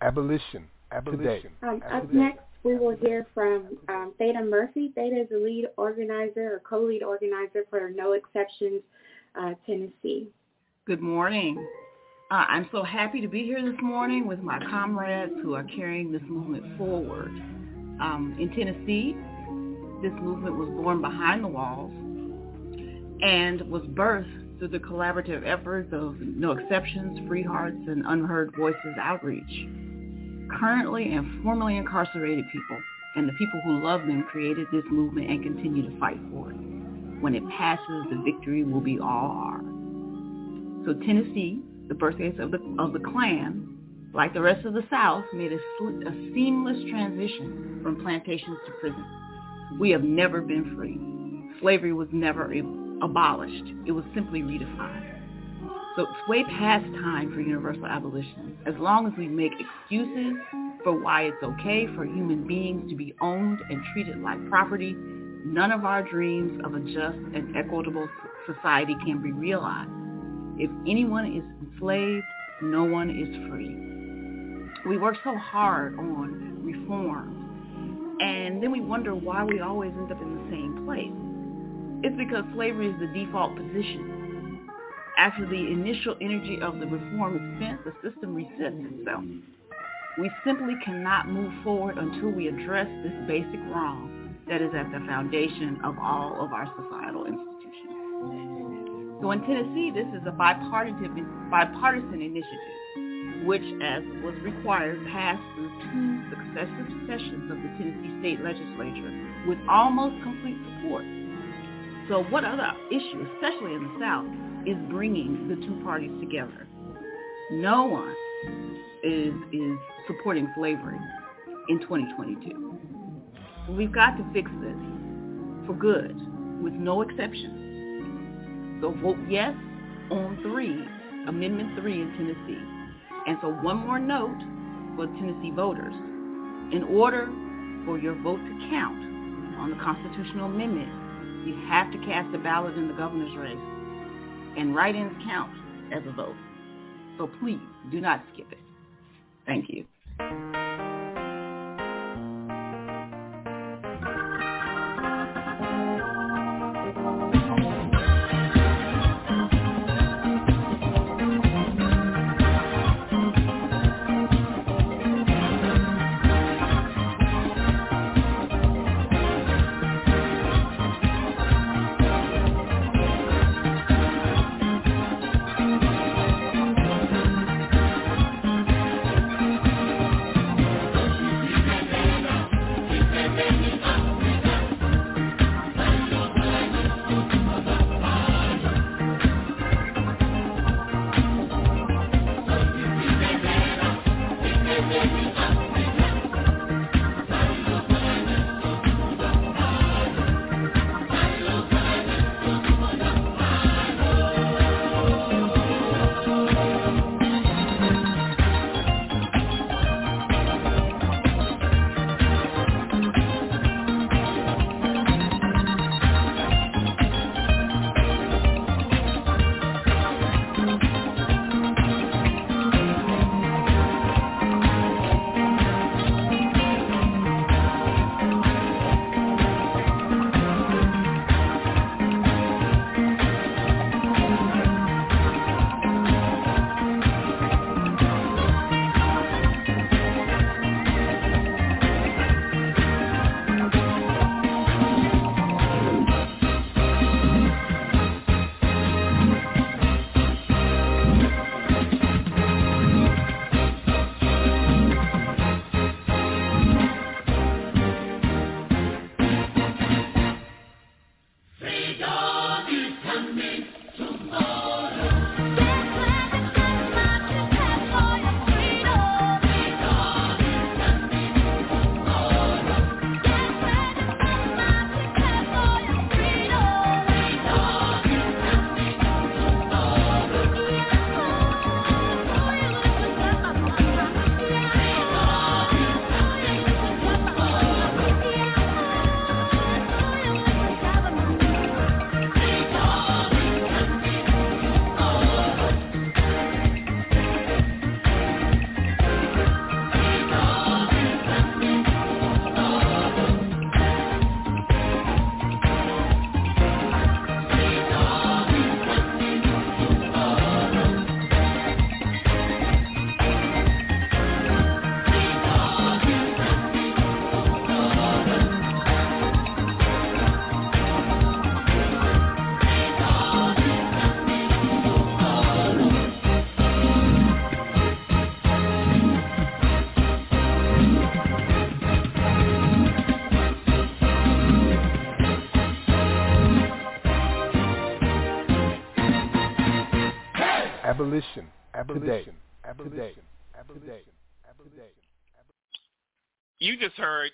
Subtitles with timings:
[0.00, 1.50] abolition, abolition.
[1.62, 4.92] Um, up next, we will hear from um, Theda Murphy.
[4.94, 8.82] Theda is the lead organizer or co-lead organizer for No Exceptions
[9.40, 10.28] uh, Tennessee.
[10.86, 11.64] Good morning.
[12.30, 16.10] Uh, I'm so happy to be here this morning with my comrades who are carrying
[16.10, 17.30] this movement forward.
[18.00, 19.14] Um, in Tennessee,
[20.02, 21.92] this movement was born behind the walls
[23.22, 28.96] and was birthed through the collaborative efforts of No Exceptions, Free Hearts, and Unheard Voices
[29.00, 29.68] Outreach.
[30.50, 32.78] Currently and formerly incarcerated people
[33.16, 36.56] and the people who love them created this movement and continue to fight for it.
[37.20, 39.64] When it passes, the victory will be all ours.
[40.84, 45.24] So Tennessee, the birthplace of the, of the Klan, like the rest of the South,
[45.32, 49.04] made a, a seamless transition from plantations to prison.
[49.80, 50.98] We have never been free.
[51.60, 52.52] Slavery was never
[53.02, 53.64] abolished.
[53.86, 55.15] It was simply redefined.
[55.96, 58.58] So it's way past time for universal abolition.
[58.66, 60.36] As long as we make excuses
[60.84, 65.72] for why it's okay for human beings to be owned and treated like property, none
[65.72, 68.06] of our dreams of a just and equitable
[68.44, 69.88] society can be realized.
[70.58, 72.26] If anyone is enslaved,
[72.60, 73.74] no one is free.
[74.88, 80.20] We work so hard on reform, and then we wonder why we always end up
[80.20, 81.12] in the same place.
[82.04, 84.15] It's because slavery is the default position.
[85.16, 89.24] After the initial energy of the reform is spent, the system resets itself.
[90.18, 95.00] We simply cannot move forward until we address this basic wrong that is at the
[95.06, 99.20] foundation of all of our societal institutions.
[99.20, 105.72] So in Tennessee, this is a bipartisan, bipartisan initiative, which, as was required, passed through
[105.88, 109.12] two successive sessions of the Tennessee State Legislature
[109.48, 111.04] with almost complete support
[112.08, 114.30] so what other issue, especially in the South,
[114.66, 116.66] is bringing the two parties together?
[117.52, 118.14] No one
[119.02, 120.98] is, is supporting slavery
[121.68, 122.78] in 2022.
[123.70, 124.76] We've got to fix this
[125.66, 126.16] for good
[126.62, 128.80] with no exceptions.
[128.80, 129.54] So vote yes
[130.10, 132.62] on 3, Amendment 3 in Tennessee.
[133.26, 134.38] And so one more note
[134.96, 135.94] for Tennessee voters.
[136.72, 137.28] In order
[137.84, 138.98] for your vote to count
[139.58, 143.75] on the constitutional amendment, you have to cast a ballot in the governor's race.
[144.56, 145.52] And write-ins count
[145.92, 146.36] as a vote.
[147.18, 148.58] So please do not skip it.
[149.46, 149.86] Thank you.
[346.76, 347.30] You just heard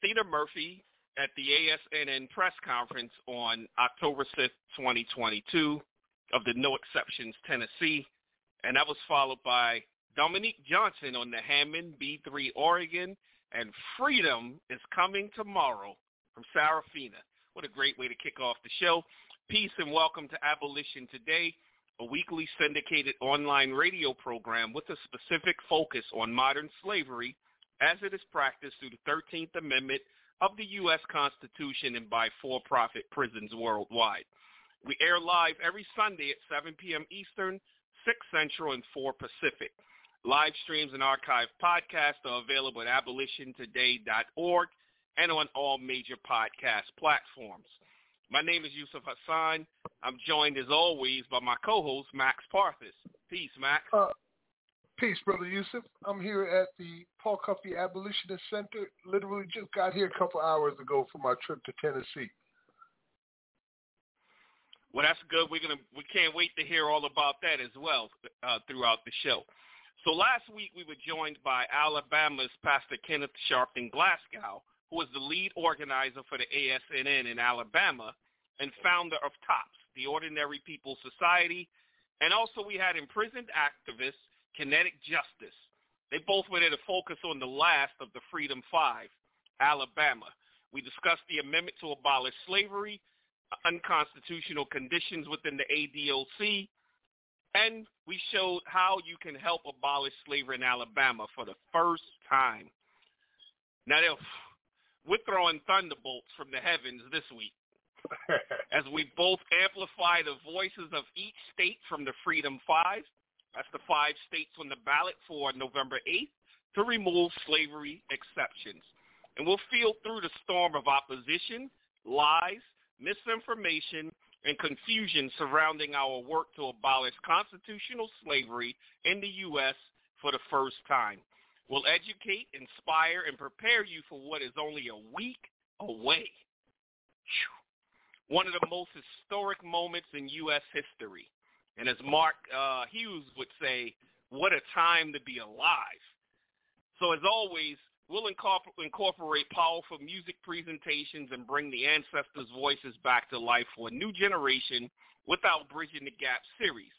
[0.00, 0.84] Theda Murphy
[1.18, 5.80] at the ASNN press conference on October 6, 2022
[6.32, 8.06] of the No Exceptions Tennessee,
[8.62, 9.82] and that was followed by
[10.16, 13.16] Dominique Johnson on the Hammond B3 organ,
[13.50, 15.96] and Freedom is coming tomorrow
[16.34, 17.18] from Sarafina.
[17.54, 19.02] What a great way to kick off the show.
[19.50, 21.52] Peace and welcome to Abolition Today,
[21.98, 27.34] a weekly syndicated online radio program with a specific focus on modern slavery
[27.80, 30.00] as it is practiced through the 13th Amendment
[30.40, 31.00] of the U.S.
[31.10, 34.24] Constitution and by for-profit prisons worldwide.
[34.86, 37.04] We air live every Sunday at 7 p.m.
[37.10, 37.60] Eastern,
[38.04, 39.72] 6 Central, and 4 Pacific.
[40.24, 44.68] Live streams and archived podcasts are available at abolitiontoday.org
[45.16, 47.66] and on all major podcast platforms.
[48.30, 49.66] My name is Yusuf Hassan.
[50.02, 52.94] I'm joined as always by my co-host Max Parthas.
[53.30, 53.84] Peace, Max.
[53.92, 54.08] Uh,
[54.98, 55.84] peace, brother Yusuf.
[56.04, 58.90] I'm here at the Paul Cuffe Abolitionist Center.
[59.06, 62.30] Literally just got here a couple hours ago for my trip to Tennessee.
[64.92, 65.48] Well, that's good.
[65.50, 68.10] We're gonna we can't wait to hear all about that as well
[68.42, 69.42] uh, throughout the show.
[70.04, 75.20] So last week we were joined by Alabama's Pastor Kenneth Sharpton Glasgow, who was the
[75.20, 78.14] lead organizer for the ASNN in Alabama
[78.60, 81.68] and founder of TOPS, the Ordinary People Society.
[82.20, 84.18] And also we had imprisoned activist
[84.58, 85.54] Kinetic Justice.
[86.10, 89.08] They both were there to focus on the last of the Freedom Five,
[89.60, 90.26] Alabama.
[90.72, 93.00] We discussed the amendment to abolish slavery,
[93.64, 96.68] unconstitutional conditions within the ADOC,
[97.54, 102.68] and we showed how you can help abolish slavery in Alabama for the first time.
[103.86, 104.00] Now,
[105.06, 107.52] we're throwing thunderbolts from the heavens this week
[108.72, 113.04] as we both amplify the voices of each state from the Freedom Five.
[113.58, 116.30] That's the five states on the ballot for November 8th
[116.78, 118.86] to remove slavery exceptions.
[119.34, 121.68] And we'll feel through the storm of opposition,
[122.06, 122.62] lies,
[123.02, 124.14] misinformation,
[124.46, 129.74] and confusion surrounding our work to abolish constitutional slavery in the U.S.
[130.22, 131.18] for the first time.
[131.66, 135.42] We'll educate, inspire, and prepare you for what is only a week
[135.80, 136.30] away.
[138.28, 140.62] One of the most historic moments in U.S.
[140.70, 141.26] history.
[141.78, 143.94] And as Mark uh, Hughes would say,
[144.30, 146.02] what a time to be alive.
[146.98, 147.76] So as always,
[148.08, 153.92] We'll incorporate powerful music presentations and bring the ancestors' voices back to life for a
[153.92, 154.88] new generation
[155.26, 156.92] without Bridging the Gap series.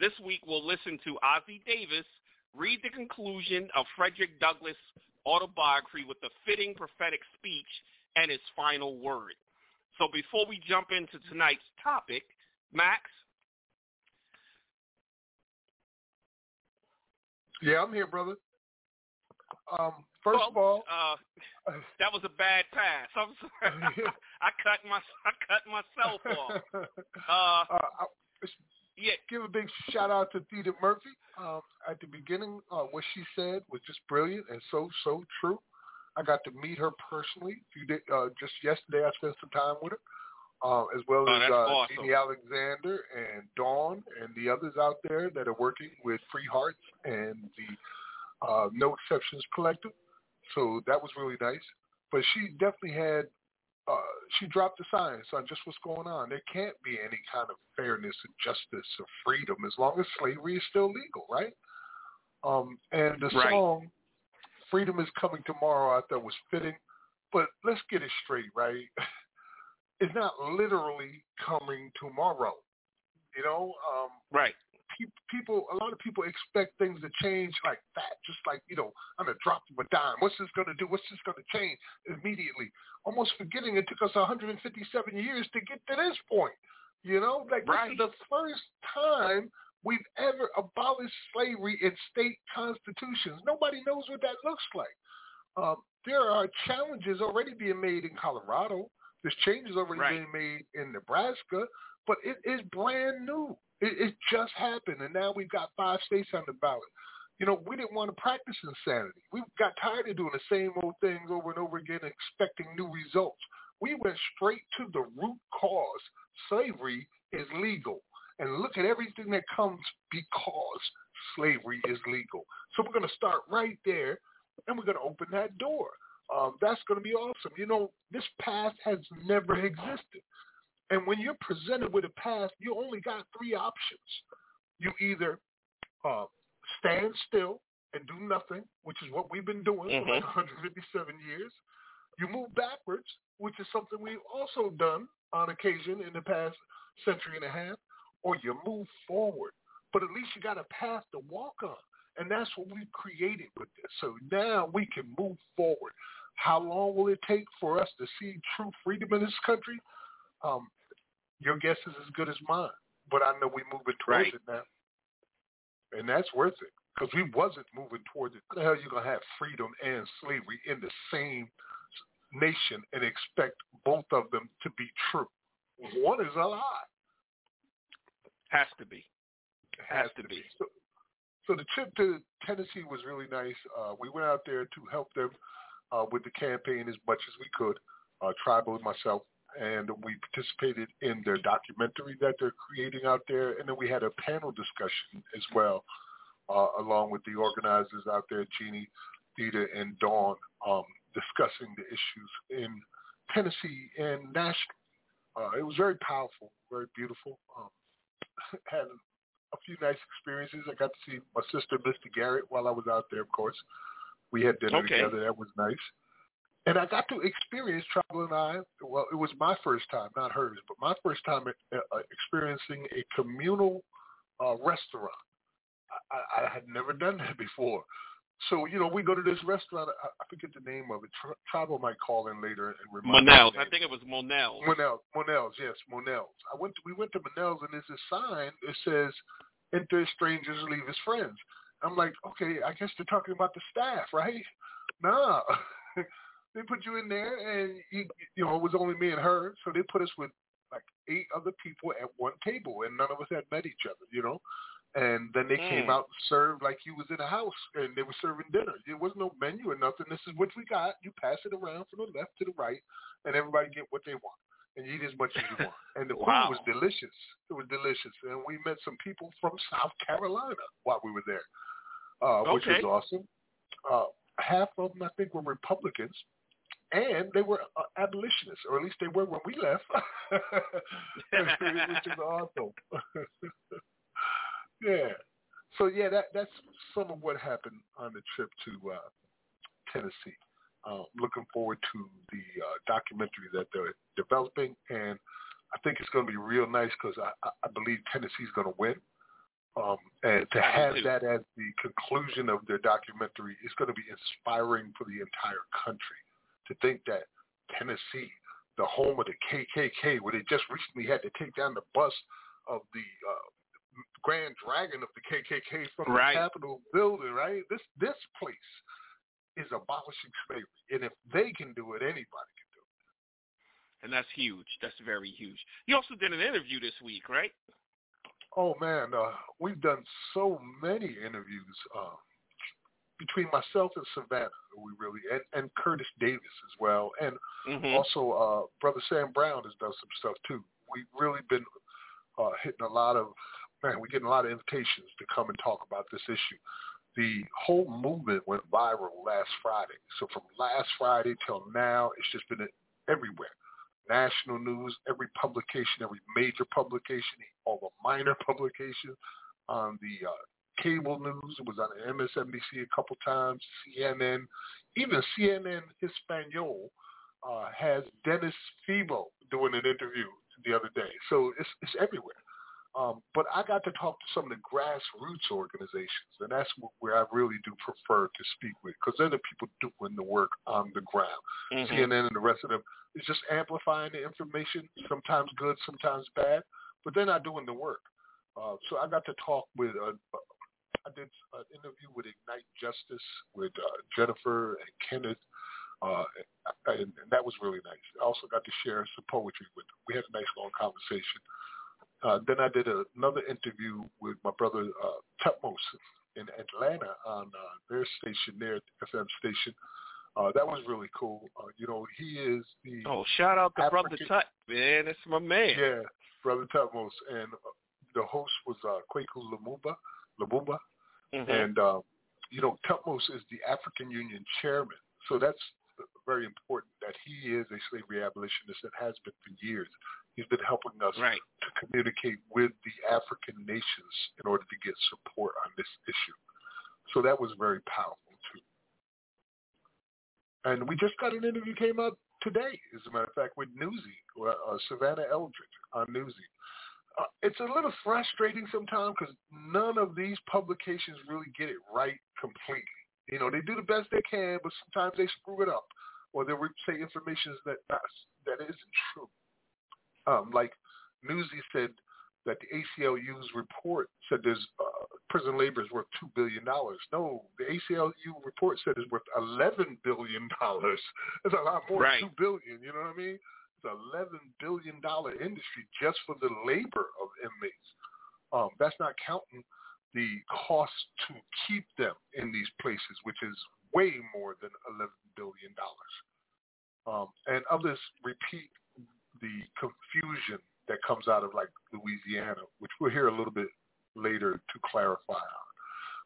[0.00, 2.06] This week we'll listen to Ossie Davis
[2.56, 4.76] read the conclusion of Frederick Douglass'
[5.26, 7.68] autobiography with a fitting prophetic speech
[8.16, 9.34] and his final word.
[9.98, 12.24] So before we jump into tonight's topic,
[12.72, 13.02] Max?
[17.64, 18.36] Yeah, I'm here, brother.
[19.78, 21.16] Um, first well, of all, uh,
[21.98, 23.08] that was a bad pass.
[23.16, 23.72] I'm sorry.
[24.42, 26.60] I cut my I cut myself off.
[27.26, 28.04] Uh, uh,
[28.98, 29.12] yeah.
[29.30, 31.16] Give a big shout out to Theda Murphy.
[31.40, 35.58] Um, at the beginning, uh, what she said was just brilliant and so so true.
[36.16, 37.56] I got to meet her personally.
[37.72, 39.98] Few day, uh, just yesterday, I spent some time with her,
[40.64, 41.96] uh, as well oh, as uh, awesome.
[41.96, 46.80] Jeannie Alexander and Dawn and the others out there that are working with Free Hearts
[47.04, 49.92] and the uh, No Exceptions Collective.
[50.54, 51.64] So that was really nice.
[52.10, 53.24] But she definitely had,
[53.86, 56.30] uh, she dropped the science on just what's going on.
[56.30, 60.56] There can't be any kind of fairness and justice or freedom as long as slavery
[60.56, 61.52] is still legal, right?
[62.42, 63.50] Um, and the right.
[63.50, 63.90] song
[64.70, 66.74] "Freedom Is Coming Tomorrow" I thought was fitting,
[67.32, 68.84] but let's get it straight, right?
[70.00, 72.54] it's not literally coming tomorrow.
[73.36, 74.54] You know, um, right?
[75.30, 78.92] people, a lot of people expect things to change like that, just like, you know,
[79.18, 80.16] on a drop of a dime.
[80.20, 80.86] What's this going to do?
[80.88, 82.70] What's this going to change immediately?
[83.04, 84.54] Almost forgetting it took us 157
[85.16, 86.54] years to get to this point.
[87.02, 87.90] You know, like right.
[87.90, 88.62] this is the first
[88.94, 89.50] time
[89.84, 93.42] we've ever abolished slavery in state constitutions.
[93.46, 94.96] Nobody knows what that looks like.
[95.56, 98.88] Um, there are challenges already being made in Colorado.
[99.24, 100.10] There's changes already right.
[100.12, 101.64] being made in Nebraska,
[102.06, 103.56] but it is brand new.
[103.80, 106.82] It, it just happened, and now we've got five states on the ballot.
[107.40, 109.18] You know, we didn't want to practice insanity.
[109.32, 112.92] We got tired of doing the same old things over and over again, expecting new
[112.92, 113.40] results.
[113.80, 116.04] We went straight to the root cause.
[116.48, 118.02] Slavery is legal.
[118.38, 120.80] And look at everything that comes because
[121.36, 122.44] slavery is legal.
[122.76, 124.18] So we're going to start right there,
[124.68, 125.88] and we're going to open that door.
[126.34, 127.52] Um, that's going to be awesome.
[127.56, 130.22] You know, this path has never existed.
[130.90, 134.00] And when you're presented with a path, you only got three options.
[134.78, 135.38] You either
[136.04, 136.24] uh,
[136.78, 137.60] stand still
[137.94, 140.08] and do nothing, which is what we've been doing mm-hmm.
[140.08, 141.52] for like 157 years.
[142.18, 143.06] You move backwards,
[143.38, 146.56] which is something we've also done on occasion in the past
[147.04, 147.76] century and a half,
[148.22, 149.52] or you move forward.
[149.92, 151.76] But at least you got a path to walk on.
[152.18, 153.90] And that's what we've created with this.
[154.00, 155.92] So now we can move forward.
[156.36, 159.78] How long will it take for us to see true freedom in this country?
[160.42, 160.68] Um,
[161.40, 162.70] your guess is as good as mine.
[163.10, 164.34] But I know we're moving towards right.
[164.34, 164.62] it now.
[165.96, 166.72] And that's worth it.
[166.94, 168.42] Because we wasn't moving towards it.
[168.48, 171.48] How the hell are you going to have freedom and slavery in the same
[172.32, 175.26] nation and expect both of them to be true?
[176.02, 176.60] One is a lie.
[178.50, 179.04] Has to be.
[179.88, 180.36] Has, Has to, to be.
[180.36, 180.42] be.
[180.58, 180.66] So,
[181.46, 183.56] so the trip to Tennessee was really nice.
[183.78, 185.30] Uh, we went out there to help them
[185.92, 187.78] uh, with the campaign as much as we could,
[188.22, 189.22] uh, Tribal and myself,
[189.60, 194.02] and we participated in their documentary that they're creating out there, and then we had
[194.02, 195.84] a panel discussion as well,
[196.48, 198.88] uh, along with the organizers out there, Jeannie,
[199.36, 200.36] Theda, and Dawn,
[200.66, 200.84] um,
[201.14, 202.80] discussing the issues in
[203.34, 204.80] Tennessee and Nashville.
[205.36, 207.38] Uh, it was very powerful, very beautiful.
[207.58, 207.68] Um,
[208.66, 208.86] had
[209.54, 210.60] a few nice experiences.
[210.70, 212.12] I got to see my sister, Mr.
[212.14, 213.22] Garrett, while I was out there.
[213.22, 213.56] Of course,
[214.32, 214.96] we had dinner okay.
[215.00, 215.20] together.
[215.20, 215.76] That was nice.
[216.66, 218.56] And I got to experience Tribal and I.
[218.82, 221.78] Well, it was my first time, not hers, but my first time uh,
[222.10, 223.82] experiencing a communal
[224.42, 225.12] uh, restaurant.
[226.10, 227.84] I, I had never done that before.
[228.50, 229.88] So, you know, we go to this restaurant.
[230.02, 231.10] I, I forget the name of it.
[231.20, 233.54] Tri- Tribal might call in later and remind Monell's.
[233.58, 234.62] I think it was Monell's.
[234.66, 235.00] Monell's.
[235.14, 235.54] Monell's.
[235.58, 236.36] Yes, Monell's.
[236.52, 236.74] I went.
[236.74, 239.14] To, we went to Monell's, and there's a sign that says,
[239.74, 241.38] "Enter strangers, leave as friends."
[241.84, 244.34] I'm like, okay, I guess they're talking about the staff, right?
[245.02, 245.40] Nah.
[246.54, 249.54] they put you in there, and you, you know, it was only me and her,
[249.64, 250.30] so they put us with
[250.72, 254.06] like eight other people at one table, and none of us had met each other,
[254.12, 254.40] you know.
[254.94, 255.68] And then they mm.
[255.68, 258.78] came out and served like you was in a house, and they were serving dinner.
[258.86, 260.06] There was no menu or nothing.
[260.08, 260.94] This is what we got.
[261.02, 262.78] You pass it around from the left to the right,
[263.24, 264.38] and everybody get what they want
[264.76, 265.76] and eat as much as you want.
[265.96, 266.46] And the wow.
[266.48, 267.14] food was delicious.
[267.50, 271.44] It was delicious, and we met some people from South Carolina while we were there,
[272.22, 272.52] uh, okay.
[272.52, 273.26] which was awesome.
[273.90, 274.06] Uh,
[274.38, 276.14] half of them, I think, were Republicans,
[276.92, 279.84] and they were uh, abolitionists, or at least they were when we left,
[280.30, 282.72] which is awesome.
[284.84, 285.08] Yeah.
[285.78, 286.50] So yeah, that that's
[286.94, 289.08] some of what happened on the trip to uh,
[289.92, 290.36] Tennessee.
[290.84, 295.18] Uh, looking forward to the uh, documentary that they're developing, and
[295.72, 298.74] I think it's going to be real nice because I, I believe Tennessee's going to
[298.78, 298.94] win.
[299.76, 304.06] Um, and to have that as the conclusion of their documentary is going to be
[304.06, 306.22] inspiring for the entire country.
[306.68, 307.26] To think that
[307.76, 308.30] Tennessee,
[308.78, 312.14] the home of the KKK, where they just recently had to take down the bust
[312.68, 313.48] of the uh,
[314.22, 316.34] Grand Dragon of the KKK from right.
[316.34, 317.62] the Capitol building, right?
[317.70, 318.54] This this place
[319.56, 324.04] is abolishing slavery, and if they can do it, anybody can do it.
[324.04, 324.66] And that's huge.
[324.82, 325.58] That's very huge.
[325.86, 327.52] You also did an interview this week, right?
[328.56, 332.14] Oh man, uh, we've done so many interviews uh,
[333.18, 334.48] between myself and Savannah.
[334.76, 337.36] We really and, and Curtis Davis as well, and
[337.68, 337.94] mm-hmm.
[337.94, 340.62] also uh, Brother Sam Brown has done some stuff too.
[340.92, 341.64] We've really been
[342.38, 343.28] uh, hitting a lot of
[343.84, 344.00] man.
[344.00, 346.58] We're getting a lot of invitations to come and talk about this issue.
[347.16, 350.00] The whole movement went viral last Friday.
[350.18, 352.66] So from last Friday till now, it's just been
[353.08, 353.54] everywhere
[354.08, 359.16] national news, every publication, every major publication, all the minor publications,
[359.68, 361.56] on the uh, cable news.
[361.58, 364.40] It was on MSNBC a couple times, CNN,
[364.96, 366.88] even CNN Hispaniola
[367.48, 368.54] uh, has Dennis
[368.88, 370.26] Febo doing an interview
[370.64, 371.10] the other day.
[371.30, 372.36] So it's, it's everywhere.
[372.96, 376.70] Um, but I got to talk to some of the grassroots organizations, and that's
[377.00, 380.50] where I really do prefer to speak with, because they're the people doing the work
[380.66, 381.42] on the ground.
[381.72, 381.90] Mm-hmm.
[381.90, 382.82] CNN and the rest of them
[383.16, 386.62] is just amplifying the information, sometimes good, sometimes bad,
[387.04, 388.02] but they're not doing the work.
[388.54, 390.14] Uh, so I got to talk with, uh,
[391.02, 393.26] I did an interview with Ignite Justice
[393.58, 395.42] with uh, Jennifer and Kenneth,
[395.98, 396.22] uh,
[396.86, 398.06] and, and that was really nice.
[398.20, 399.98] I also got to share some poetry with them.
[400.06, 401.42] We had a nice long conversation.
[402.24, 405.76] Uh, then I did a, another interview with my brother uh, Tutmos
[406.36, 409.74] in Atlanta on uh, their station, their FM station.
[410.36, 411.42] Uh, that was really cool.
[411.56, 415.04] Uh, you know, he is the oh, shout out to African, brother Tut, man.
[415.04, 415.74] That's my man.
[415.78, 416.00] Yeah,
[416.42, 417.72] brother Tutmos, and uh,
[418.14, 419.94] the host was uh, Kwaku Lumumba,
[420.40, 420.78] Lumumba,
[421.32, 421.50] mm-hmm.
[421.50, 422.00] and uh,
[422.50, 424.96] you know, Tutmos is the African Union chairman.
[425.28, 425.58] So that's
[426.26, 429.88] very important that he is a slavery abolitionist and has been for years.
[430.36, 431.38] He's been helping us right.
[431.38, 436.38] to communicate with the African nations in order to get support on this issue.
[437.14, 438.64] So that was very powerful too.
[440.64, 443.68] And we just got an interview came out today, as a matter of fact, with
[443.76, 446.48] Newsy, uh, Savannah Eldridge on Newsy.
[447.18, 452.18] Uh, it's a little frustrating sometimes because none of these publications really get it right
[452.40, 453.00] completely.
[453.28, 455.86] You know, they do the best they can, but sometimes they screw it up,
[456.32, 458.00] or they'll say information that not,
[458.46, 459.28] that isn't true.
[460.26, 460.72] Um, like
[461.22, 461.90] Newsy said
[462.46, 466.98] that the ACLU's report said there's uh, prison labor is worth two billion dollars.
[467.12, 468.12] No, the ACLU
[468.44, 471.00] report said it's worth eleven billion dollars.
[471.44, 472.20] It's a lot more right.
[472.20, 472.82] than two billion.
[472.82, 473.38] You know what I mean?
[473.38, 477.88] It's an eleven billion dollar industry just for the labor of inmates.
[478.52, 479.64] Um, that's not counting
[480.14, 480.28] the
[480.68, 480.92] cost
[481.26, 481.34] to
[481.66, 483.56] keep them in these places, which is
[483.92, 486.14] way more than eleven billion dollars.
[487.06, 488.70] Um, and others repeat
[489.44, 490.58] the confusion
[490.88, 493.68] that comes out of like Louisiana, which we'll hear a little bit
[494.16, 495.66] later to clarify on.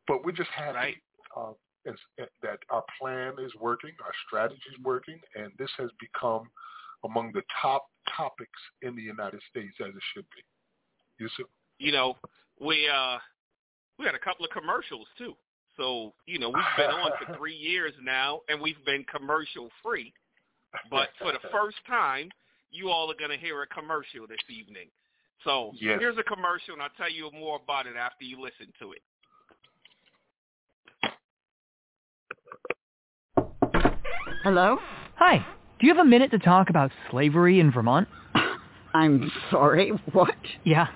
[0.06, 0.96] But we're just happy right.
[1.36, 1.52] uh,
[2.42, 6.48] that our plan is working, our strategy is working, and this has become
[7.04, 10.42] among the top topics in the United States as it should be.
[11.18, 11.46] Yusuf?
[11.78, 12.16] You know,
[12.60, 13.18] we uh
[13.98, 15.34] we had a couple of commercials too.
[15.76, 20.12] So, you know, we've been on for three years now and we've been commercial free.
[20.90, 22.30] But for the first time,
[22.70, 24.88] you all are going to hear a commercial this evening.
[25.44, 25.98] So yes.
[26.00, 29.02] here's a commercial, and I'll tell you more about it after you listen to it.
[34.42, 34.78] Hello?
[35.16, 35.44] Hi.
[35.78, 38.08] Do you have a minute to talk about slavery in Vermont?
[38.94, 40.34] I'm sorry, what?
[40.64, 40.88] Yeah.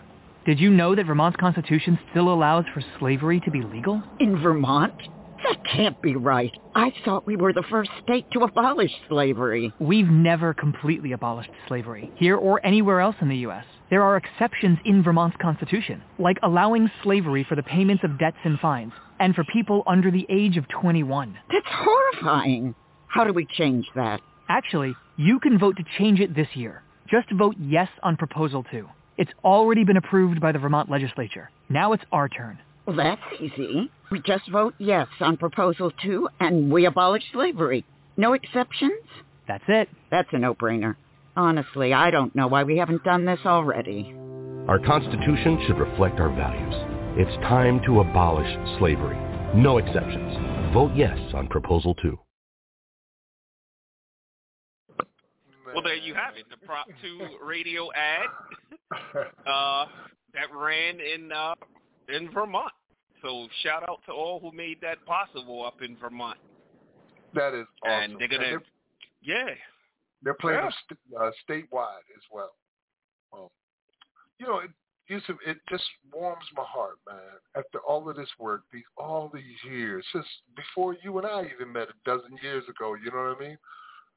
[0.44, 4.02] Did you know that Vermont's constitution still allows for slavery to be legal?
[4.18, 4.94] In Vermont?
[5.42, 6.52] That can't be right.
[6.74, 9.72] I thought we were the first state to abolish slavery.
[9.80, 13.64] We've never completely abolished slavery, here or anywhere else in the U.S.
[13.90, 18.58] There are exceptions in Vermont's constitution, like allowing slavery for the payments of debts and
[18.60, 21.36] fines, and for people under the age of 21.
[21.52, 22.74] That's horrifying.
[23.08, 24.20] How do we change that?
[24.48, 26.82] Actually, you can vote to change it this year.
[27.10, 28.88] Just vote yes on Proposal 2.
[29.18, 31.50] It's already been approved by the Vermont legislature.
[31.68, 32.58] Now it's our turn.
[32.86, 33.90] Well, that's easy.
[34.10, 37.84] We just vote yes on Proposal 2 and we abolish slavery.
[38.16, 39.04] No exceptions?
[39.46, 39.88] That's it.
[40.10, 40.96] That's a no-brainer.
[41.36, 44.14] Honestly, I don't know why we haven't done this already.
[44.68, 46.74] Our Constitution should reflect our values.
[47.16, 49.18] It's time to abolish slavery.
[49.54, 50.72] No exceptions.
[50.74, 52.18] Vote yes on Proposal 2.
[55.74, 56.44] Well, there you have it.
[56.50, 58.26] The Prop 2 radio ad
[59.46, 59.86] uh,
[60.34, 61.54] that ran in uh,
[62.08, 62.72] in Vermont.
[63.22, 66.38] So shout out to all who made that possible up in Vermont.
[67.34, 68.12] That is awesome.
[68.12, 69.54] And they're gonna, and they're, yeah,
[70.22, 70.70] they're playing yeah.
[70.84, 72.52] st- uh, statewide as well.
[73.32, 73.48] Um,
[74.38, 74.70] you know, it,
[75.08, 77.18] Yusuf, it just warms my heart, man.
[77.56, 81.72] After all of this work, these all these years, since before you and I even
[81.72, 83.58] met a dozen years ago, you know what I mean?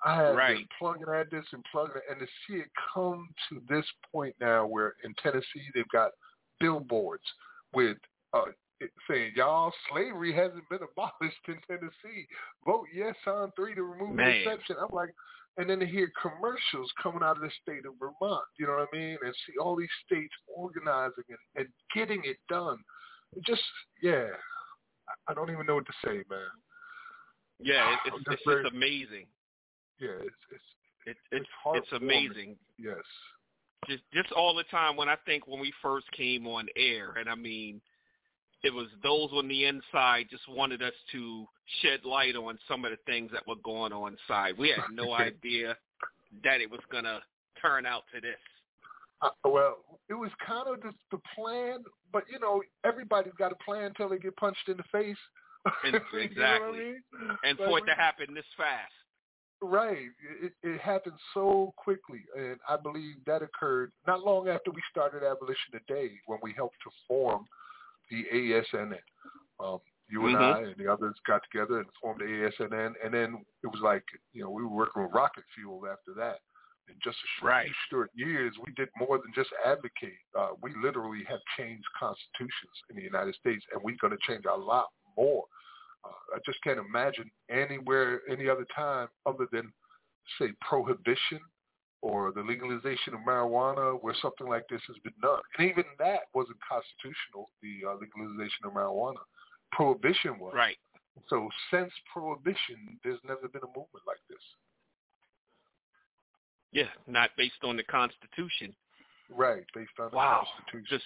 [0.04, 0.58] I have right.
[0.58, 4.66] been plugging at this and plugging, and to see it come to this point now,
[4.68, 6.12] where in Tennessee they've got
[6.60, 7.24] billboards
[7.76, 7.98] with
[8.34, 8.46] uh,
[9.10, 12.28] saying, "Y'all, slavery hasn't been abolished in Tennessee.
[12.66, 14.28] Vote yes on three to remove Man.
[14.28, 15.14] the exception." I'm like,
[15.58, 18.90] and then to hear commercials coming out of the state of Vermont, you know what
[18.94, 22.78] I mean, and see all these states organizing and, and getting it done.
[23.36, 23.62] It just,
[24.02, 24.28] yeah,
[25.28, 26.52] I don't even know what to say, man.
[27.60, 29.28] Yeah, it's, it's, it's just amazing.
[30.00, 30.64] Yeah, it's it's
[31.06, 32.58] it's it's, it's, it's amazing.
[32.78, 33.06] Yes.
[33.88, 37.30] Just just all the time when I think when we first came on air, and
[37.30, 37.82] I mean,
[38.64, 41.46] it was those on the inside just wanted us to
[41.82, 44.58] shed light on some of the things that were going on inside.
[44.58, 45.76] We had no idea
[46.44, 47.20] that it was gonna
[47.62, 48.40] turn out to this.
[49.22, 49.78] Uh, well,
[50.10, 54.10] it was kind of just the plan, but you know, everybody's got a plan until
[54.10, 55.18] they get punched in the face.
[55.84, 56.30] And, exactly.
[56.30, 57.02] you know I mean?
[57.44, 58.94] And like for it to happen this fast.
[59.62, 60.10] Right.
[60.42, 65.24] It, it happened so quickly, and I believe that occurred not long after we started
[65.24, 67.46] Abolition Today, when we helped to form
[68.12, 68.98] the ASNN.
[69.60, 70.66] Um, you and mm-hmm.
[70.66, 74.04] I and the others got together and formed the ASNN, and then it was like,
[74.34, 76.40] you know, we were working with Rocket Fuel after that.
[76.88, 77.72] In just a short, right.
[77.90, 80.22] short years, we did more than just advocate.
[80.38, 84.46] Uh, we literally have changed constitutions in the United States, and we're going to change
[84.46, 85.46] a lot more.
[86.06, 89.72] Uh, I just can't imagine anywhere, any other time other than,
[90.40, 91.40] say, prohibition
[92.02, 95.40] or the legalization of marijuana where something like this has been done.
[95.58, 99.24] And even that wasn't constitutional, the uh, legalization of marijuana.
[99.72, 100.54] Prohibition was.
[100.56, 100.78] Right.
[101.30, 104.44] So since prohibition, there's never been a movement like this.
[106.72, 108.76] Yeah, not based on the Constitution.
[109.30, 110.46] Right, based on the wow.
[110.46, 110.86] Constitution.
[110.90, 111.06] Just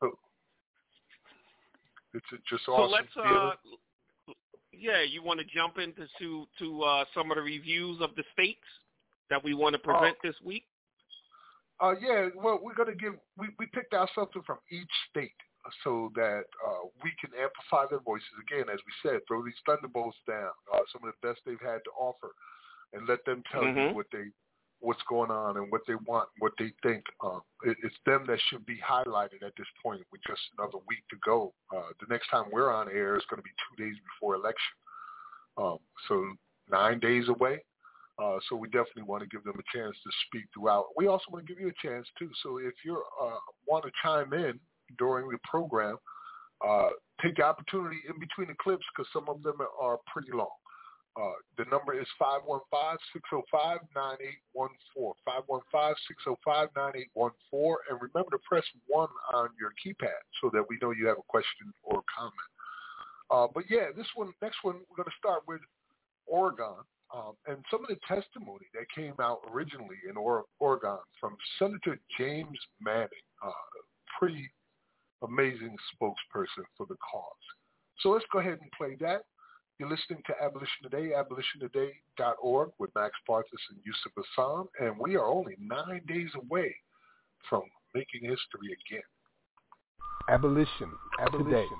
[0.00, 0.12] so,
[2.14, 3.04] it's just awesome.
[3.14, 3.50] so let's uh,
[4.78, 8.24] yeah, you want to jump into to, to uh, some of the reviews of the
[8.32, 8.66] states
[9.30, 10.64] that we want to present uh, this week?
[11.80, 15.36] Uh, yeah, well, we're going to give, we, we picked out something from each state
[15.84, 18.28] so that uh, we can amplify their voices.
[18.48, 21.84] Again, as we said, throw these thunderbolts down, uh, some of the best they've had
[21.84, 22.30] to offer,
[22.94, 23.90] and let them tell mm-hmm.
[23.90, 24.32] you what they
[24.80, 27.04] what's going on and what they want, what they think.
[27.22, 31.02] Um, it, it's them that should be highlighted at this point with just another week
[31.10, 31.52] to go.
[31.74, 34.74] Uh, the next time we're on air is going to be two days before election.
[35.56, 36.24] Um, so
[36.70, 37.64] nine days away.
[38.22, 40.86] Uh, so we definitely want to give them a chance to speak throughout.
[40.96, 42.30] We also want to give you a chance too.
[42.42, 44.58] So if you uh, want to chime in
[44.98, 45.96] during the program,
[46.66, 46.88] uh,
[47.22, 50.50] take the opportunity in between the clips because some of them are pretty long.
[51.16, 57.74] Uh, the number is 515-605-9814, 515-605-9814.
[57.90, 61.28] And remember to press 1 on your keypad so that we know you have a
[61.28, 62.32] question or comment.
[63.30, 65.60] Uh, but yeah, this one, next one, we're going to start with
[66.26, 66.76] Oregon.
[67.14, 71.98] Um, and some of the testimony that came out originally in or- Oregon from Senator
[72.18, 73.08] James Manning,
[73.44, 73.50] uh,
[74.18, 74.48] pretty
[75.22, 77.32] amazing spokesperson for the cause.
[78.00, 79.22] So let's go ahead and play that.
[79.78, 85.24] You're listening to Abolition Today, abolitiontoday.org with Max Parthas and Yusuf Hassan, and we are
[85.24, 86.74] only nine days away
[87.48, 87.62] from
[87.94, 89.02] making history again.
[90.28, 91.78] Abolition, abolition.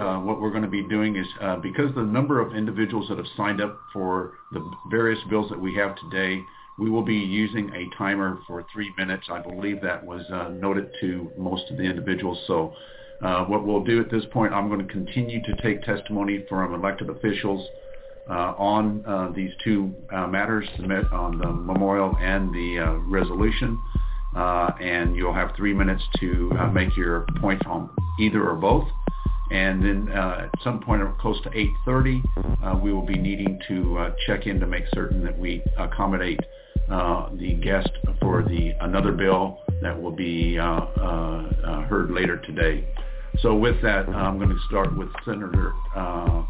[0.00, 3.18] Uh, what we're going to be doing is uh, because the number of individuals that
[3.18, 6.40] have signed up for the various bills that we have today,
[6.76, 9.28] we will be using a timer for three minutes.
[9.30, 12.38] I believe that was uh, noted to most of the individuals.
[12.48, 12.74] So
[13.22, 16.74] uh, what we'll do at this point, I'm going to continue to take testimony from
[16.74, 17.66] elected officials
[18.28, 20.68] uh, on uh, these two matters,
[21.12, 23.78] on the memorial and the resolution.
[24.34, 28.88] and you'll have three minutes to make your point on either or both.
[29.50, 32.22] And then uh, at some point close to 8.30,
[32.62, 36.40] uh, we will be needing to uh, check in to make certain that we accommodate
[36.90, 42.86] uh, the guest for the another bill that will be uh, uh, heard later today.
[43.42, 46.42] So with that, uh, I'm going to start with Senator uh,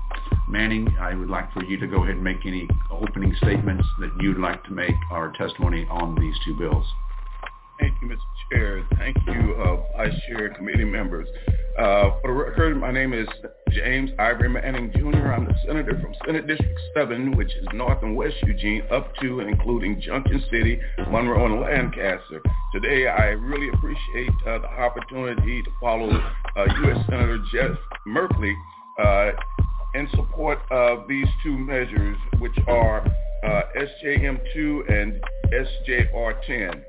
[0.49, 0.89] Manning.
[0.99, 4.39] I would like for you to go ahead and make any opening statements that you'd
[4.39, 6.87] like to make our testimony on these two bills.
[7.79, 8.19] Thank you, Mr.
[8.51, 8.87] Chair.
[8.97, 11.29] Thank you, uh, Vice Chair, committee members.
[11.79, 13.29] Uh, for the record, my name is
[13.71, 15.33] James Ivory Manning Jr.
[15.33, 19.41] I'm the senator from Senate District 7, which is north and west Eugene, up to
[19.41, 22.43] and including Junction City, Monroe, and Lancaster.
[22.73, 26.99] Today, I really appreciate uh, the opportunity to follow uh, U.S.
[27.09, 27.77] Senator Jeff
[28.09, 28.55] Merkley
[28.99, 29.31] uh,
[29.95, 33.07] in support of these two measures, which are
[33.45, 36.83] uh, SJM2 and SJR10.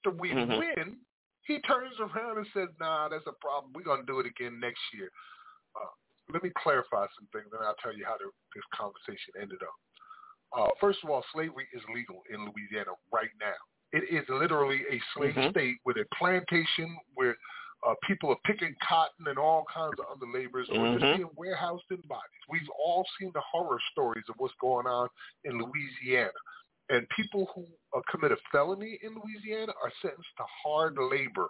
[0.05, 0.57] So we Mhm.
[0.59, 1.05] win.
[1.45, 3.73] He turns around and says, "Nah, that's a problem.
[3.73, 5.09] We're gonna do it again next year."
[5.75, 5.91] Uh,
[6.31, 9.75] let me clarify some things, and I'll tell you how the, this conversation ended up.
[10.55, 13.57] Uh, first of all, slavery is legal in Louisiana right now.
[13.91, 15.49] It is literally a slave Mhm.
[15.51, 17.35] state with a plantation where
[17.85, 21.17] uh, people are picking cotton and all kinds of other labors, or just Mhm.
[21.17, 22.41] being warehoused in bodies.
[22.47, 25.09] We've all seen the horror stories of what's going on
[25.43, 26.31] in Louisiana.
[26.89, 27.65] And people who
[27.95, 31.47] uh, commit a felony in Louisiana are sentenced to hard labor.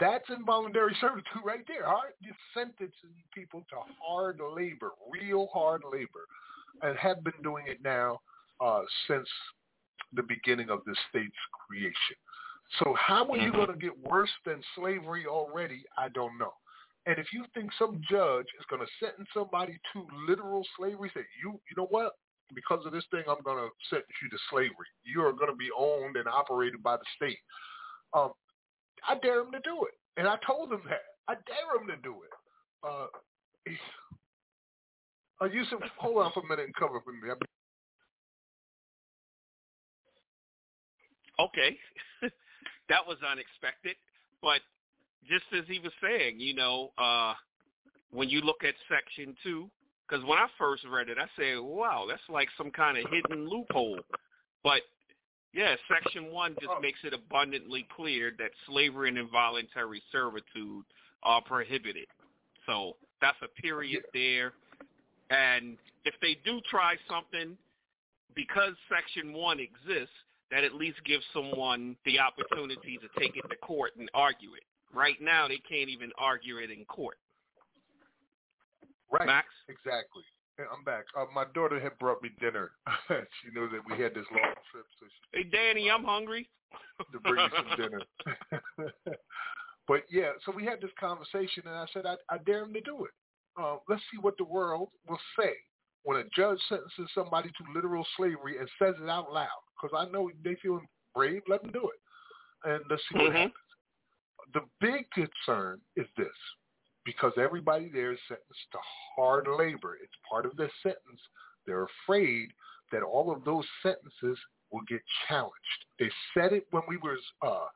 [0.00, 1.84] That's involuntary servitude right there.
[1.84, 6.26] Hard, you're sentencing people to hard labor, real hard labor,
[6.82, 8.20] and have been doing it now
[8.60, 9.28] uh, since
[10.12, 11.34] the beginning of the state's
[11.66, 12.16] creation.
[12.78, 13.66] So how are you Mhm.
[13.66, 15.84] going to get worse than slavery already?
[15.96, 16.52] I don't know.
[17.06, 21.24] And if you think some judge is going to sentence somebody to literal slavery, say
[21.42, 22.16] you you know what?
[22.54, 24.90] Because of this thing, I'm going to sentence you to slavery.
[25.04, 27.38] You are going to be owned and operated by the state.
[28.14, 28.32] Um,
[29.06, 31.02] I dare him to do it, and I told him that.
[31.28, 32.30] I dare him to do it.
[32.86, 33.06] Uh,
[35.42, 37.32] uh, Yusuf, hold on for a minute and cover for me.
[41.38, 41.76] Okay.
[42.88, 43.96] that was unexpected.
[44.40, 44.60] But
[45.28, 47.34] just as he was saying, you know, uh,
[48.10, 49.68] when you look at Section 2,
[50.08, 53.48] because when I first read it, I said, wow, that's like some kind of hidden
[53.48, 53.98] loophole.
[54.62, 54.82] But,
[55.52, 56.80] yeah, Section 1 just Oh.
[56.80, 60.84] makes it abundantly clear that slavery and involuntary servitude
[61.22, 62.06] are prohibited.
[62.66, 64.52] So that's a period there.
[65.30, 67.56] And if they do try something,
[68.34, 70.14] because Section 1 exists,
[70.50, 74.62] that at least gives someone the opportunity to take it to court and argue it.
[74.94, 77.18] Right now, they can't even argue it in court.
[79.10, 79.26] Right.
[79.26, 79.48] Max?
[79.68, 80.22] Exactly.
[80.58, 81.04] I'm back.
[81.16, 82.70] Uh, my daughter had brought me dinner.
[83.08, 86.48] she knew that we had this long trip, so she Hey, Danny, I'm hungry.
[87.12, 88.92] to bring me some dinner.
[89.86, 92.80] but yeah, so we had this conversation, and I said I, I dare him to
[92.80, 93.10] do it.
[93.60, 95.52] Uh, let's see what the world will say
[96.04, 99.48] when a judge sentences somebody to literal slavery and says it out loud.
[99.80, 100.80] Because I know they feel
[101.14, 101.42] brave.
[101.48, 103.36] Let them do it, and let's see what Mhm.
[103.36, 103.54] happens.
[104.54, 106.34] The big concern is this.
[107.06, 108.78] Because everybody there is sentenced to
[109.16, 109.96] hard labor.
[110.02, 111.20] It's part of their sentence.
[111.66, 112.50] They're afraid
[112.92, 114.38] that all of those sentences
[114.70, 115.54] will get challenged.
[115.98, 117.66] They said it when we were uh,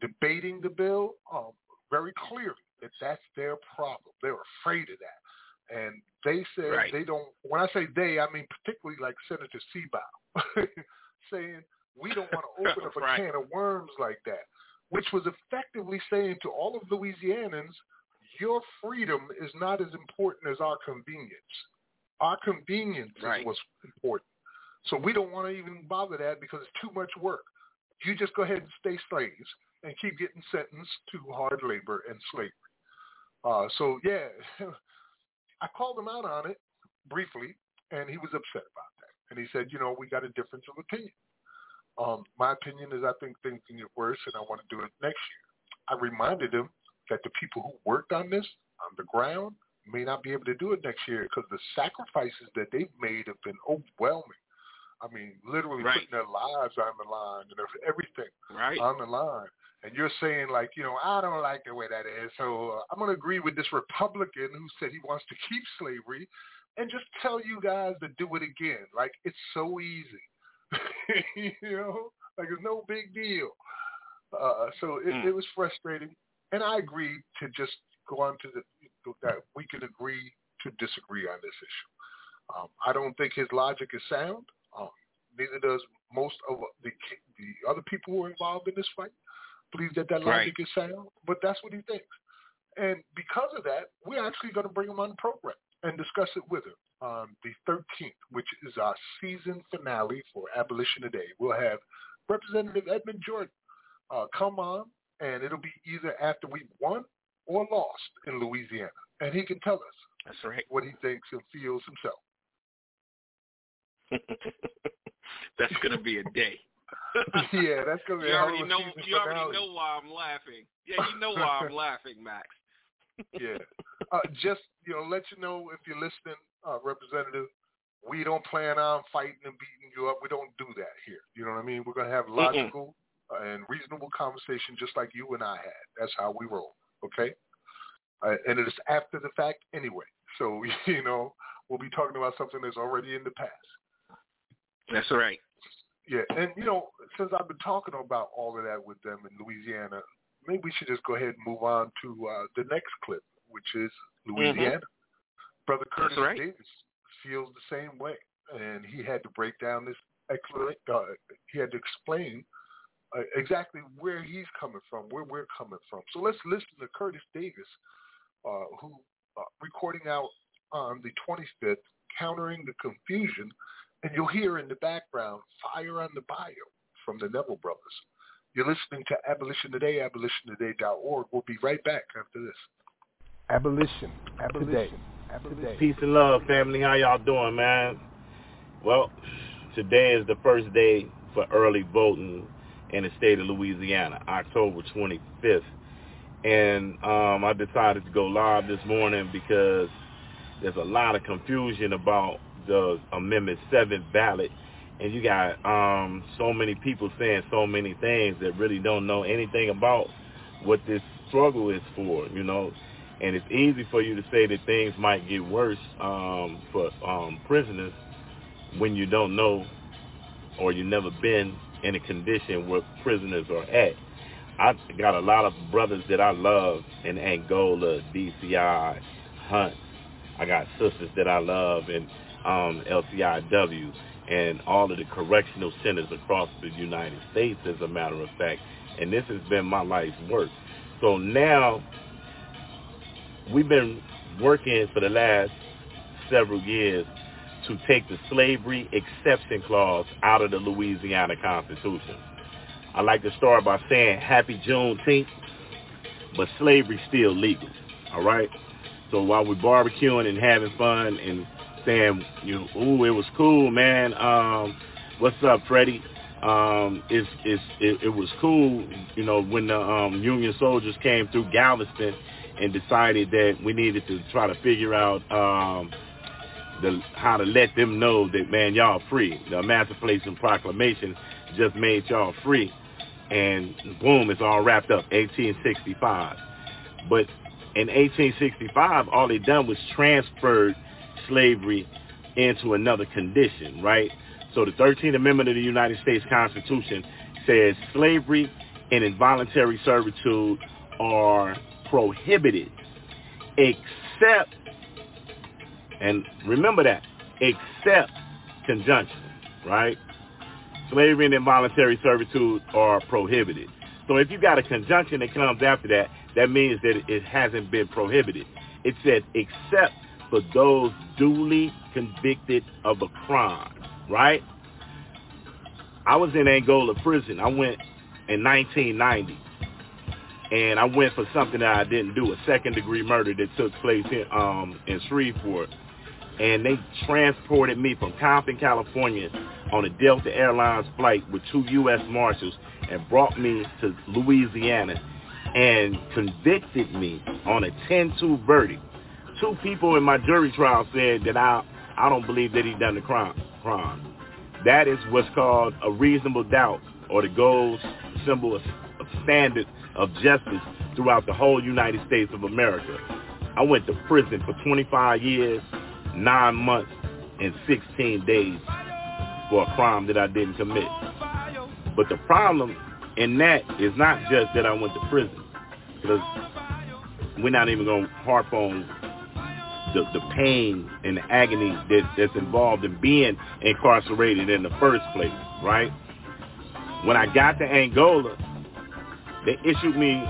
[0.00, 1.52] debating the bill um,
[1.90, 4.12] very clearly that that's their problem.
[4.22, 5.76] They're afraid of that.
[5.76, 6.92] And they said Right.
[6.92, 10.66] they don't, when I say they, I mean particularly like Senator Seabow,
[11.32, 11.62] saying
[12.00, 13.16] we don't want to open up a Right.
[13.16, 14.46] can of worms like that,
[14.88, 17.74] which was effectively saying to all of Louisianans,
[18.40, 21.32] your freedom is not as important as our convenience.
[22.20, 23.40] Our convenience Right.
[23.40, 24.28] is what's important.
[24.84, 27.44] So we don't want to even bother that because it's too much work.
[28.04, 32.20] You just go ahead and stay slaves and keep getting sentenced to hard labor and
[32.30, 32.52] slavery.
[33.44, 34.28] Uh, so yeah,
[35.60, 36.60] I called him out on it
[37.08, 37.56] briefly,
[37.90, 39.14] and he was upset about that.
[39.30, 41.12] And he said, you know, we got a difference of opinion.
[41.98, 44.82] Um, my opinion is I think things can get worse, and I want to do
[44.82, 45.44] it next year.
[45.88, 46.70] I reminded him
[47.10, 48.46] that the people who worked on this
[48.80, 49.54] on the ground
[49.90, 53.26] may not be able to do it next year because the sacrifices that they've made
[53.26, 54.38] have been overwhelming.
[55.00, 55.94] I mean, literally Right.
[55.94, 58.78] putting their lives on the line and everything Right.
[58.78, 59.48] on the line.
[59.84, 62.82] And you're saying like, you know, I don't like the way that is, so uh,
[62.90, 66.28] I'm going to agree with this Republican who said he wants to keep slavery,
[66.76, 68.86] and just tell you guys to do it again.
[68.94, 70.22] Like it's so easy,
[71.36, 73.50] you know, like it's no big deal.
[74.38, 75.24] Uh, so it, Mm.
[75.26, 76.14] it was frustrating,
[76.52, 77.72] and I agreed to just
[78.08, 78.62] go on to the
[79.22, 80.32] that we can agree
[80.62, 82.58] to disagree on this issue.
[82.58, 84.44] Um, I don't think his logic is sound.
[84.78, 84.90] Um,
[85.38, 85.80] neither does
[86.12, 86.90] most of the
[87.38, 89.12] the other people who are involved in this fight
[89.72, 90.46] believe that that Right.
[90.46, 92.06] logic is sound, but that's what he thinks.
[92.76, 96.28] And because of that, we're actually going to bring him on the program and discuss
[96.36, 101.26] it with him on the 13th, which is our season finale for Abolition Today.
[101.38, 101.78] We'll have
[102.28, 103.52] Representative Edmond Jordan
[104.10, 104.86] uh, come on,
[105.20, 107.04] and it'll be either after we've won
[107.46, 108.90] or lost in Louisiana,
[109.20, 109.96] and he can tell us
[110.26, 110.64] That's right.
[110.68, 112.20] what he thinks and feels himself.
[115.58, 116.54] That's going to be a day.
[117.52, 118.78] yeah, that's going to be You a already know.
[119.04, 120.64] You already know why I'm laughing.
[120.86, 122.46] Yeah, you know why I'm laughing, Max.
[123.32, 123.58] yeah.
[124.12, 127.46] Uh, just you know, let you know if you're listening, uh, Representative.
[128.08, 130.18] We don't plan on fighting and beating you up.
[130.22, 131.18] We don't do that here.
[131.34, 131.82] You know what I mean?
[131.84, 133.07] We're gonna have logical uh,
[133.42, 135.84] and reasonable conversation, just like you and I had.
[135.98, 136.74] That's how we roll.
[137.04, 137.34] Okay.
[138.26, 140.04] Uh, and it is after the fact anyway.
[140.38, 141.34] So you know,
[141.68, 143.52] we'll be talking about something that's already in the past.
[144.92, 145.38] That's right.
[146.08, 149.44] Yeah, and you know, since I've been talking about all of that with them in
[149.44, 150.00] Louisiana,
[150.46, 153.66] maybe we should just go ahead and move on to uh, the next clip, which
[153.74, 153.90] is
[154.26, 154.76] Louisiana.
[154.76, 155.66] Mm-hmm.
[155.66, 156.38] Brother Curtis right.
[156.38, 156.66] Davis
[157.22, 158.14] feels the same way,
[158.58, 159.96] and he had to break down this.
[160.30, 161.00] Uh,
[161.52, 162.44] he had to explain
[163.16, 166.00] uh, exactly where he's coming from, where we're coming from.
[166.12, 167.68] So let's listen to Curtis Davis,
[168.44, 168.94] uh, who
[169.36, 170.28] uh, recording out
[170.72, 171.76] on the 25th,
[172.18, 173.50] countering the confusion
[174.02, 176.54] and you'll hear in the background Fire on the Bayou
[177.04, 177.80] from the Neville Brothers.
[178.54, 181.26] You're listening to Abolition Today, abolitiontoday.org.
[181.30, 182.54] We'll be right back after this.
[183.50, 185.00] Abolition, abolition,
[185.32, 185.76] abolition.
[185.78, 186.80] Peace and love, family.
[186.80, 187.98] How y'all doing, man?
[188.84, 189.10] Well,
[189.74, 192.46] today is the first day for early voting
[192.90, 195.62] in the state of Louisiana, October 25th.
[196.44, 199.88] And um, I decided to go live this morning because
[200.62, 204.50] there's a lot of confusion about the Amendment 7 ballot.
[205.00, 209.22] And you got um, so many people saying so many things that really don't know
[209.22, 210.06] anything about
[210.64, 212.72] what this struggle is for, you know.
[213.20, 217.40] And it's easy for you to say that things might get worse um, for um,
[217.46, 217.92] prisoners
[218.78, 219.64] when you don't know
[220.60, 223.94] or you've never been in a condition where prisoners are at.
[224.58, 229.00] I got a lot of brothers that I love in Angola, DCI,
[229.48, 229.74] Hunt.
[230.38, 232.04] I got sisters that I love in
[232.44, 233.92] um, LCIW
[234.30, 238.60] and all of the correctional centers across the United States, as a matter of fact.
[239.00, 240.50] And this has been my life's work.
[241.00, 241.82] So now
[243.52, 244.02] we've been
[244.40, 245.52] working for the last
[246.30, 247.06] several years
[247.68, 252.16] to take the slavery exception clause out of the Louisiana Constitution.
[252.94, 255.26] I like to start by saying happy Juneteenth,
[256.36, 257.68] but slavery's still legal,
[258.12, 258.48] all right?
[259.10, 261.46] So while we're barbecuing and having fun and
[261.86, 264.14] saying, you know, ooh, it was cool, man.
[264.14, 264.76] Um,
[265.18, 266.02] what's up, Freddie?
[266.42, 271.28] Um, it's, it's, it, it was cool, you know, when the um, Union soldiers came
[271.28, 272.14] through Galveston
[272.60, 275.90] and decided that we needed to try to figure out um,
[276.82, 279.40] the, how to let them know that, man, y'all free.
[279.50, 281.16] The Emancipation Proclamation
[281.56, 282.72] just made y'all free.
[283.30, 286.36] And boom, it's all wrapped up, 1865.
[287.08, 287.26] But
[287.74, 290.74] in 1865, all they done was transferred
[291.28, 291.86] slavery
[292.36, 294.10] into another condition, right?
[294.54, 297.04] So the 13th Amendment of the United States Constitution
[297.46, 298.50] says slavery
[298.90, 300.58] and involuntary servitude
[300.98, 301.56] are
[301.90, 302.70] prohibited
[303.58, 304.54] except,
[306.00, 307.02] and remember that,
[307.40, 308.12] except
[308.66, 309.18] conjunction,
[309.66, 309.98] right?
[310.90, 313.68] Slavery and involuntary servitude are prohibited.
[314.06, 317.70] So if you got a conjunction that comes after that, that means that it hasn't
[317.70, 318.46] been prohibited.
[318.84, 319.94] It said except
[320.30, 323.74] for those duly convicted of a crime,
[324.08, 324.42] right?
[326.06, 327.38] I was in Angola prison.
[327.38, 327.80] I went
[328.28, 329.38] in 1990.
[330.50, 333.72] And I went for something that I didn't do, a second degree murder that took
[333.82, 335.68] place in, um, in Shreveport.
[336.40, 339.28] And they transported me from Compton, California
[339.72, 342.00] on a Delta Airlines flight with two U.S.
[342.08, 342.54] Marshals
[342.90, 344.94] and brought me to Louisiana
[345.54, 348.82] and convicted me on a 10-2 verdict
[349.40, 351.62] two people in my jury trial said that I
[351.96, 353.40] I don't believe that he done the crime.
[353.62, 354.14] Crime.
[354.64, 356.80] That is what's called a reasonable doubt,
[357.10, 357.80] or the gold
[358.26, 358.62] symbol of,
[359.24, 359.66] standard
[359.96, 360.60] of justice
[360.94, 362.98] throughout the whole United States of America.
[363.56, 365.62] I went to prison for 25 years,
[366.22, 366.90] nine months,
[367.40, 368.58] and 16 days
[369.50, 370.88] for a crime that I didn't commit.
[371.96, 372.76] But the problem
[373.16, 375.44] in that is not just that I went to prison,
[376.00, 376.20] because
[377.38, 378.86] we're not even going to harp on
[379.94, 385.04] the, the pain and the agony that, that's involved in being incarcerated in the first
[385.14, 385.90] place, right?
[387.04, 388.36] When I got to Angola,
[389.46, 390.22] they issued me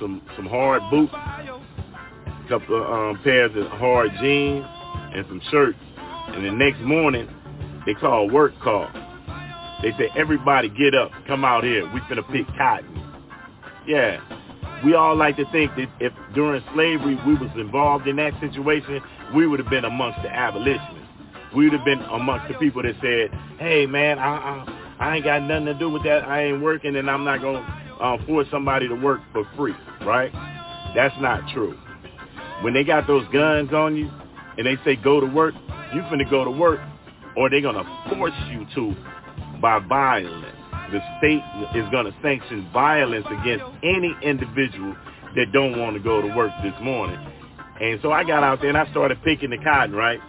[0.00, 4.64] some some hard boots, a couple of um, pairs of hard jeans,
[5.14, 5.78] and some shirts.
[6.28, 7.28] And the next morning,
[7.86, 8.88] they called work call.
[9.82, 11.84] They said, everybody get up, come out here.
[11.92, 13.02] We finna pick cotton.
[13.86, 14.20] Yeah,
[14.84, 19.00] we all like to think that if during slavery we was involved in that situation,
[19.34, 21.00] we would have been amongst the abolitionists.
[21.54, 25.24] We would have been amongst the people that said, hey, man, I, I, I ain't
[25.24, 26.24] got nothing to do with that.
[26.28, 29.74] I ain't working and I'm not going to uh, force somebody to work for free,
[30.02, 30.32] right?
[30.94, 31.78] That's not true.
[32.62, 34.10] when they got those guns on you
[34.56, 35.54] and they say go to work,
[35.94, 36.80] you finna go to work
[37.36, 38.94] or they're to force you to
[39.60, 40.56] by violence.
[40.92, 41.42] The state
[41.74, 44.94] is to sanction violence against any individual
[45.34, 47.18] that don't want to go to work this morning.
[47.80, 50.20] And so I got out there and I started picking the cotton, right?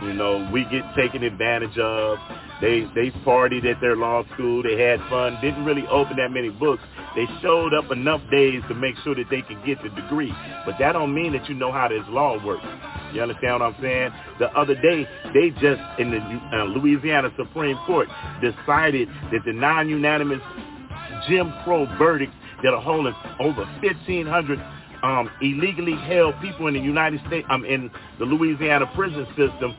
[0.01, 2.17] You know, we get taken advantage of.
[2.59, 4.63] They they partied at their law school.
[4.63, 5.37] They had fun.
[5.41, 6.83] Didn't really open that many books.
[7.15, 10.33] They showed up enough days to make sure that they could get the degree.
[10.65, 12.65] But that don't mean that you know how this law works.
[13.13, 14.11] You understand what I'm saying?
[14.39, 18.09] The other day, they just in the uh, Louisiana Supreme Court
[18.41, 20.41] decided that the non-unanimous
[21.29, 22.33] Jim Crow verdict
[22.63, 24.59] that are holding over 1,500
[25.03, 29.75] um, illegally held people in the United States, um, in the Louisiana prison system,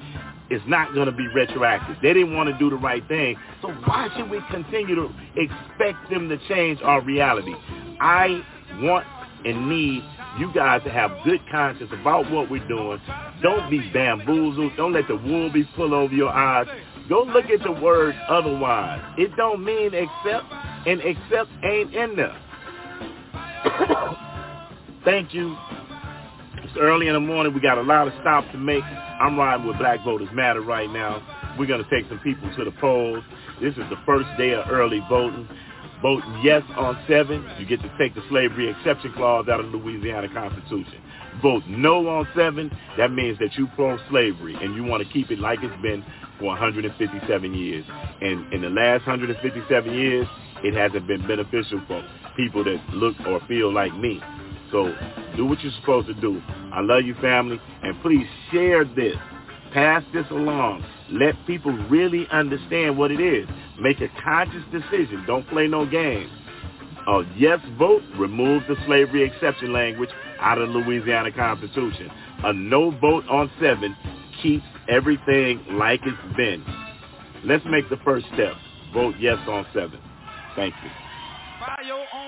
[0.51, 1.97] is not going to be retroactive.
[2.03, 3.37] They didn't want to do the right thing.
[3.63, 7.55] So why should we continue to expect them to change our reality?
[8.01, 8.43] I
[8.81, 9.07] want
[9.47, 10.03] and need
[10.39, 13.01] you guys to have good conscience about what we're doing.
[13.43, 14.73] Don't be bamboozled.
[14.77, 16.67] Don't let the wool be pulled over your eyes.
[17.09, 19.03] Go look at the word otherwise.
[19.19, 20.47] It don't mean except,
[20.87, 22.37] and except ain't in there.
[25.05, 25.57] Thank you.
[26.63, 27.55] It's early in the morning.
[27.55, 28.85] We got a lot of stops to make.
[28.85, 31.23] I'm riding with Black Voters Matter right now.
[31.59, 33.25] We're going to take some people to the polls.
[33.61, 35.49] This is the first day of early voting.
[36.03, 37.47] Vote yes on 7.
[37.59, 41.01] You get to take the slavery exception clause out of the Louisiana Constitution.
[41.41, 42.71] Vote no on 7.
[42.99, 46.05] That means that you pro-slavery and you want to keep it like it's been
[46.39, 47.85] for 157 years.
[48.21, 50.27] And in the last 157 years,
[50.63, 52.05] it hasn't been beneficial for
[52.37, 54.21] people that look or feel like me.
[54.71, 54.95] So
[55.37, 56.41] do what you're supposed to do.
[56.73, 59.17] I love you, family, and please share this.
[59.73, 60.85] Pass this along.
[61.11, 63.49] Let people really understand what it is.
[63.81, 65.25] Make a conscious decision.
[65.27, 66.31] Don't play no games.
[67.07, 70.11] A yes vote removes the slavery exception language
[70.41, 72.11] out of the Louisiana Constitution.
[72.45, 73.97] A no vote on seven
[74.43, 76.65] keeps everything like it's been.
[77.45, 78.55] Let's make the first step.
[78.95, 79.99] Vote yes on seven.
[80.57, 80.91] Thank you.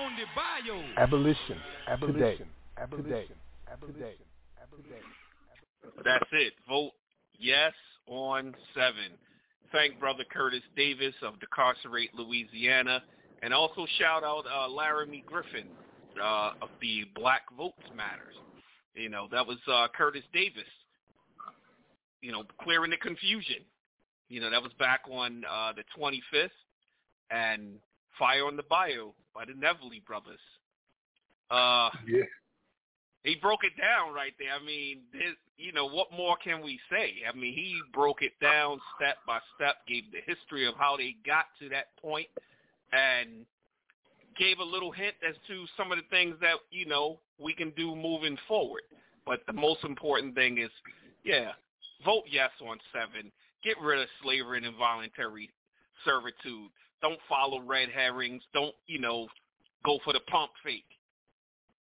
[0.07, 1.03] Bio on the bio.
[1.03, 1.57] Abolition.
[1.87, 2.47] Abolition.
[2.77, 3.35] Abolition.
[3.71, 4.05] Abolition.
[4.61, 5.03] Abolition.
[6.03, 6.53] That's it.
[6.69, 6.91] Vote
[7.37, 7.73] yes
[8.07, 9.17] on seven.
[9.71, 13.03] Thank Brother Curtis Davis of Decarcerate, Louisiana.
[13.43, 15.67] And also shout out uh, Laramie Griffin
[16.21, 18.35] uh, of the Black Votes Matters.
[18.95, 20.63] You know, that was uh, Curtis Davis.
[22.21, 23.57] You know, clearing the confusion.
[24.29, 26.49] You know, that was back on uh, the 25th,
[27.31, 27.75] and
[28.17, 30.39] Fire on the Bayou by the Neville brothers.
[31.49, 32.23] Uh, yeah.
[33.23, 34.53] He broke it down right there.
[34.53, 37.15] I mean, this, you know, what more can we say?
[37.27, 41.15] I mean, he broke it down step by step, gave the history of how they
[41.25, 42.27] got to that point,
[42.93, 43.45] and
[44.39, 47.71] gave a little hint as to some of the things that, you know, we can
[47.71, 48.83] do moving forward.
[49.25, 50.69] But the most important thing is,
[51.23, 51.51] yeah,
[52.05, 53.31] vote yes on seven.
[53.63, 55.49] Get rid of slavery and involuntary
[56.05, 56.71] servitude.
[57.01, 58.41] Don't follow red herrings.
[58.53, 59.27] Don't, you know,
[59.85, 60.83] go for the pump fake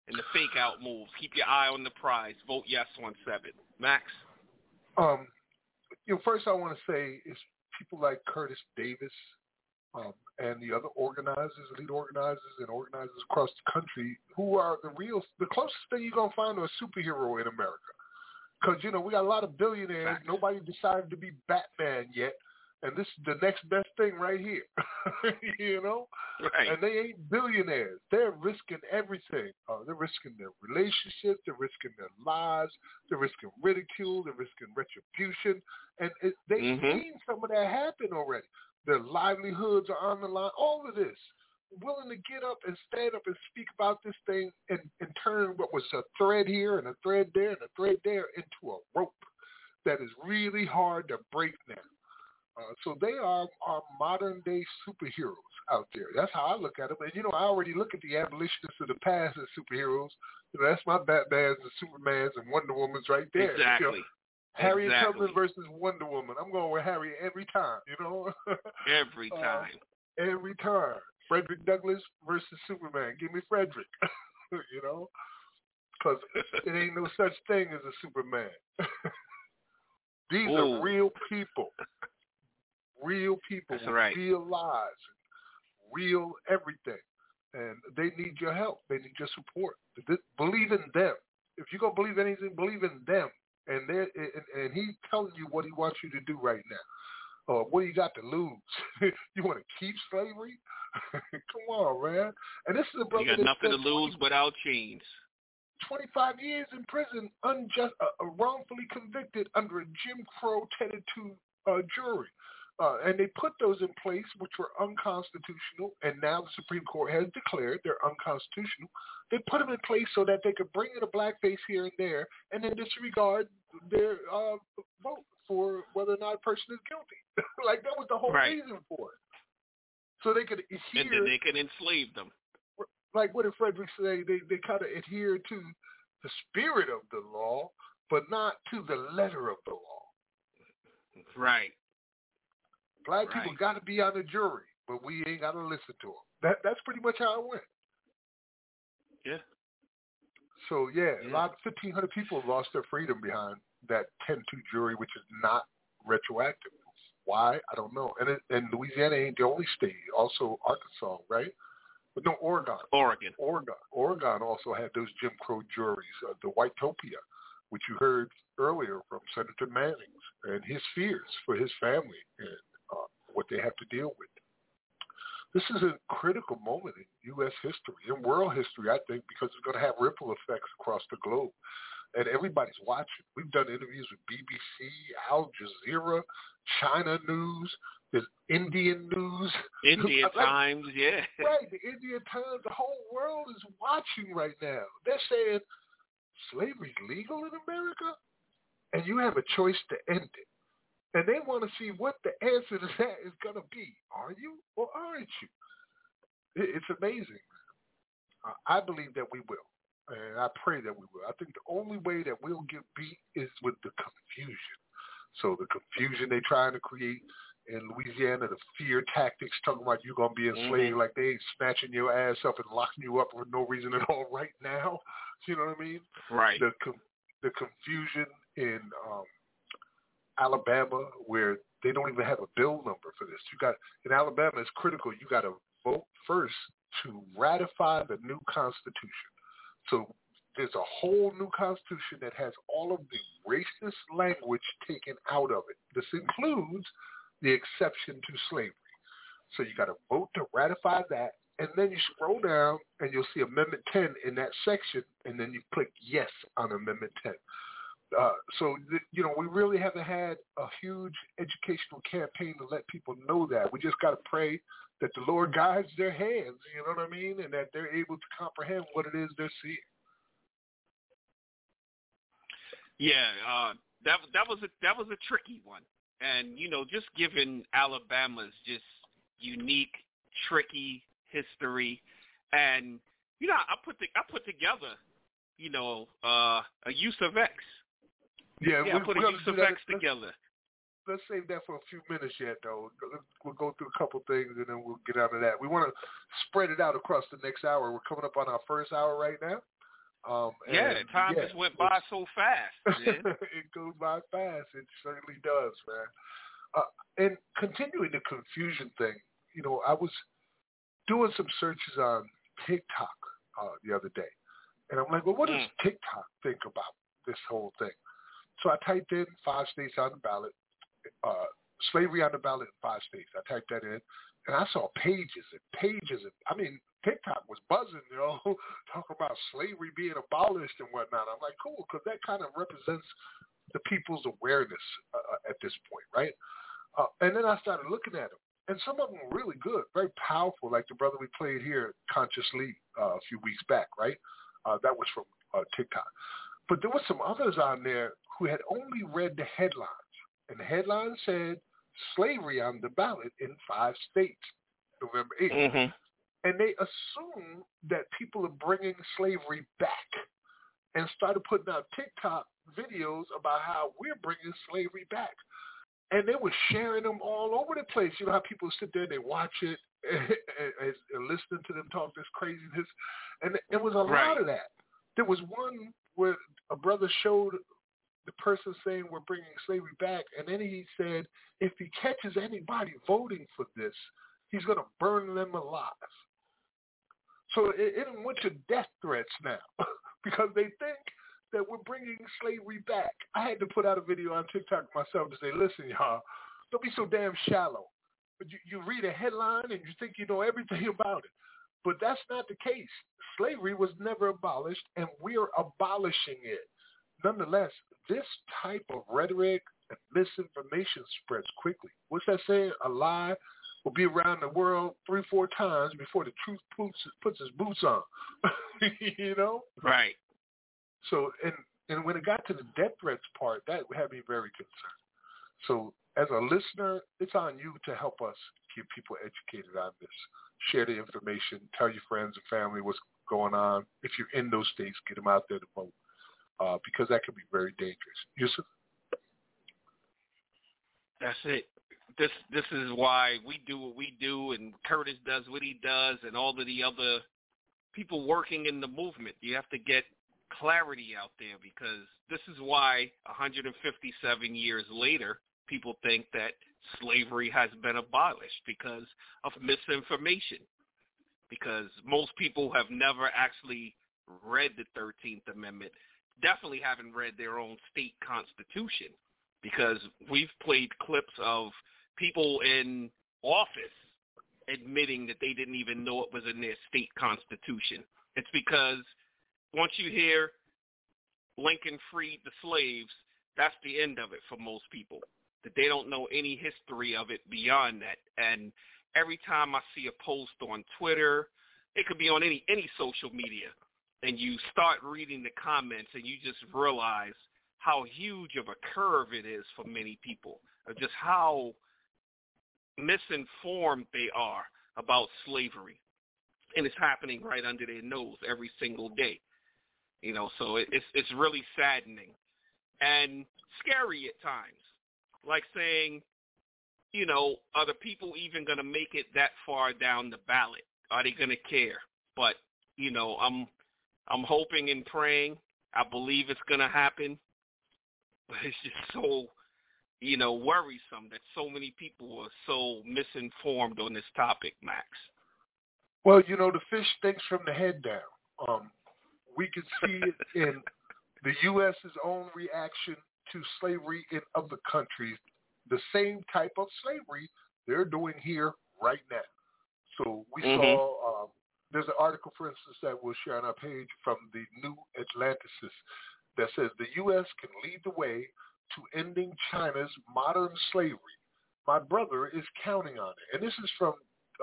[0.07, 1.11] and the fake out moves.
[1.19, 2.35] Keep your eye on the prize.
[2.47, 3.51] Vote yes on seven.
[3.79, 4.03] Max?
[4.97, 5.27] Um,
[6.05, 7.37] you know, first I want to say is
[7.77, 9.11] people like Curtis Davis
[9.95, 14.89] um, and the other organizers, lead organizers and organizers across the country who are the
[14.97, 17.91] real, the closest thing you're going to find to a superhero in America.
[18.61, 20.19] Because, you know, we got a lot of billionaires.
[20.27, 22.33] Nobody decided to be Batman yet
[22.83, 24.63] and this is the next best thing right here.
[25.59, 26.07] you know?
[26.41, 26.69] Right.
[26.69, 27.99] And they ain't billionaires.
[28.09, 29.51] They're risking everything.
[29.69, 31.41] Uh, they're risking their relationships.
[31.45, 32.71] They're risking their lives.
[33.09, 34.23] They're risking ridicule.
[34.23, 35.61] They're risking retribution.
[35.99, 36.99] And it, they've mm-hmm.
[36.99, 38.47] seen some of that happen already.
[38.87, 40.51] Their livelihoods are on the line.
[40.57, 41.17] All of this.
[41.83, 45.53] Willing to get up and stand up and speak about this thing and, and turn
[45.55, 48.77] what was a thread here and a thread there and a thread there into a
[48.93, 49.13] rope
[49.85, 51.75] that is really hard to break now.
[52.57, 55.33] Uh, so they are our modern day superheroes
[55.71, 56.07] out there.
[56.15, 56.97] That's how I look at them.
[57.01, 60.09] And you know, I already look at the abolitionists of the past as superheroes.
[60.53, 63.51] You know, that's my Batman's and Superman's and Wonder Woman's right there.
[63.51, 63.85] Exactly.
[63.85, 64.03] You know,
[64.53, 65.27] Harriet exactly.
[65.27, 66.35] Tubman versus Wonder Woman.
[66.41, 67.79] I'm going with Harriet every time.
[67.87, 68.33] You know.
[68.87, 69.69] every uh, time.
[70.19, 70.99] Uh, every time.
[71.27, 73.15] Frederick Douglass versus Superman.
[73.17, 73.87] Give me Frederick.
[74.51, 75.09] you know,
[75.97, 76.19] because
[76.65, 78.49] it ain't no such thing as a Superman.
[80.29, 80.55] These Ooh.
[80.57, 81.71] are real people
[83.01, 84.15] real people That's with right.
[84.15, 85.01] real lives,
[85.93, 87.01] real everything,
[87.53, 88.81] and they need your help.
[88.89, 89.75] They need your support.
[90.37, 91.13] Believe in them.
[91.57, 93.29] If you're gonna believe anything, believe in them.
[93.67, 97.53] And they and, and he's telling you what he wants you to do right now.
[97.53, 98.51] Uh, what do you got to lose?
[99.35, 100.59] you want to keep slavery?
[101.11, 102.31] Come on, man.
[102.67, 103.25] And this is a brother.
[103.25, 105.01] You got nothing to lose 20, without chains.
[105.87, 111.31] 25 years in prison, unjust, uh, wrongfully convicted under a Jim Crow tethered to
[111.71, 112.27] uh, jury.
[112.81, 117.11] Uh, and they put those in place, which were unconstitutional, and now the Supreme Court
[117.11, 118.89] has declared they're unconstitutional.
[119.29, 121.93] They put them in place so that they could bring in a blackface here and
[121.99, 123.47] there, and then disregard
[123.91, 124.57] their uh,
[125.03, 127.21] vote for whether or not a person is guilty.
[127.67, 128.49] like that was the whole right.
[128.49, 129.21] reason for it.
[130.23, 131.03] So they could adhere.
[131.03, 132.31] And then they could enslave them.
[133.13, 134.23] Like what did Frederick say?
[134.23, 135.61] They they kind of adhere to
[136.23, 137.69] the spirit of the law,
[138.09, 140.01] but not to the letter of the law.
[141.35, 141.73] Right.
[143.05, 143.43] Black right.
[143.43, 146.25] people got to be on the jury, but we ain't got to listen to them.
[146.43, 147.63] That that's pretty much how it went.
[149.25, 149.37] Yeah.
[150.69, 151.29] So yeah, yeah.
[151.29, 153.57] a lot, of fifteen hundred people lost their freedom behind
[153.89, 155.63] that ten-two jury, which is not
[156.05, 156.71] retroactive.
[157.25, 157.55] Why?
[157.55, 158.13] I don't know.
[158.19, 159.95] And it, and Louisiana ain't the only state.
[160.17, 161.51] Also Arkansas, right?
[162.15, 162.75] But no, Oregon.
[162.91, 163.31] Oregon.
[163.37, 163.75] Oregon.
[163.91, 167.21] Oregon also had those Jim Crow juries, uh, the Whitetopia,
[167.69, 172.49] which you heard earlier from Senator Mannings and his fears for his family and
[173.33, 174.29] what they have to deal with.
[175.53, 177.05] This is a critical moment in
[177.35, 177.51] U.S.
[177.61, 181.17] history, in world history, I think, because it's going to have ripple effects across the
[181.21, 181.51] globe.
[182.15, 183.23] And everybody's watching.
[183.35, 184.87] We've done interviews with BBC,
[185.29, 186.21] Al Jazeera,
[186.79, 187.71] China News,
[188.11, 189.51] there's Indian News.
[189.85, 191.21] Indian like, Times, yeah.
[191.39, 192.61] Right, the Indian Times.
[192.63, 194.83] The whole world is watching right now.
[195.05, 195.59] They're saying
[196.51, 198.15] slavery's legal in America,
[198.93, 200.47] and you have a choice to end it.
[201.13, 203.93] And they want to see what the answer to that is going to be.
[204.15, 205.49] Are you or aren't you?
[206.55, 207.41] It's amazing.
[208.67, 209.67] I believe that we will.
[210.09, 211.27] And I pray that we will.
[211.27, 214.77] I think the only way that we'll get beat is with the confusion.
[215.41, 217.21] So the confusion they're trying to create
[217.67, 220.99] in Louisiana, the fear tactics, talking about you're going to be enslaved mm-hmm.
[220.99, 224.25] like they snatching your ass up and locking you up for no reason at all
[224.31, 224.99] right now.
[225.47, 226.01] You know what I mean?
[226.29, 226.59] Right.
[226.59, 226.71] The
[227.41, 229.23] the confusion in um,
[230.41, 233.41] Alabama where they don't even have a bill number for this.
[233.51, 233.75] You got
[234.05, 235.11] in Alabama it's critical.
[235.13, 236.55] You got to vote first
[237.03, 239.29] to ratify the new constitution.
[239.89, 240.13] So
[240.57, 245.63] there's a whole new constitution that has all of the racist language taken out of
[245.69, 245.77] it.
[245.95, 246.85] This includes
[247.41, 248.73] the exception to slavery.
[249.55, 253.25] So you got to vote to ratify that, and then you scroll down and you'll
[253.33, 257.33] see Amendment 10 in that section, and then you click yes on Amendment 10.
[258.19, 262.85] Uh, so, th- you know, we really haven't had a huge educational campaign to let
[262.87, 263.71] people know that.
[263.71, 264.59] We just got to pray
[264.99, 268.17] that the Lord guides their hands, you know what I mean, and that they're able
[268.17, 269.77] to comprehend what it is they're seeing.
[272.99, 273.73] Yeah, uh,
[274.05, 275.81] that that was a that was a tricky one,
[276.21, 278.83] and you know, just given Alabama's just
[279.39, 279.93] unique,
[280.47, 281.99] tricky history,
[282.53, 282.99] and
[283.39, 284.93] you know, I put the, I put together,
[285.57, 287.53] you know, uh, a use of X.
[288.61, 290.31] Yeah, yeah I put a use of X together.
[291.07, 292.91] Let's save that for a few minutes yet, though.
[293.43, 295.59] We'll go through a couple things and then we'll get out of that.
[295.59, 295.93] We want to
[296.47, 297.91] spread it out across the next hour.
[297.91, 299.61] We're coming up on our first hour right now.
[300.29, 303.01] Um, yeah, time yeah, just went by so fast.
[303.07, 304.67] it goes by fast.
[304.75, 306.05] It certainly does, man.
[306.77, 309.15] Uh, and continuing the confusion thing,
[309.55, 310.11] you know, I was
[311.07, 312.29] doing some searches on
[312.67, 313.17] TikTok
[313.61, 314.29] uh, the other day,
[314.91, 315.83] and I'm like, well, what does mm.
[315.83, 316.93] TikTok think about
[317.25, 317.89] this whole thing?
[318.61, 320.53] So I typed in five states on the ballot,
[321.23, 321.49] uh,
[321.91, 323.29] slavery on the ballot in five states.
[323.35, 323.99] I typed that in,
[324.47, 326.21] and I saw pages and pages.
[326.21, 328.37] And, I mean, TikTok was buzzing, you know,
[328.93, 331.25] talking about slavery being abolished and whatnot.
[331.29, 333.05] I'm like, cool, because that kind of represents
[333.73, 336.33] the people's awareness uh, at this point, right?
[336.97, 339.83] Uh, and then I started looking at them, and some of them were really good,
[339.93, 344.17] very powerful, like the brother we played here, Consciously, uh, a few weeks back, right?
[344.65, 345.23] Uh, that was from
[345.55, 346.05] uh, TikTok.
[346.67, 349.89] But there were some others on there who had only read the headlines,
[350.49, 351.57] and the headline said
[352.15, 354.41] slavery on the ballot in five states,
[355.01, 355.51] November 8th.
[355.51, 355.91] Mm-hmm
[356.43, 359.89] and they assume that people are bringing slavery back
[360.95, 362.45] and started putting out TikTok
[362.77, 365.35] videos about how we're bringing slavery back.
[366.11, 368.11] And they were sharing them all over the place.
[368.19, 369.79] You know how people sit there and they watch it
[370.11, 370.27] and,
[370.81, 372.87] and, and listening to them talk this craziness.
[373.43, 374.27] And it was a right.
[374.27, 374.71] lot of that.
[375.15, 376.35] There was one where
[376.69, 377.55] a brother showed
[378.25, 381.25] the person saying we're bringing slavery back, and then he said
[381.59, 383.93] if he catches anybody voting for this,
[384.51, 385.91] he's going to burn them alive.
[387.55, 389.59] So it, it went to death threats now
[390.23, 391.01] because they think
[391.53, 393.13] that we're bringing slavery back.
[393.35, 396.21] I had to put out a video on TikTok myself to say, listen, y'all,
[396.71, 397.85] don't be so damn shallow.
[398.47, 401.31] You, you read a headline and you think you know everything about it.
[401.83, 402.87] But that's not the case.
[403.37, 406.69] Slavery was never abolished, and we're abolishing it.
[407.23, 407.71] Nonetheless,
[408.09, 408.25] this
[408.61, 411.89] type of rhetoric and misinformation spreads quickly.
[412.09, 412.71] What's that saying?
[412.85, 413.35] A lie
[413.83, 417.83] will be around the world three, four times before the truth puts, puts his boots
[417.83, 418.01] on.
[419.17, 419.61] you know?
[419.83, 420.15] Right.
[421.09, 421.53] So, and
[421.89, 425.01] and when it got to the death threats part, that had me very concerned.
[425.67, 428.35] So, as a listener, it's on you to help us
[428.73, 430.09] keep people educated on this.
[430.71, 431.59] Share the information.
[431.77, 432.99] Tell your friends and family what's
[433.29, 433.85] going on.
[434.03, 435.91] If you're in those states, get them out there to vote
[436.61, 437.97] uh, because that can be very dangerous.
[438.37, 438.65] Yusuf?
[441.19, 441.67] That's it
[442.17, 446.17] this this is why we do what we do, and Curtis does what he does,
[446.23, 447.19] and all of the other
[447.93, 449.35] people working in the movement.
[449.41, 450.03] You have to get
[450.59, 456.53] clarity out there because this is why 157 years later, people think that
[457.01, 459.05] slavery has been abolished because
[459.43, 460.59] of misinformation.
[461.49, 463.93] Because most people have never actually
[464.45, 465.91] read the 13th Amendment,
[466.41, 469.07] definitely haven't read their own state constitution
[469.61, 469.97] because
[470.29, 471.71] we've played clips of
[472.17, 473.09] people in
[473.43, 473.97] office
[474.71, 478.03] admitting that they didn't even know it was in their state constitution.
[478.35, 478.99] It's because
[479.73, 480.51] once you hear
[481.57, 483.11] Lincoln freed the slaves,
[483.57, 485.19] that's the end of it for most people.
[485.63, 488.17] That they don't know any history of it beyond that.
[488.37, 488.71] And
[489.15, 491.49] every time I see a post on Twitter,
[491.95, 493.67] it could be on any any social media,
[494.23, 497.33] and you start reading the comments and you just realize
[497.79, 501.73] how huge of a curve it is for many people, of just how
[502.97, 504.63] misinformed they are
[504.97, 505.99] about slavery.
[506.75, 509.39] And it's happening right under their nose every single day.
[510.21, 512.29] You know, so it's it's really saddening
[513.01, 513.45] and
[513.79, 514.77] scary at times.
[515.45, 516.21] Like saying,
[517.11, 520.85] you know, are the people even going to make it that far down the ballot?
[521.09, 521.97] Are they going to care?
[522.35, 522.55] But
[522.95, 523.67] you know, I'm
[524.31, 525.57] I'm hoping and praying.
[525.93, 527.37] I believe it's going to happen.
[528.49, 529.47] But it's just so
[530.21, 535.07] you know, worrisome that so many people are so misinformed on this topic, Max?
[536.23, 538.21] Well, you know, the fish stinks from the head down.
[538.67, 538.91] Um,
[539.57, 540.81] we can see it in
[541.43, 543.15] the U.S.'s own reaction
[543.51, 545.37] to slavery in other countries,
[545.89, 547.49] the same type of slavery
[547.87, 549.37] they're doing here right now.
[550.17, 550.81] So we mm-hmm.
[550.83, 551.47] saw um,
[551.91, 555.99] there's an article, for instance, that we'll share on our page from the New Atlanticist
[556.57, 557.45] that says the U.S.
[557.59, 558.47] can lead the way
[558.95, 561.37] to ending China's modern slavery.
[561.87, 564.13] My brother is counting on it, and this is from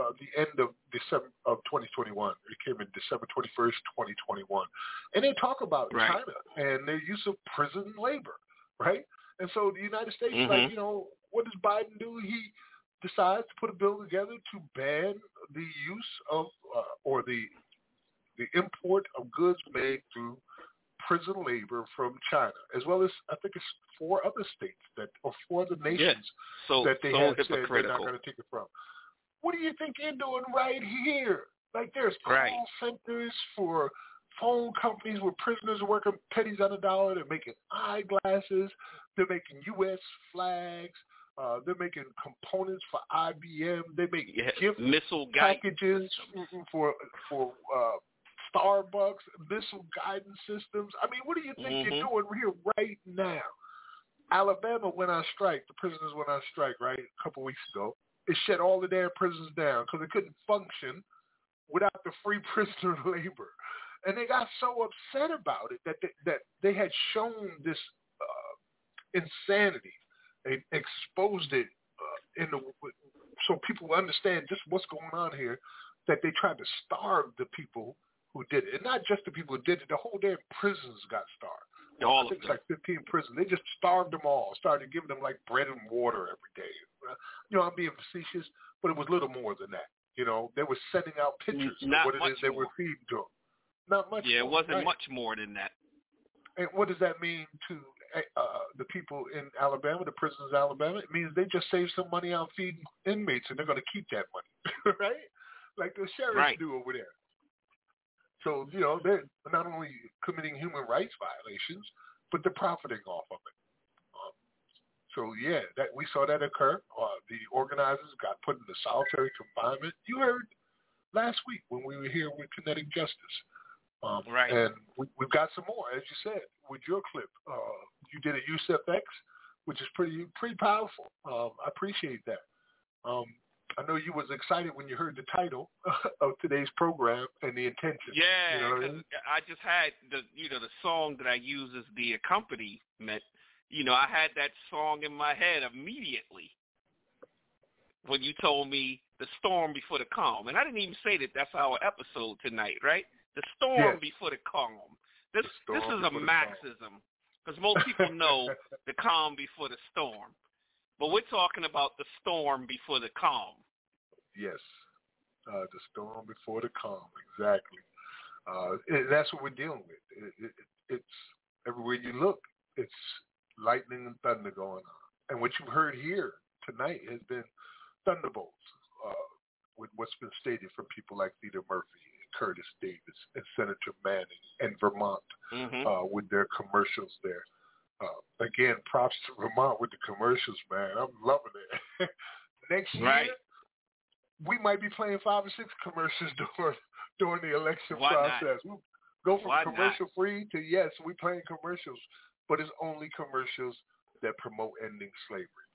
[0.00, 2.30] uh, the end of December of 2021.
[2.30, 4.66] It came in December 21st, 2021,
[5.14, 6.10] and they talk about right.
[6.10, 8.36] China and their use of prison labor,
[8.78, 9.04] right?
[9.40, 10.50] And so the United States, mm-hmm.
[10.50, 12.20] like you know, what does Biden do?
[12.22, 12.52] He
[13.02, 15.14] decides to put a bill together to ban
[15.54, 16.46] the use of
[16.76, 17.42] uh, or the
[18.38, 20.36] the import of goods made through
[21.06, 23.64] prison labor from China, as well as I think it's
[23.98, 26.12] four other states that or four other nations yeah.
[26.68, 28.66] so, that they so have said they're not going to take it from.
[29.40, 31.44] What do you think you're doing right here?
[31.74, 32.52] Like there's call right.
[32.80, 33.90] centers for
[34.40, 37.14] phone companies where prisoners are working pennies on a dollar.
[37.14, 38.70] They're making eyeglasses.
[39.16, 39.98] They're making U.S.
[40.32, 40.98] flags.
[41.40, 43.82] Uh, they're making components for IBM.
[43.96, 44.50] They make yeah.
[44.60, 46.10] gift missile packages
[46.70, 46.94] for
[47.28, 47.92] for uh,
[48.54, 50.92] Starbucks, missile guidance systems.
[51.02, 51.94] I mean, what do you think mm-hmm.
[51.94, 53.42] you're doing here right now?
[54.32, 55.64] Alabama went on strike.
[55.68, 57.96] The prisoners went on strike, right, a couple weeks ago.
[58.26, 61.02] It shut all the damn prisons down because it couldn't function
[61.70, 63.48] without the free prisoner labor.
[64.06, 67.78] And they got so upset about it that they, that they had shown this
[68.20, 69.92] uh, insanity
[70.44, 71.66] they exposed it
[71.98, 72.60] uh, in the
[73.46, 75.58] so people understand just what's going on here.
[76.06, 77.94] That they tried to starve the people
[78.32, 79.88] who did it, and not just the people who did it.
[79.90, 81.68] The whole damn prisons got starved.
[82.04, 83.36] All I think of it's like 15 prisons.
[83.36, 84.54] They just starved them all.
[84.58, 86.72] Started giving them like bread and water every day.
[87.50, 88.48] You know, I'm being facetious,
[88.82, 89.90] but it was little more than that.
[90.16, 92.64] You know, they were sending out pictures not of what it is they more.
[92.64, 93.30] were feeding to them.
[93.90, 94.24] Not much.
[94.26, 94.84] Yeah, more, it wasn't right?
[94.84, 95.72] much more than that.
[96.56, 97.74] And what does that mean to
[98.36, 102.08] uh, the people in Alabama, the prisoners in Alabama, it means they just saved some
[102.10, 105.28] money on feeding inmates, and they're going to keep that money, right?
[105.76, 106.58] Like the sheriffs right.
[106.58, 107.12] do over there.
[108.44, 109.90] So you know they're not only
[110.24, 111.84] committing human rights violations,
[112.30, 113.56] but they're profiting off of it.
[114.14, 114.34] Um,
[115.14, 116.80] so yeah, that we saw that occur.
[116.94, 119.94] Uh, the organizers got put into solitary confinement.
[120.06, 120.46] You heard
[121.14, 123.36] last week when we were here with Kinetic Justice.
[124.02, 124.52] Um, right.
[124.52, 127.28] And we, we've got some more, as you said, with your clip.
[127.46, 127.78] Uh,
[128.12, 129.02] you did a Yusuf X,
[129.64, 131.10] which is pretty pretty powerful.
[131.24, 132.44] Um, I appreciate that.
[133.04, 133.24] Um,
[133.76, 135.70] I know you was excited when you heard the title
[136.20, 138.12] of today's program and the intention.
[138.14, 139.04] Yeah, you know I, mean?
[139.28, 143.22] I just had the you know the song that I use as the accompaniment.
[143.70, 146.50] You know, I had that song in my head immediately
[148.06, 151.30] when you told me the storm before the calm, and I didn't even say that
[151.34, 153.04] that's our episode tonight, right?
[153.36, 154.00] The storm yes.
[154.00, 154.96] before the calm.
[155.34, 157.00] This this is a Marxism
[157.44, 158.48] because most people know
[158.86, 160.32] the calm before the storm,
[160.98, 163.54] but we're talking about the storm before the calm.
[164.36, 164.58] Yes,
[165.52, 167.78] uh, the storm before the calm, exactly.
[168.48, 170.00] Uh, and that's what we're dealing with.
[170.16, 170.52] It, it,
[170.88, 171.14] it's
[171.66, 172.40] everywhere you look,
[172.76, 172.92] it's
[173.62, 175.02] lightning and thunder going on.
[175.28, 176.32] And what you've heard here
[176.64, 177.44] tonight has been
[178.04, 178.56] thunderbolts
[179.06, 179.28] uh,
[179.76, 182.07] with what's been stated from people like Theda Murphy
[182.38, 184.26] Curtis Davis and Senator Manning
[184.60, 185.22] and Vermont
[185.52, 185.86] mm-hmm.
[185.86, 187.44] uh, with their commercials there.
[188.00, 190.90] Uh, again, props to Vermont with the commercials, man.
[190.98, 191.52] I'm loving
[192.00, 192.10] it.
[192.70, 193.26] Next year,
[194.46, 196.76] we might be playing five or six commercials during
[197.18, 198.60] during the election Why process.
[198.64, 198.76] Not?
[198.76, 198.78] We
[199.24, 200.14] go from Why commercial not?
[200.14, 201.98] free to yes, we playing commercials,
[202.48, 203.76] but it's only commercials
[204.22, 205.68] that promote ending slavery.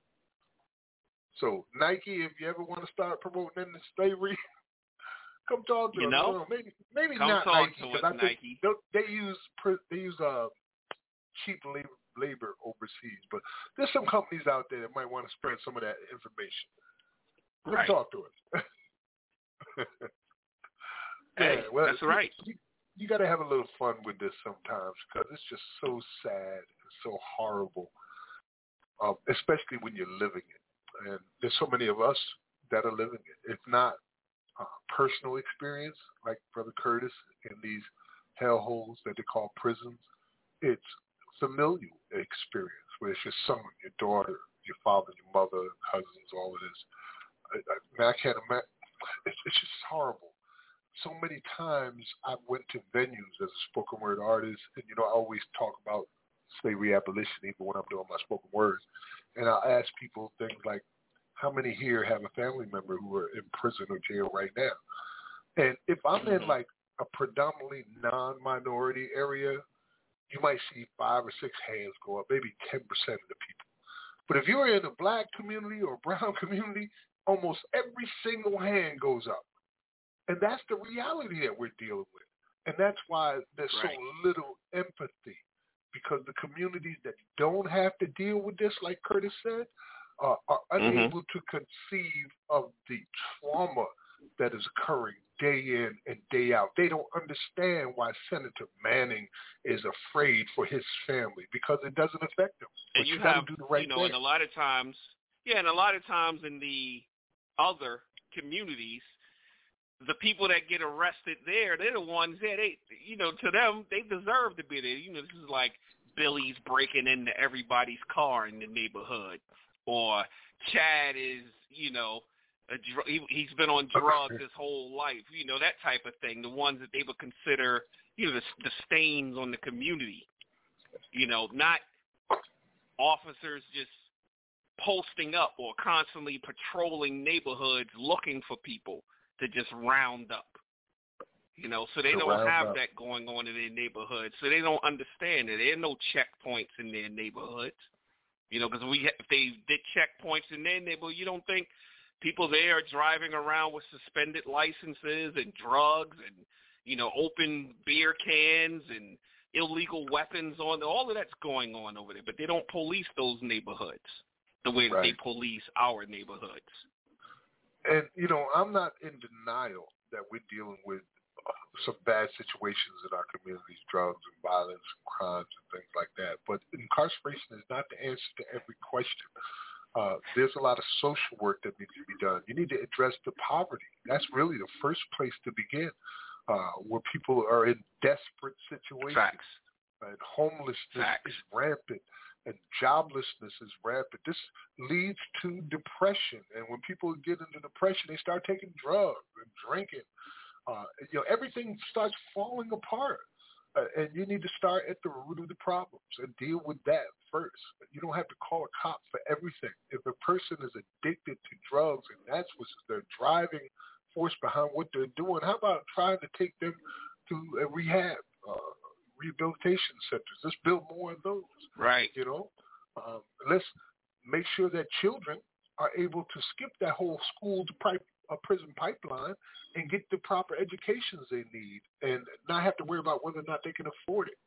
[1.39, 4.37] So Nike, if you ever want to start promoting ending slavery,
[5.47, 6.11] come talk to you us.
[6.11, 6.45] Know?
[6.49, 8.59] Maybe maybe come not Nike because us, I think Nike.
[8.93, 9.37] they use
[9.91, 10.47] they use uh
[11.45, 13.41] cheap labor labor overseas, but
[13.77, 16.69] there's some companies out there that might want to spread some of that information.
[17.65, 17.87] Come right.
[17.87, 18.63] talk to us.
[21.37, 22.29] hey, yeah, well, that's right.
[22.45, 22.53] You,
[22.97, 26.61] you got to have a little fun with this sometimes because it's just so sad
[26.61, 27.89] and so horrible,
[29.03, 31.09] um, especially when you're living it.
[31.09, 32.17] And there's so many of us
[32.69, 33.51] that are living it.
[33.51, 33.93] It's not
[34.59, 37.13] uh, personal experience like Brother Curtis
[37.49, 37.83] in these
[38.41, 39.99] hellholes that they call prisons.
[40.61, 40.81] It's
[41.39, 46.61] familial experience where it's your son, your daughter, your father, your mother, cousins, all of
[46.61, 46.79] this.
[47.51, 48.69] I, I, I can't imagine.
[49.25, 50.31] It's, it's just horrible.
[51.03, 55.03] So many times I went to venues as a spoken word artist, and you know
[55.03, 56.05] I always talk about
[56.61, 58.83] slavery abolition even when I'm doing my spoken words,
[59.35, 60.83] and I'll ask people things like,
[61.43, 64.71] "How many here have a family member who are in prison or jail right now?"
[65.57, 66.49] And if I'm in mm-hmm.
[66.49, 66.67] like
[66.99, 69.59] a predominantly non-minority area,
[70.31, 73.67] you might see five or six hands go up, maybe 10% of the people.
[74.27, 76.89] But if you're in a black community or brown community,
[77.27, 79.45] almost every single hand goes up.
[80.27, 82.23] And that's the reality that we're dealing with.
[82.65, 83.93] And that's why there's right.
[83.93, 85.37] so little empathy
[85.93, 89.65] because the communities that don't have to deal with this, like Curtis said,
[90.21, 90.85] uh, are mm-hmm.
[90.85, 91.37] unable mm-hmm.
[91.37, 92.99] to conceive of the
[93.39, 93.85] trauma
[94.39, 96.69] that is occurring day in and day out.
[96.77, 99.27] They don't understand why Senator Manning
[99.65, 102.69] is afraid for his family because it doesn't affect them.
[102.95, 104.05] And you, you have, do the right you know, thing.
[104.05, 104.95] and a lot of times,
[105.45, 107.01] yeah, and a lot of times in the
[107.59, 108.01] other
[108.37, 109.01] communities,
[110.07, 113.85] the people that get arrested there, they're the ones that they, you know, to them,
[113.89, 114.97] they deserve to be there.
[114.97, 115.73] You know, this is like
[116.15, 119.39] Billy's breaking into everybody's car in the neighborhood,
[119.85, 120.23] or
[120.71, 122.21] Chad is, you know,
[122.69, 125.23] a dr- he, he's been on drugs his whole life.
[125.37, 126.41] You know, that type of thing.
[126.41, 127.83] The ones that they would consider,
[128.15, 130.27] you know, the, the stains on the community.
[131.11, 131.79] You know, not
[132.99, 133.89] officers just
[134.79, 139.03] posting up or constantly patrolling neighborhoods looking for people
[139.39, 140.45] to just round up.
[141.55, 142.75] You know, so they don't have up.
[142.75, 144.33] that going on in their neighborhoods.
[144.41, 145.57] So they don't understand it.
[145.57, 147.75] There are no checkpoints in their neighborhoods.
[148.49, 151.67] You know, because we if they did checkpoints in their neighborhood, you don't think
[152.21, 156.45] people there are driving around with suspended licenses and drugs and
[156.85, 159.17] you know open beer cans and
[159.53, 162.23] illegal weapons on all of that's going on over there.
[162.25, 163.99] But they don't police those neighborhoods
[164.65, 166.61] the way that they police our neighborhoods.
[167.85, 171.01] And you know, I'm not in denial that we're dealing with
[171.85, 176.37] some bad situations in our communities, drugs and violence and crimes and things like that.
[176.45, 179.27] But incarceration is not the answer to every question.
[179.93, 182.41] Uh, there's a lot of social work that needs to be done.
[182.49, 183.85] You need to address the poverty.
[184.05, 185.91] That's really the first place to begin,
[186.49, 189.13] uh, where people are in desperate situations.
[189.13, 189.45] Facts.
[190.01, 191.29] And homelessness Facts.
[191.29, 192.01] is rampant
[192.45, 194.21] and joblessness is rampant.
[194.25, 194.37] This
[194.89, 200.03] leads to depression, and when people get into depression, they start taking drugs and drinking.
[200.67, 203.19] Uh, you know, everything starts falling apart,
[203.75, 206.77] uh, and you need to start at the root of the problems and deal with
[206.85, 207.51] that first.
[207.91, 209.75] You don't have to call a cop for everything.
[209.91, 213.67] If a person is addicted to drugs and that's what's their driving
[214.13, 216.73] force behind what they're doing, how about trying to take them
[217.29, 218.17] to a rehab?
[218.47, 218.55] Uh,
[219.23, 220.39] rehabilitation centers.
[220.43, 221.43] Let's build more of those.
[221.77, 222.09] Right.
[222.15, 222.49] You know,
[222.97, 223.63] um, let's
[224.29, 225.39] make sure that children
[225.79, 229.35] are able to skip that whole school to pipe, uh, prison pipeline
[229.75, 233.45] and get the proper educations they need, and not have to worry about whether or
[233.47, 234.37] not they can afford it.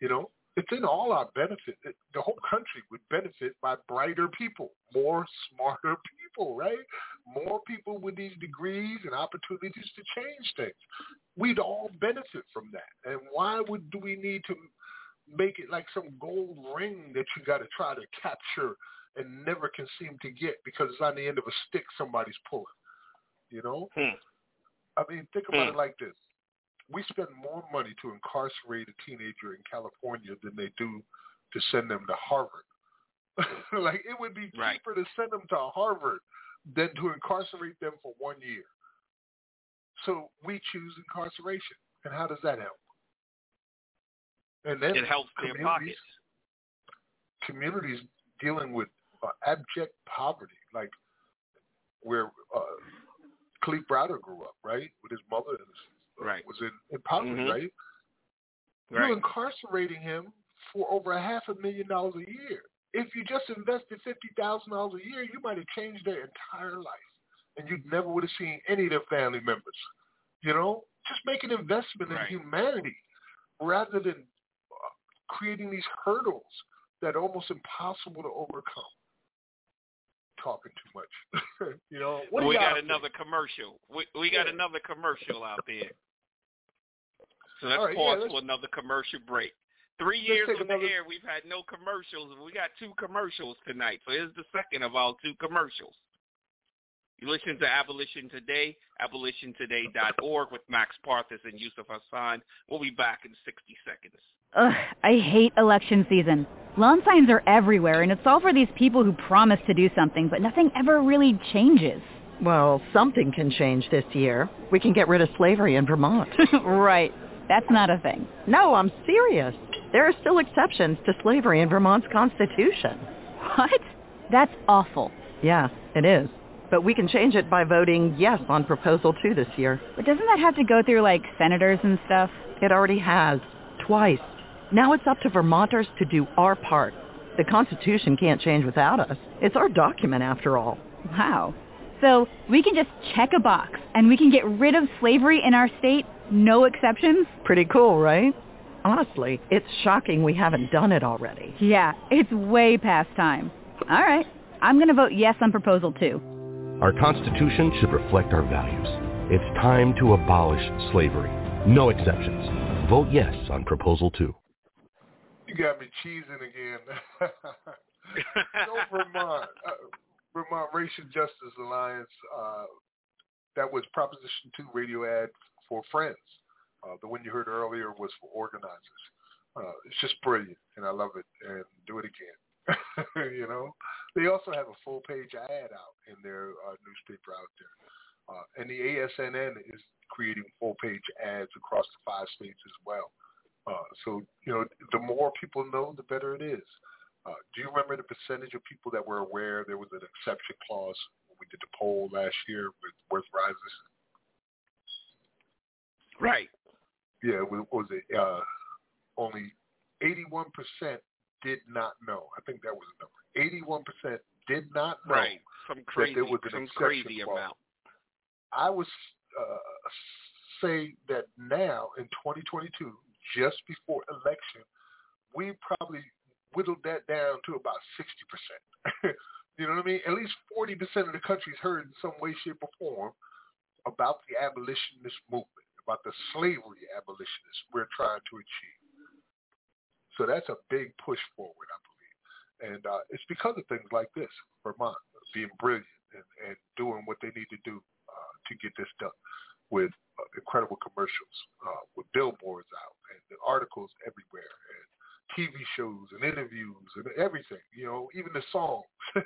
[0.00, 1.76] You know, it's in all our benefit.
[1.84, 6.78] The whole country would benefit by brighter people, more smarter people, right?
[7.26, 10.74] More people with these degrees and opportunities to change things.
[11.36, 13.10] We'd all benefit from that.
[13.10, 14.54] And why would do we need to
[15.36, 18.76] make it like some gold ring that you got to try to capture
[19.16, 22.34] and never can seem to get because it's on the end of a stick somebody's
[22.48, 22.64] pulling?
[23.50, 23.88] You know?
[23.94, 24.16] Hmm.
[24.96, 25.74] I mean, think about hmm.
[25.74, 26.14] it like this
[26.92, 31.02] we spend more money to incarcerate a teenager in California than they do
[31.52, 32.64] to send them to Harvard.
[33.72, 34.80] like it would be cheaper right.
[34.96, 36.20] to send them to Harvard
[36.74, 38.64] than to incarcerate them for one year.
[40.04, 41.76] So we choose incarceration.
[42.04, 42.78] And how does that help?
[44.64, 45.96] And then it helps their pockets.
[47.44, 48.00] Communities
[48.40, 48.88] dealing with
[49.22, 50.90] uh, abject poverty, like
[52.00, 52.60] where uh,
[53.64, 56.46] Kalief Browder grew up, right, with his mother and his right.
[56.46, 57.50] was in, in poverty, mm-hmm.
[57.50, 57.72] right?
[58.90, 59.08] Right.
[59.08, 60.32] You're incarcerating him
[60.72, 62.62] for over a half a million dollars a year.
[62.92, 66.78] If you just invested fifty thousand dollars a year, you might have changed their entire
[66.78, 67.10] life,
[67.56, 69.64] and you never would have seen any of their family members.
[70.42, 72.30] You know, just make an investment right.
[72.30, 72.96] in humanity
[73.60, 74.92] rather than uh,
[75.28, 76.42] creating these hurdles
[77.02, 78.95] that are almost impossible to overcome.
[80.46, 81.10] Talking too much,
[81.90, 82.22] you know.
[82.30, 83.82] we got another commercial.
[83.90, 84.54] We we got yeah.
[84.54, 85.90] another commercial out there.
[87.58, 89.50] So let's right, pause yeah, for another commercial break.
[89.98, 90.86] Three years on another...
[90.86, 92.30] the air, we've had no commercials.
[92.46, 93.98] We got two commercials tonight.
[94.06, 95.98] So here's the second of our two commercials.
[97.18, 102.42] You listen to Abolition Today, abolitiontoday.org with Max Parthas and Yusuf Hassan.
[102.68, 104.22] We'll be back in 60 seconds.
[104.54, 106.46] Ugh, I hate election season.
[106.76, 110.28] Lawn signs are everywhere, and it's all for these people who promise to do something,
[110.28, 112.02] but nothing ever really changes.
[112.42, 114.50] Well, something can change this year.
[114.70, 116.28] We can get rid of slavery in Vermont.
[116.64, 117.14] right.
[117.48, 118.28] That's not a thing.
[118.46, 119.54] No, I'm serious.
[119.92, 122.98] There are still exceptions to slavery in Vermont's constitution.
[123.56, 123.80] What?
[124.30, 125.10] That's awful.
[125.42, 126.28] Yeah, it is.
[126.70, 129.80] But we can change it by voting yes on Proposal 2 this year.
[129.94, 132.30] But doesn't that have to go through, like, senators and stuff?
[132.60, 133.40] It already has.
[133.86, 134.18] Twice.
[134.72, 136.92] Now it's up to Vermonters to do our part.
[137.36, 139.16] The Constitution can't change without us.
[139.40, 140.78] It's our document, after all.
[141.12, 141.54] Wow.
[142.00, 145.54] So we can just check a box and we can get rid of slavery in
[145.54, 147.26] our state, no exceptions?
[147.44, 148.34] Pretty cool, right?
[148.84, 151.54] Honestly, it's shocking we haven't done it already.
[151.60, 153.50] Yeah, it's way past time.
[153.88, 154.26] All right,
[154.60, 156.35] I'm going to vote yes on Proposal 2.
[156.82, 158.86] Our Constitution should reflect our values.
[159.32, 160.60] It's time to abolish
[160.92, 161.30] slavery.
[161.66, 162.90] No exceptions.
[162.90, 164.34] Vote yes on Proposal 2.
[165.46, 166.80] You got me cheesing again.
[168.66, 169.70] so Vermont, uh,
[170.34, 172.64] Vermont Racial Justice Alliance, uh,
[173.56, 175.30] that was Proposition 2 radio ad
[175.70, 176.16] for Friends.
[176.84, 178.76] Uh, the one you heard earlier was for organizers.
[179.56, 181.24] Uh, it's just brilliant, and I love it.
[181.48, 182.76] And do it again.
[183.32, 183.74] you know,
[184.16, 187.76] they also have a full page ad out in their uh, newspaper out there,
[188.32, 189.80] uh, and the ASNN is
[190.10, 193.12] creating full page ads across the five states as well.
[193.68, 196.64] Uh, so you know, the more people know, the better it is.
[197.26, 200.56] Uh, do you remember the percentage of people that were aware there was an exception
[200.66, 200.96] clause
[201.28, 203.74] when we did the poll last year with Worth Rises?
[206.20, 206.48] Right.
[207.22, 208.40] Yeah, was it uh,
[209.18, 209.52] only
[210.02, 210.46] 81%
[211.42, 212.28] did not know.
[212.36, 213.25] I think that was the number.
[213.36, 213.84] 81%
[214.48, 215.40] did not know right.
[215.68, 217.56] some crazy, that there was an some crazy amount.
[218.52, 218.86] I would
[219.38, 219.58] uh,
[220.62, 222.70] say that now in 2022,
[223.36, 224.62] just before election,
[225.34, 226.00] we probably
[226.54, 229.12] whittled that down to about 60%.
[229.58, 230.00] you know what I mean?
[230.06, 230.72] At least 40%
[231.06, 233.12] of the country's heard in some way, shape, or form
[233.86, 238.80] about the abolitionist movement, about the slavery abolitionists we're trying to achieve.
[240.16, 241.85] So that's a big push forward, I.
[242.60, 244.30] And uh, it's because of things like this,
[244.64, 244.96] Vermont
[245.34, 249.14] being brilliant and, and doing what they need to do uh, to get this done
[249.70, 254.84] with uh, incredible commercials, uh, with billboards out and the articles everywhere and
[255.34, 258.86] TV shows and interviews and everything, you know, even the songs.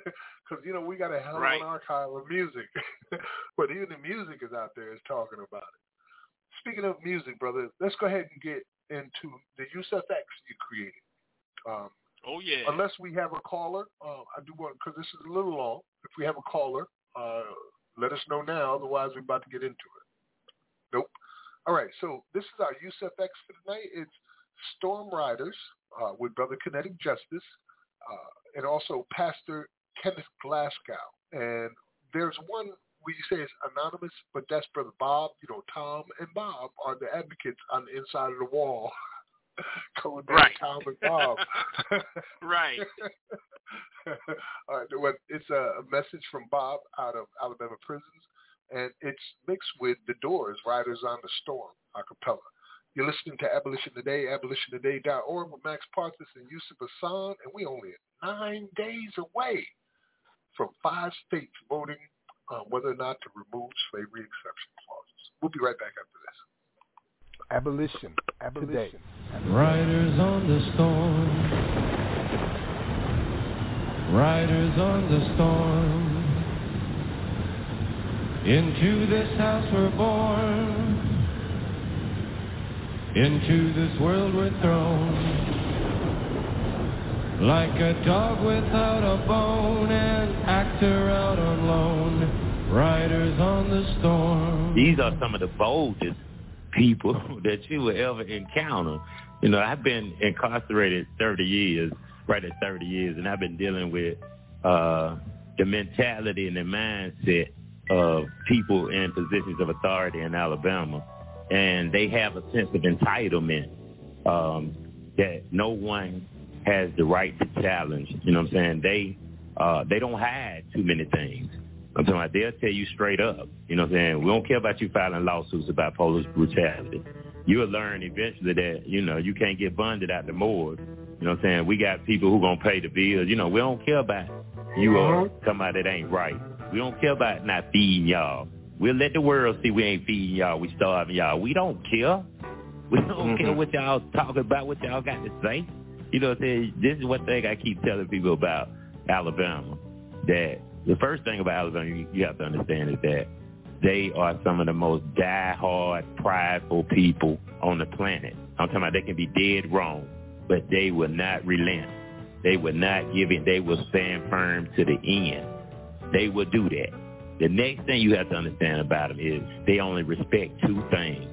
[0.49, 1.61] Because, you know, we got a hell of Right.
[1.61, 2.67] an archive of music.
[3.57, 5.79] but even the music is out there is talking about it.
[6.59, 10.99] Speaking of music, brother, let's go ahead and get into the USFX you created.
[11.63, 11.89] Um,
[12.25, 12.63] Oh yeah.
[12.67, 15.79] Unless we have a caller, uh, I do want because this is a little long.
[16.03, 16.85] If we have a caller,
[17.15, 17.43] uh,
[17.97, 18.75] let us know now.
[18.75, 20.05] Otherwise, we're about to get into it.
[20.93, 21.09] Nope.
[21.65, 21.89] All right.
[21.99, 23.89] So this is our USFX for tonight.
[23.93, 24.11] It's
[24.77, 25.55] Storm Riders
[26.01, 27.45] uh, with Brother Kinetic Justice
[28.11, 29.67] uh, and also Pastor
[30.01, 31.05] Kenneth Glasgow.
[31.33, 31.69] And
[32.13, 32.69] there's one
[33.05, 35.31] we say it's anonymous, but that's Brother Bob.
[35.41, 38.91] You know, Tom and Bob are the advocates on the inside of the wall.
[40.03, 40.51] Going down Right.
[40.59, 41.37] Tom and Bob.
[42.41, 42.79] Right.
[44.67, 48.23] All right, well, it's a, a message from Bob out of Alabama prisons,
[48.71, 52.39] and it's mixed with The Doors, Riders on the Storm, a cappella.
[52.95, 57.91] You're listening to Abolition Today, abolitiontoday.org with Max Parthas and Yusuf Hassan, and we only
[58.21, 59.65] nine days away
[60.57, 62.01] from five states voting
[62.49, 65.23] on whether or not to remove slavery exception clauses.
[65.41, 66.37] We'll be right back after this.
[67.51, 68.15] Abolition.
[68.39, 68.99] Abolition.
[69.47, 71.27] Riders on the storm.
[74.15, 76.21] Riders on the storm.
[78.45, 80.97] Into this house we're born.
[83.17, 85.11] Into this world we're thrown.
[87.41, 92.71] Like a dog without a bone, an actor out on loan.
[92.71, 94.73] Riders on the storm.
[94.73, 96.15] These are some of the boldest
[96.71, 98.99] people that you will ever encounter.
[99.41, 101.91] You know, I've been incarcerated 30 years,
[102.27, 104.17] right at 30 years, and I've been dealing with
[104.63, 105.17] uh,
[105.57, 107.49] the mentality and the mindset
[107.89, 111.03] of people in positions of authority in Alabama.
[111.49, 113.69] And they have a sense of entitlement
[114.25, 114.75] um,
[115.17, 116.27] that no one
[116.65, 118.09] has the right to challenge.
[118.23, 118.81] You know what I'm saying?
[118.81, 119.17] They
[119.57, 121.49] uh, they don't hide too many things.
[121.95, 123.47] I'm talking about they'll tell you straight up.
[123.67, 124.23] You know what I'm saying?
[124.23, 127.03] We don't care about you filing lawsuits about police brutality.
[127.45, 130.79] You'll learn eventually that, you know, you can't get bonded out the morgue.
[130.79, 131.65] You know what I'm saying?
[131.65, 133.27] We got people who gonna pay the bills.
[133.27, 134.27] You know, we don't care about
[134.77, 135.35] you or uh-huh.
[135.45, 136.35] somebody that ain't right.
[136.71, 138.47] We don't care about not feeding y'all.
[138.79, 141.39] We'll let the world see we ain't feeding y'all, we starving y'all.
[141.39, 142.23] We don't care.
[142.89, 143.37] We don't mm-hmm.
[143.37, 145.67] care what y'all talking about, what y'all got to say.
[146.11, 146.73] You know what I'm saying?
[146.81, 148.69] This is one thing I keep telling people about
[149.07, 149.77] Alabama.
[150.27, 153.27] That the first thing about Alabama you, have to understand is that
[153.81, 158.35] they are some of the most die-hard, prideful people on the planet.
[158.57, 160.07] I'm talking about they can be dead wrong,
[160.47, 161.89] but they will not relent.
[162.43, 163.43] They will not give in.
[163.45, 165.47] They will stand firm to the end.
[166.13, 166.89] They will do that.
[167.39, 171.25] The next thing you have to understand about them is they only respect two things,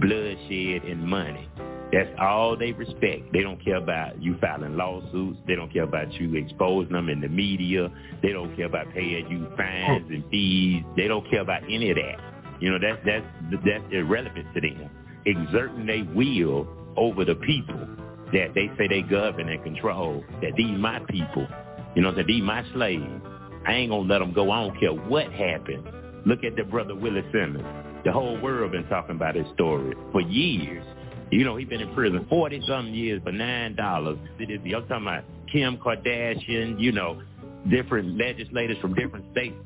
[0.00, 1.48] bloodshed and money.
[1.92, 3.32] That's all they respect.
[3.34, 5.38] They don't care about you filing lawsuits.
[5.46, 7.92] They don't care about you exposing them in the media.
[8.22, 10.82] They don't care about paying you fines and fees.
[10.96, 12.32] They don't care about any of that.
[12.60, 13.26] You know, that's that's
[13.64, 14.90] that's irrelevant to them.
[15.26, 16.66] Exerting their will
[16.96, 17.86] over the people
[18.32, 20.24] that they say they govern and control.
[20.40, 21.46] That these my people.
[21.94, 23.04] You know, that these my slaves.
[23.66, 24.50] I ain't gonna let them go.
[24.50, 25.86] I don't care what happened.
[26.24, 27.66] Look at the brother Willie Simmons.
[28.04, 30.84] The whole world been talking about his story for years.
[31.32, 34.18] You know, he been in prison 40 something years for nine dollars.
[34.38, 37.22] I'm talking about Kim Kardashian, you know,
[37.70, 39.56] different legislators from different states.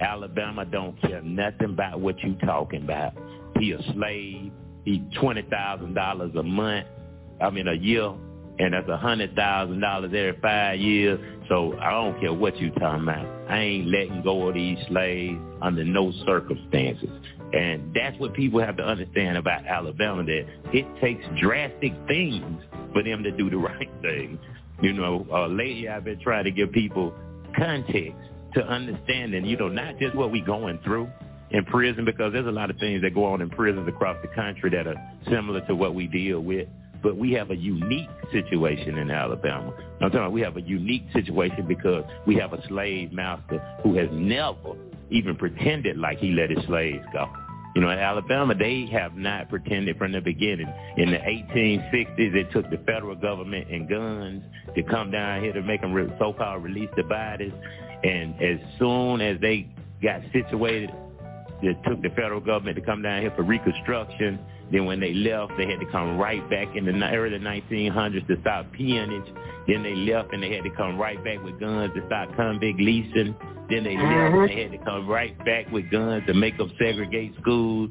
[0.00, 3.12] Alabama don't care nothing about what you talking about.
[3.60, 4.52] He a slave.
[4.86, 6.86] He twenty thousand dollars a month.
[7.42, 8.14] I mean a year,
[8.58, 11.20] and that's a hundred thousand dollars every five years.
[11.50, 13.26] So I don't care what you talking about.
[13.50, 17.10] I ain't letting go of these slaves under no circumstances.
[17.52, 22.62] And that's what people have to understand about Alabama, that it takes drastic things
[22.92, 24.38] for them to do the right thing.
[24.80, 27.14] You know, uh, lately I've been trying to give people
[27.56, 28.16] context
[28.54, 31.08] to understanding, you know, not just what we're going through
[31.50, 34.28] in prison, because there's a lot of things that go on in prisons across the
[34.28, 34.96] country that are
[35.30, 36.68] similar to what we deal with.
[37.02, 39.74] But we have a unique situation in Alabama.
[40.00, 43.96] I'm talking about we have a unique situation because we have a slave master who
[43.96, 44.76] has never
[45.10, 47.28] even pretended like he let his slaves go.
[47.74, 50.68] You know, in Alabama, they have not pretended from the beginning.
[50.98, 54.42] In the 1860s, it took the federal government and guns
[54.74, 57.52] to come down here to make them re- so-called release the bodies.
[58.04, 59.68] And as soon as they
[60.02, 60.90] got situated,
[61.62, 64.38] it took the federal government to come down here for reconstruction.
[64.70, 68.40] Then when they left, they had to come right back in the early 1900s to
[68.40, 69.32] stop peonage.
[69.66, 72.80] Then they left and they had to come right back with guns to stop convict
[72.80, 73.34] leasing.
[73.70, 74.46] Then they left and mm-hmm.
[74.46, 77.90] they had to come right back with guns to make them segregate schools.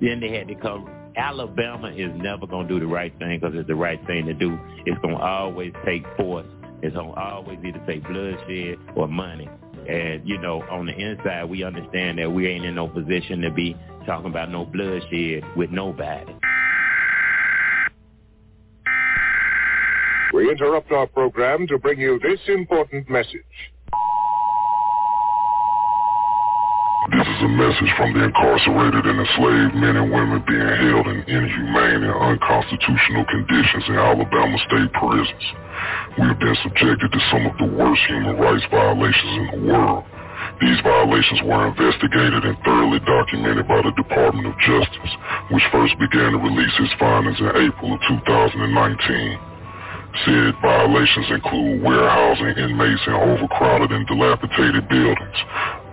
[0.00, 0.88] Then they had to come.
[1.16, 4.34] Alabama is never going to do the right thing because it's the right thing to
[4.34, 4.58] do.
[4.84, 6.46] It's going to always take force.
[6.82, 9.48] It's going to always either take bloodshed or money.
[9.88, 13.50] And, you know, on the inside, we understand that we ain't in no position to
[13.50, 13.74] be
[14.04, 16.32] talking about no bloodshed with nobody.
[20.36, 23.56] We interrupt our program to bring you this important message.
[27.08, 31.24] This is a message from the incarcerated and enslaved men and women being held in
[31.24, 35.46] inhumane and unconstitutional conditions in Alabama state prisons.
[36.20, 40.04] We have been subjected to some of the worst human rights violations in the world.
[40.60, 45.12] These violations were investigated and thoroughly documented by the Department of Justice,
[45.48, 49.55] which first began to release its findings in April of 2019.
[50.24, 55.38] Said violations include warehousing inmates in overcrowded and dilapidated buildings,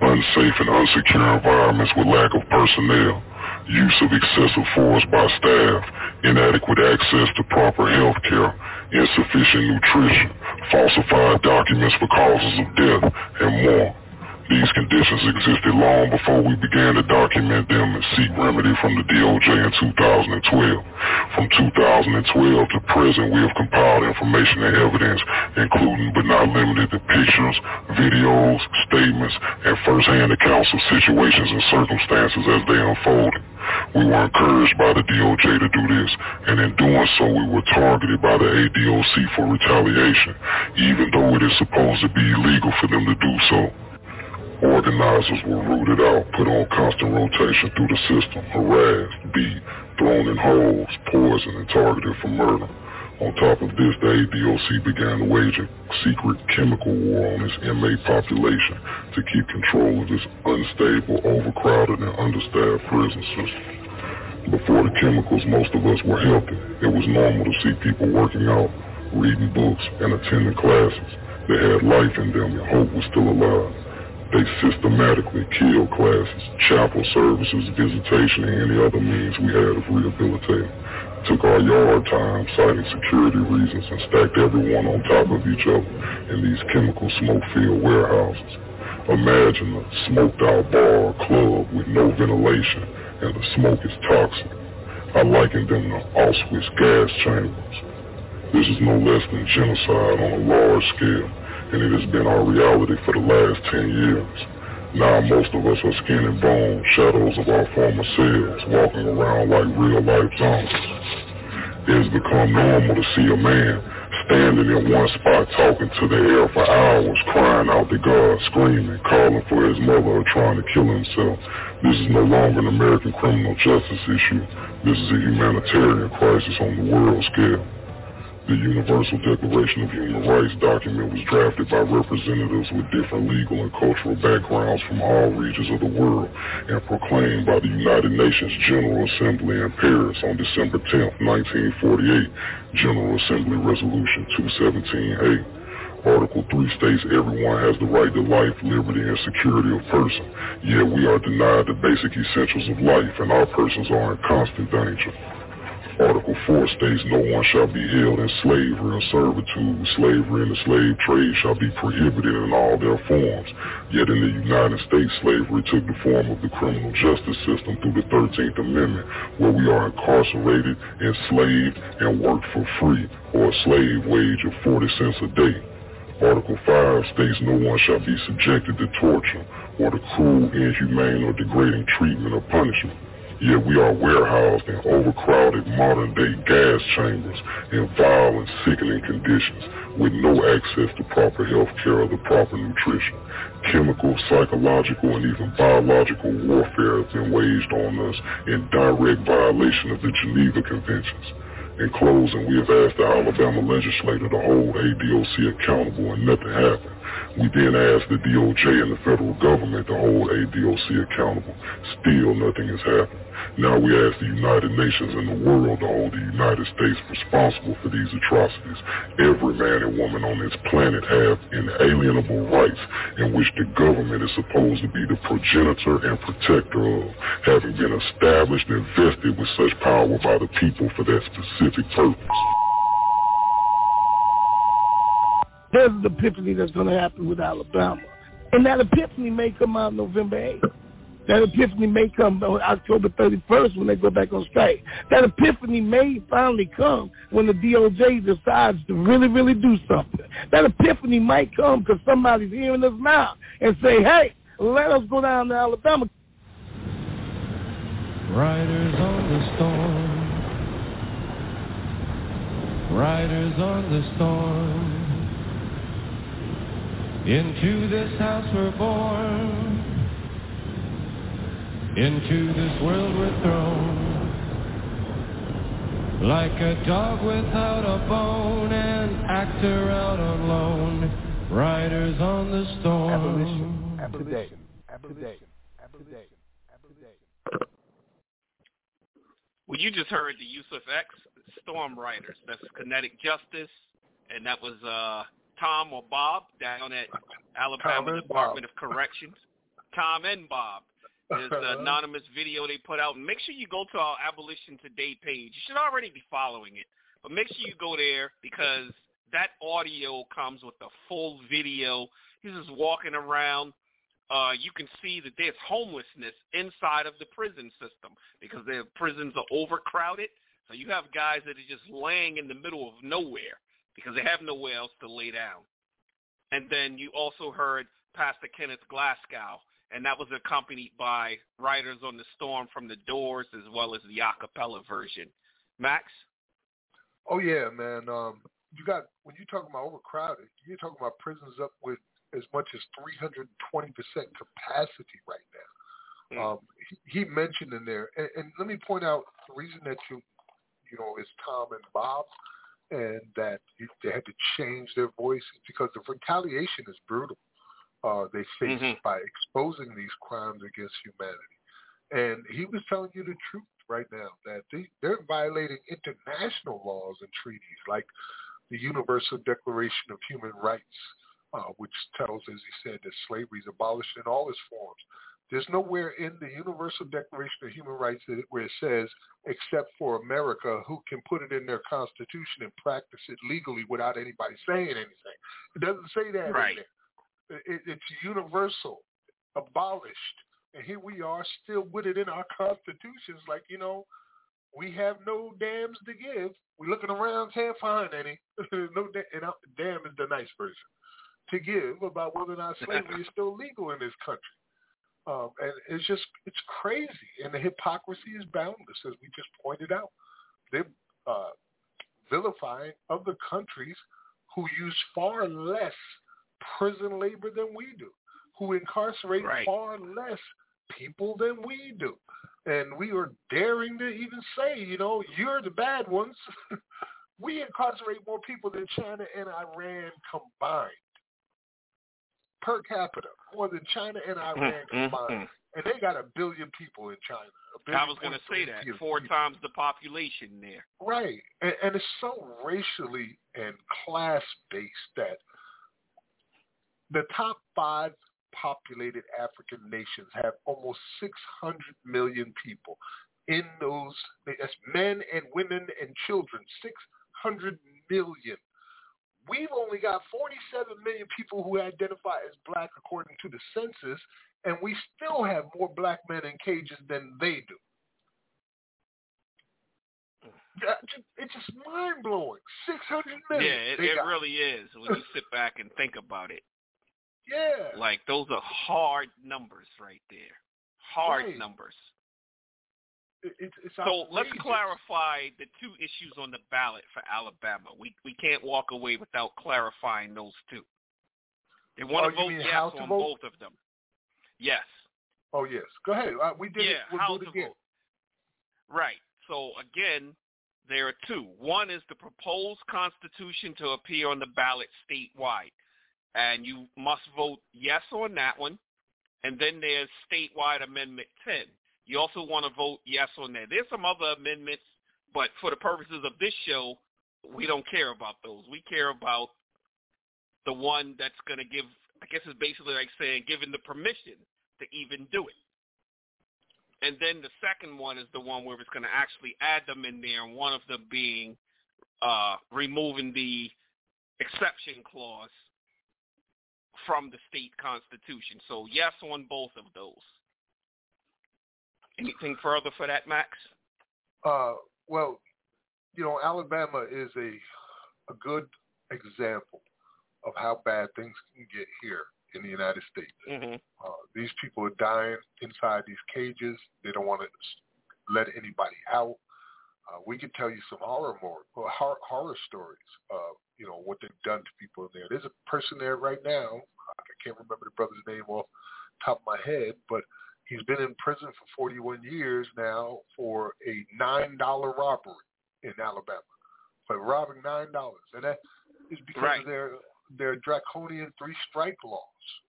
[0.02, 3.22] unsafe and unsecure environments with lack of personnel,
[3.68, 5.84] use of excessive force by staff,
[6.24, 8.56] inadequate access to proper health care,
[8.94, 10.32] insufficient nutrition,
[10.72, 14.02] falsified documents for causes of death, and more.
[14.49, 19.07] These conditions existed long before we began to document them and seek remedy from the
[19.07, 20.84] DOJ in 2012.
[21.32, 25.24] From 2012 to present, we have compiled information and evidence,
[25.56, 27.56] including but not limited to pictures,
[27.95, 28.60] videos,
[28.91, 33.40] statements, and first-hand accounts of situations and circumstances as they unfolded.
[33.95, 36.11] We were encouraged by the DOJ to do this,
[36.52, 40.36] and in doing so, we were targeted by the ADOC for retaliation,
[40.84, 43.82] even though it is supposed to be illegal for them to do so.
[44.61, 49.61] Organizers were rooted out, put on constant rotation through the system, harassed, beat,
[49.97, 52.69] thrown in holes, poisoned, and targeted for murder.
[53.21, 55.67] On top of this, the ADOC began to wage a
[56.03, 58.77] secret chemical war on its inmate population
[59.15, 63.73] to keep control of this unstable, overcrowded, and understaffed prison system.
[64.51, 66.57] Before the chemicals, most of us were healthy.
[66.81, 68.69] It was normal to see people working out,
[69.13, 71.11] reading books, and attending classes.
[71.47, 73.82] They had life in them and hope was still alive.
[74.34, 80.73] They systematically killed classes, chapel services, visitation, and any other means we had of rehabilitating.
[81.30, 85.85] Took our yard time, citing security reasons, and stacked everyone on top of each other
[86.34, 88.53] in these chemical smoke-filled warehouses.
[89.14, 92.89] Imagine a smoked-out bar or club with no ventilation,
[93.22, 94.49] and the smoke is toxic.
[95.14, 97.77] I likened them to Auschwitz gas chambers.
[98.49, 101.43] This is no less than genocide on a large scale
[101.74, 104.40] and it has been our reality for the last 10 years.
[104.94, 109.50] Now most of us are skin and bone, shadows of our former selves, walking around
[109.50, 111.10] like real-life zombies.
[111.90, 113.82] It has become normal to see a man
[114.30, 119.02] standing in one spot talking to the air for hours, crying out to God, screaming,
[119.10, 121.41] calling for his mother or trying to kill himself.
[121.82, 124.45] This is no longer an American criminal justice issue.
[124.86, 127.66] This is a humanitarian crisis on the world scale.
[128.44, 133.72] The Universal Declaration of Human Rights document was drafted by representatives with different legal and
[133.72, 136.28] cultural backgrounds from all regions of the world
[136.68, 143.15] and proclaimed by the United Nations General Assembly in Paris on December 10, 1948, General
[143.15, 146.03] Assembly Resolution 217A.
[146.03, 150.28] Article 3 states everyone has the right to life, liberty, and security of person,
[150.68, 154.68] yet we are denied the basic essentials of life and our persons are in constant
[154.68, 155.15] danger.
[155.99, 159.86] Article 4 states no one shall be held in slavery or servitude.
[159.94, 163.49] Slavery and the slave trade shall be prohibited in all their forms.
[163.94, 167.94] Yet in the United States, slavery took the form of the criminal justice system through
[167.94, 169.06] the 13th Amendment,
[169.38, 173.06] where we are incarcerated, enslaved, and worked for free
[173.38, 175.61] or a slave wage of 40 cents a day.
[176.26, 179.45] Article 5 states no one shall be subjected to torture
[179.78, 182.98] or to cruel, inhumane, or degrading treatment or punishment.
[183.44, 187.36] Yet we are warehoused in overcrowded modern-day gas chambers
[187.74, 192.56] in vile and sickening conditions with no access to proper health care or the proper
[192.56, 193.20] nutrition.
[193.70, 198.15] Chemical, psychological, and even biological warfare has been waged on us
[198.48, 201.28] in direct violation of the Geneva Conventions.
[201.84, 206.93] In closing, we have asked the Alabama legislature to hold ADOC accountable and nothing happened.
[207.34, 211.55] We then asked the DOJ and the federal government to hold ADOC accountable.
[211.97, 213.26] Still nothing has happened.
[213.57, 217.73] Now we ask the United Nations and the world to hold the United States responsible
[217.81, 218.77] for these atrocities.
[219.18, 222.81] Every man and woman on this planet have inalienable rights
[223.18, 227.10] in which the government is supposed to be the progenitor and protector of,
[227.49, 232.62] having been established and vested with such power by the people for that specific purpose.
[235.74, 238.02] There's an epiphany that's going to happen with Alabama.
[238.52, 240.72] And that epiphany may come out November 8th.
[241.28, 244.84] That epiphany may come on October 31st when they go back on strike.
[245.10, 250.28] That epiphany may finally come when the DOJ decides to really, really do something.
[250.52, 255.22] That epiphany might come because somebody's hearing us now and say, hey, let us go
[255.22, 256.08] down to Alabama.
[258.30, 260.20] Riders on the storm.
[262.98, 264.93] Riders on the storm.
[267.26, 269.80] Into this house we're born.
[271.95, 273.94] Into this world we're thrown.
[276.22, 281.50] Like a dog without a bone, an actor out on loan.
[281.50, 283.14] Riders on the storm.
[283.14, 284.00] Abolition.
[284.02, 284.60] Abolition.
[284.94, 285.48] Abolition.
[285.82, 286.28] Abolition.
[286.74, 287.68] Abolition.
[289.68, 291.08] Well, you just heard the Yusuf X
[291.62, 292.36] Storm Riders.
[292.48, 293.72] That's Kinetic Justice,
[294.30, 295.24] and that was uh,
[295.64, 297.07] Tom or Bob down at
[297.56, 299.35] Alabama Department of Corrections.
[299.95, 300.84] Tom and Bob.
[301.30, 303.18] There's an anonymous video they put out.
[303.18, 305.53] Make sure you go to our Abolition Today page.
[305.56, 306.85] You should already be following it,
[307.23, 308.91] but make sure you go there because
[309.31, 312.07] that audio comes with a full video.
[312.41, 313.72] He's just walking around.
[314.30, 318.11] Uh, you can see that there's homelessness inside of the prison system
[318.41, 320.30] because the prisons are overcrowded.
[320.68, 323.64] So you have guys that are just laying in the middle of nowhere
[323.95, 325.61] because they have nowhere else to lay down.
[326.52, 329.60] And then you also heard Pastor Kenneth Glasgow,
[329.91, 334.02] and that was accompanied by Riders on the Storm from the Doors as well as
[334.07, 335.28] the a cappella version.
[335.80, 336.06] Max?
[337.30, 338.10] Oh yeah, man.
[338.10, 338.41] Um,
[338.76, 341.99] you got when you talking about overcrowded, you're talking about prisons up with
[342.36, 343.45] as much as 320
[343.94, 345.70] percent capacity right now.
[346.34, 346.60] Um,
[346.90, 350.22] he, he mentioned in there, and, and let me point out the reason that you,
[350.91, 352.26] you know, is Tom and Bob,
[352.94, 353.60] and that
[354.03, 357.38] they had to change their voice because the retaliation is brutal.
[358.03, 359.02] Uh, they face Mhm.
[359.02, 361.57] by exposing these crimes against humanity,
[362.11, 367.18] and he was telling you the truth right now that they, they're violating international laws
[367.22, 368.06] and treaties like
[368.70, 370.98] the Universal Declaration of Human Rights,
[371.53, 375.02] uh, which tells, as he said, that slavery is abolished in all its forms.
[375.53, 379.07] There's nowhere in the Universal Declaration of Human Rights that it, where it says,
[379.45, 384.17] except for America, who can put it in their constitution and practice it legally without
[384.17, 385.38] anybody saying anything.
[385.75, 386.75] It doesn't say that Right.
[387.49, 387.61] there.
[387.67, 389.03] It, it's universal,
[389.55, 390.38] abolished,
[390.73, 393.39] and here we are still with it in our constitutions.
[393.47, 394.07] Like you know,
[394.75, 396.51] we have no damns to give.
[396.80, 398.39] We're looking around, can't find any.
[398.71, 400.75] no, da- and uh, damn is the nice version
[401.51, 404.41] to give about whether or not slavery is still legal in this country.
[405.26, 407.10] Um, and it's just it's crazy,
[407.44, 410.12] and the hypocrisy is boundless, as we just pointed out.
[410.72, 410.86] They're
[411.28, 411.52] uh,
[412.30, 413.95] vilifying other countries
[414.56, 415.94] who use far less
[416.78, 418.10] prison labor than we do,
[418.58, 419.66] who incarcerate Right.
[419.66, 420.40] far less
[420.98, 422.18] people than we do.
[422.66, 426.36] And we are daring to even say, you know, you're the bad ones.
[427.40, 430.91] we incarcerate more people than China and Iran combined.
[432.64, 435.48] Per capita, more than China and Iran Mm, mm, combined.
[435.48, 435.49] mm.
[435.76, 437.49] And they got a billion people in China.
[437.88, 439.35] I was going to say that four people.
[439.35, 440.85] times the population there.
[441.02, 441.41] Right.
[441.61, 443.73] And, and it's so racially and
[444.06, 445.40] class based that
[447.11, 448.14] the top five
[448.53, 451.76] populated African nations have almost 600
[452.06, 452.98] million people.
[453.48, 454.14] In those,
[454.45, 457.80] that's men and women and children, 600
[458.10, 458.57] million.
[459.49, 464.20] We've only got 47 million people who identify as black according to the census,
[464.64, 467.76] and we still have more black men in cages than they do.
[471.38, 472.60] It's just mind blowing.
[472.88, 473.72] Six hundred million.
[473.72, 474.26] Yeah, it, it got.
[474.26, 476.61] really is when you sit back and think about it.
[477.45, 477.99] Yeah.
[477.99, 480.56] Like those are hard numbers right there.
[481.14, 481.57] Hard Right.
[481.57, 481.94] numbers.
[483.44, 487.90] It- it's, it's So let's clarify the two issues on the ballot for Alabama.
[487.98, 490.84] We we can't walk away without clarifying those two.
[491.98, 492.64] They want Oh, to vote yes
[492.95, 493.20] to on vote?
[493.41, 493.74] both of them.
[494.60, 494.86] Yes.
[495.53, 495.84] Oh yes.
[496.06, 496.34] Go ahead.
[496.41, 496.98] Uh, we did yeah, it.
[497.11, 497.68] We'll how do to it again.
[497.70, 497.78] vote.
[498.90, 499.18] Right.
[499.48, 500.36] So again,
[500.90, 501.48] there are two.
[501.60, 505.72] One is the proposed constitution to appear on the ballot statewide,
[506.36, 508.80] and you must vote yes on that one.
[509.45, 511.65] And then there's statewide amendment 10.
[512.05, 513.67] You also want to vote yes on that.
[513.69, 514.84] There's some other amendments,
[515.34, 516.95] but for the purposes of this show,
[517.55, 518.63] we don't care about those.
[518.69, 519.49] We care about
[520.65, 521.85] the one that's going to give,
[522.21, 524.39] I guess it's basically like saying giving the permission
[524.80, 525.55] to even do it.
[527.01, 530.05] And then the second one is the one where it's going to actually add them
[530.05, 531.57] in there, and one of them being
[532.21, 533.69] uh, removing the
[534.39, 535.51] exception clause
[537.05, 538.59] from the state constitution.
[538.67, 540.23] So yes on both of those.
[542.24, 543.50] Anything further for that, Max?
[544.45, 544.74] Uh,
[545.08, 545.40] well,
[546.16, 547.52] you know, Alabama is a
[548.32, 548.66] a good
[549.12, 549.82] example
[550.45, 552.24] of how bad things can get here
[552.56, 553.34] in the United States.
[553.50, 553.76] Mm-hmm.
[553.76, 556.78] Uh, these people are dying inside these cages.
[557.04, 557.48] They don't want to
[558.34, 559.36] let anybody out.
[560.08, 563.12] Uh, we can tell you some horror more horror, horror stories.
[563.34, 565.28] Uh, you know what they've done to people in there.
[565.30, 566.82] There's a person there right now.
[567.10, 568.66] I can't remember the brother's name off
[569.20, 570.22] the top of my head, but
[570.68, 575.35] he's been in prison for 41 years now for a nine dollar robbery
[575.84, 576.41] in Alabama
[577.06, 578.60] for robbing nine dollars, and that
[579.10, 579.60] is because Right.
[579.60, 579.91] of their
[580.38, 582.22] their draconian three strike laws.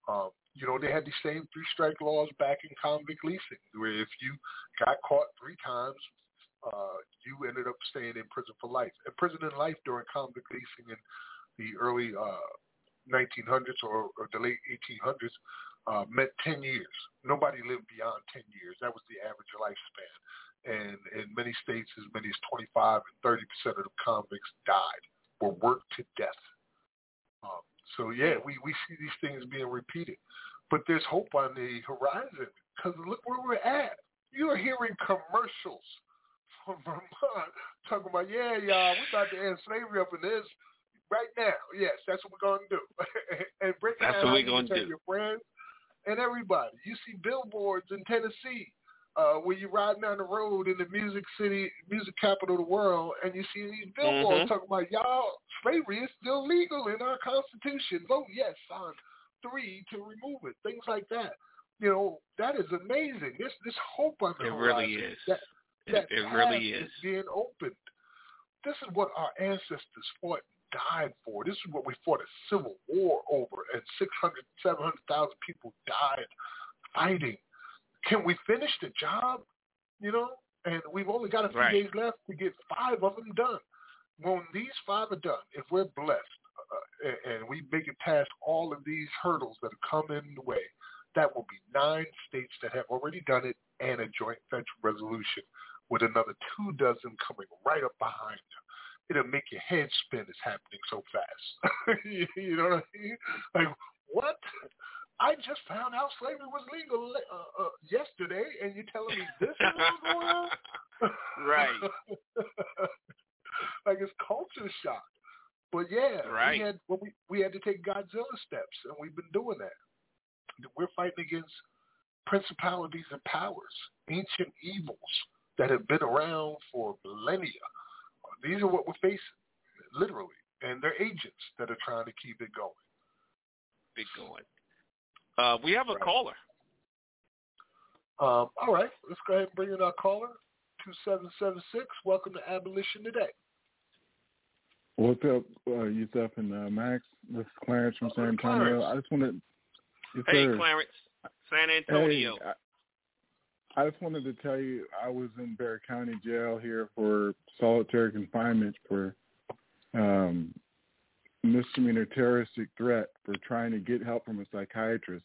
[0.08, 3.92] Um, you know, they had the same three strike laws back in convict leasing, where
[3.92, 4.36] if you
[4.84, 5.96] got caught three times,
[6.66, 8.92] uh, you ended up staying in prison for life.
[9.06, 10.96] And prison in life during convict leasing in
[11.58, 12.50] the early uh,
[13.12, 15.34] 1900s or, or the late 1800s
[15.86, 16.96] uh, meant 10 years.
[17.24, 18.76] Nobody lived beyond 10 years.
[18.80, 20.14] That was the average lifespan.
[20.64, 25.04] And in many states, as many as 25 and 30 percent of the convicts died,
[25.40, 26.42] were worked to death.
[27.44, 27.60] Um,
[27.96, 30.16] so yeah, we, we see these things being repeated,
[30.70, 34.00] but there's hope on the horizon because look where we're at.
[34.32, 35.84] You are hearing commercials
[36.64, 37.52] from Vermont
[37.88, 40.48] talking about, yeah, y'all, we're about to end slavery up in this
[41.12, 41.60] right now.
[41.76, 42.82] Yes, that's what we're going to do.
[43.60, 44.88] and break That's what we're gonna do.
[44.88, 45.44] your friends
[46.06, 46.76] and everybody.
[46.84, 48.72] You see billboards in Tennessee
[49.16, 52.70] uh, where you're riding down the road in the music city, music capital of the
[52.70, 54.48] world, and you see these billboards Mhm.
[54.48, 58.04] talking about, y'all, slavery is still legal in our Constitution.
[58.08, 58.92] Vote yes on
[59.42, 60.56] three to remove it.
[60.62, 61.34] Things like that.
[61.80, 63.36] You know, that is amazing.
[63.38, 65.18] This this hope on the It really is.
[65.26, 65.40] That,
[65.86, 67.00] It, that it path really is is.
[67.02, 67.76] being opened.
[68.64, 70.40] This is what our ancestors fought
[70.90, 71.44] died for.
[71.44, 76.26] This is what we fought a civil war over, and 600, 700,000 people died
[76.94, 77.36] fighting.
[78.06, 79.40] Can we finish the job?
[80.00, 80.28] You know,
[80.64, 81.72] and we've only got a few Right.
[81.72, 83.58] days left to get five of them done.
[84.20, 86.22] When these five are done, if we're blessed
[86.58, 90.34] uh, and, and we make it past all of these hurdles that have come in
[90.34, 90.62] the way,
[91.14, 95.42] that will be nine states that have already done it and a joint federal resolution
[95.90, 98.63] with another two dozen coming right up behind them.
[99.10, 100.24] It'll make your head spin.
[100.28, 101.98] It's happening so fast.
[102.04, 103.16] you you know what I mean?
[103.54, 103.68] Like,
[104.08, 104.36] what?
[105.20, 109.50] I just found out slavery was legal uh, uh, yesterday, and you're telling me this
[109.50, 110.50] is what's going on?
[111.46, 111.68] Right.
[113.86, 115.04] like it's culture shock.
[115.72, 116.58] But yeah, Right.
[116.58, 119.72] we had well, we we had to take Godzilla steps, and we've been doing that.
[120.76, 121.52] We're fighting against
[122.26, 123.74] principalities and powers,
[124.08, 124.98] ancient evils
[125.58, 127.50] that have been around for millennia.
[128.42, 129.18] These are what we're facing.
[129.92, 132.72] literally, and they're agents that are trying to keep it going.
[133.94, 134.42] Big going.
[135.38, 136.02] Uh, we have a Right.
[136.02, 136.34] caller.
[138.18, 140.30] Um, all right, let's go ahead and bring in our caller,
[140.84, 141.86] 2776.
[142.04, 143.30] Welcome to Abolition Today.
[144.96, 147.04] What's up, uh, Yusuf and uh, Max?
[147.28, 148.78] This is Clarence from San Antonio.
[148.78, 148.84] Clarence.
[148.84, 149.42] I just wanted,
[150.14, 150.56] yes, Hey, sir.
[150.56, 150.90] Clarence,
[151.50, 152.36] San Antonio.
[152.42, 152.52] Hey,
[153.76, 158.12] I, just wanted to tell you I was in Bexar County Jail here for solitary
[158.12, 159.16] confinement for
[159.94, 160.54] um,
[161.42, 165.24] misdemeanor terroristic threat for trying to get help from a psychiatrist.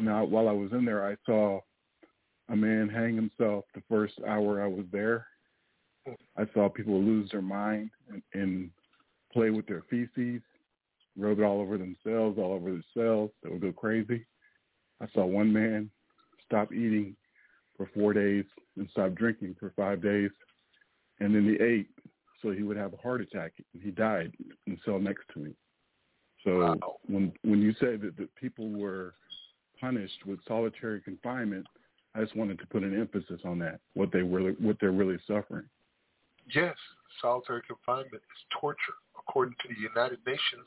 [0.00, 1.60] Now, while I was in there, I saw
[2.48, 5.26] a man hang himself the first hour I was there.
[6.36, 8.70] I saw people lose their mind and, and
[9.32, 10.40] play with their feces,
[11.18, 13.30] rub it all over themselves, all over their cells.
[13.42, 14.24] They would go crazy.
[15.00, 15.90] I saw one man
[16.46, 17.14] stop eating
[17.78, 18.44] for four days
[18.76, 20.30] and stop drinking for five days,
[21.20, 21.88] and then he ate
[22.42, 24.32] so he would have a heart attack, and he died
[24.66, 25.52] in the cell next to me.
[26.44, 26.76] So
[27.06, 29.14] when when you say that, that people were
[29.80, 31.66] punished with solitary confinement,
[32.14, 33.80] I just wanted to put an emphasis on that.
[33.94, 35.64] What they were what they're really suffering.
[36.54, 36.76] Yes,
[37.20, 38.96] solitary confinement is torture.
[39.18, 40.66] According to the United Nations,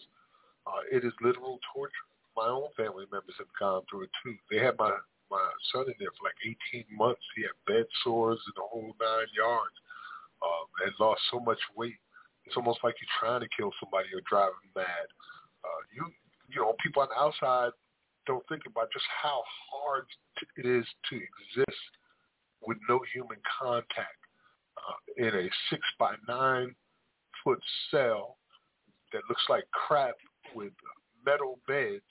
[0.68, 1.94] uh, it is literal torture.
[2.36, 4.36] My own family members have gone through it too.
[4.52, 4.92] They had my
[5.32, 6.38] my son in there for like
[6.76, 7.24] 18 months.
[7.36, 9.78] He had bed sores and the whole nine yards,
[10.44, 11.98] um, and lost so much weight.
[12.46, 15.08] It's almost like you're trying to kill somebody or drive them mad.
[15.64, 16.04] Uh, you
[16.50, 17.72] you know, people on the outside
[18.28, 19.42] don't think about just how
[19.72, 20.06] hard
[20.38, 21.82] t- it is to exist
[22.66, 24.20] with no human contact
[24.78, 26.76] uh, in a six by nine
[27.44, 27.60] foot
[27.90, 28.38] cell
[29.14, 30.16] that looks like crap
[30.54, 30.74] with
[31.26, 32.04] metal beds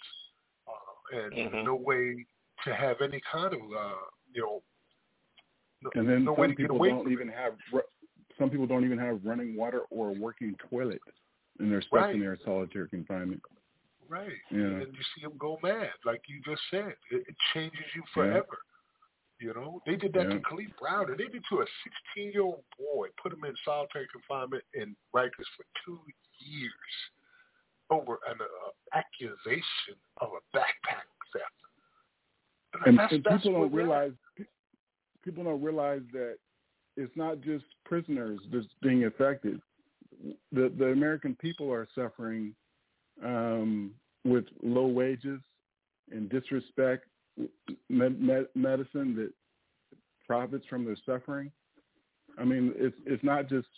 [0.67, 1.65] uh, and Mhm.
[1.65, 2.25] no way
[2.65, 3.95] to have any kind of uh,
[4.33, 4.63] you know
[5.83, 7.55] no, And then no way some to get people away don't even have
[8.39, 11.01] some people don't even have running water or a working toilet,
[11.59, 12.15] and they're stuck Right.
[12.15, 13.43] in their solitary confinement.
[14.09, 14.33] Right.
[14.51, 14.83] Yeah.
[14.83, 16.95] And you see them go mad, like you just said.
[17.11, 18.59] It, it changes you forever.
[19.39, 20.35] You know, they did that Yeah.
[20.35, 21.17] to Kalief Browder.
[21.17, 21.65] They did to a
[22.19, 26.01] 16-year-old boy, put him in solitary confinement in Rikers for two
[26.41, 26.73] years
[27.91, 31.60] over an uh, accusation of a backpack theft.
[32.87, 34.13] And, that's, and that's people don't realize
[35.25, 36.37] people don't realize that
[36.97, 39.61] it's not just prisoners that's being affected.
[40.53, 42.55] The the American people are suffering
[43.25, 43.93] um,
[44.25, 45.41] with low wages
[46.11, 47.07] and disrespect,
[47.89, 49.33] med, med, medicine that
[50.27, 51.51] profits from their suffering.
[52.39, 53.69] I mean, it's it's not just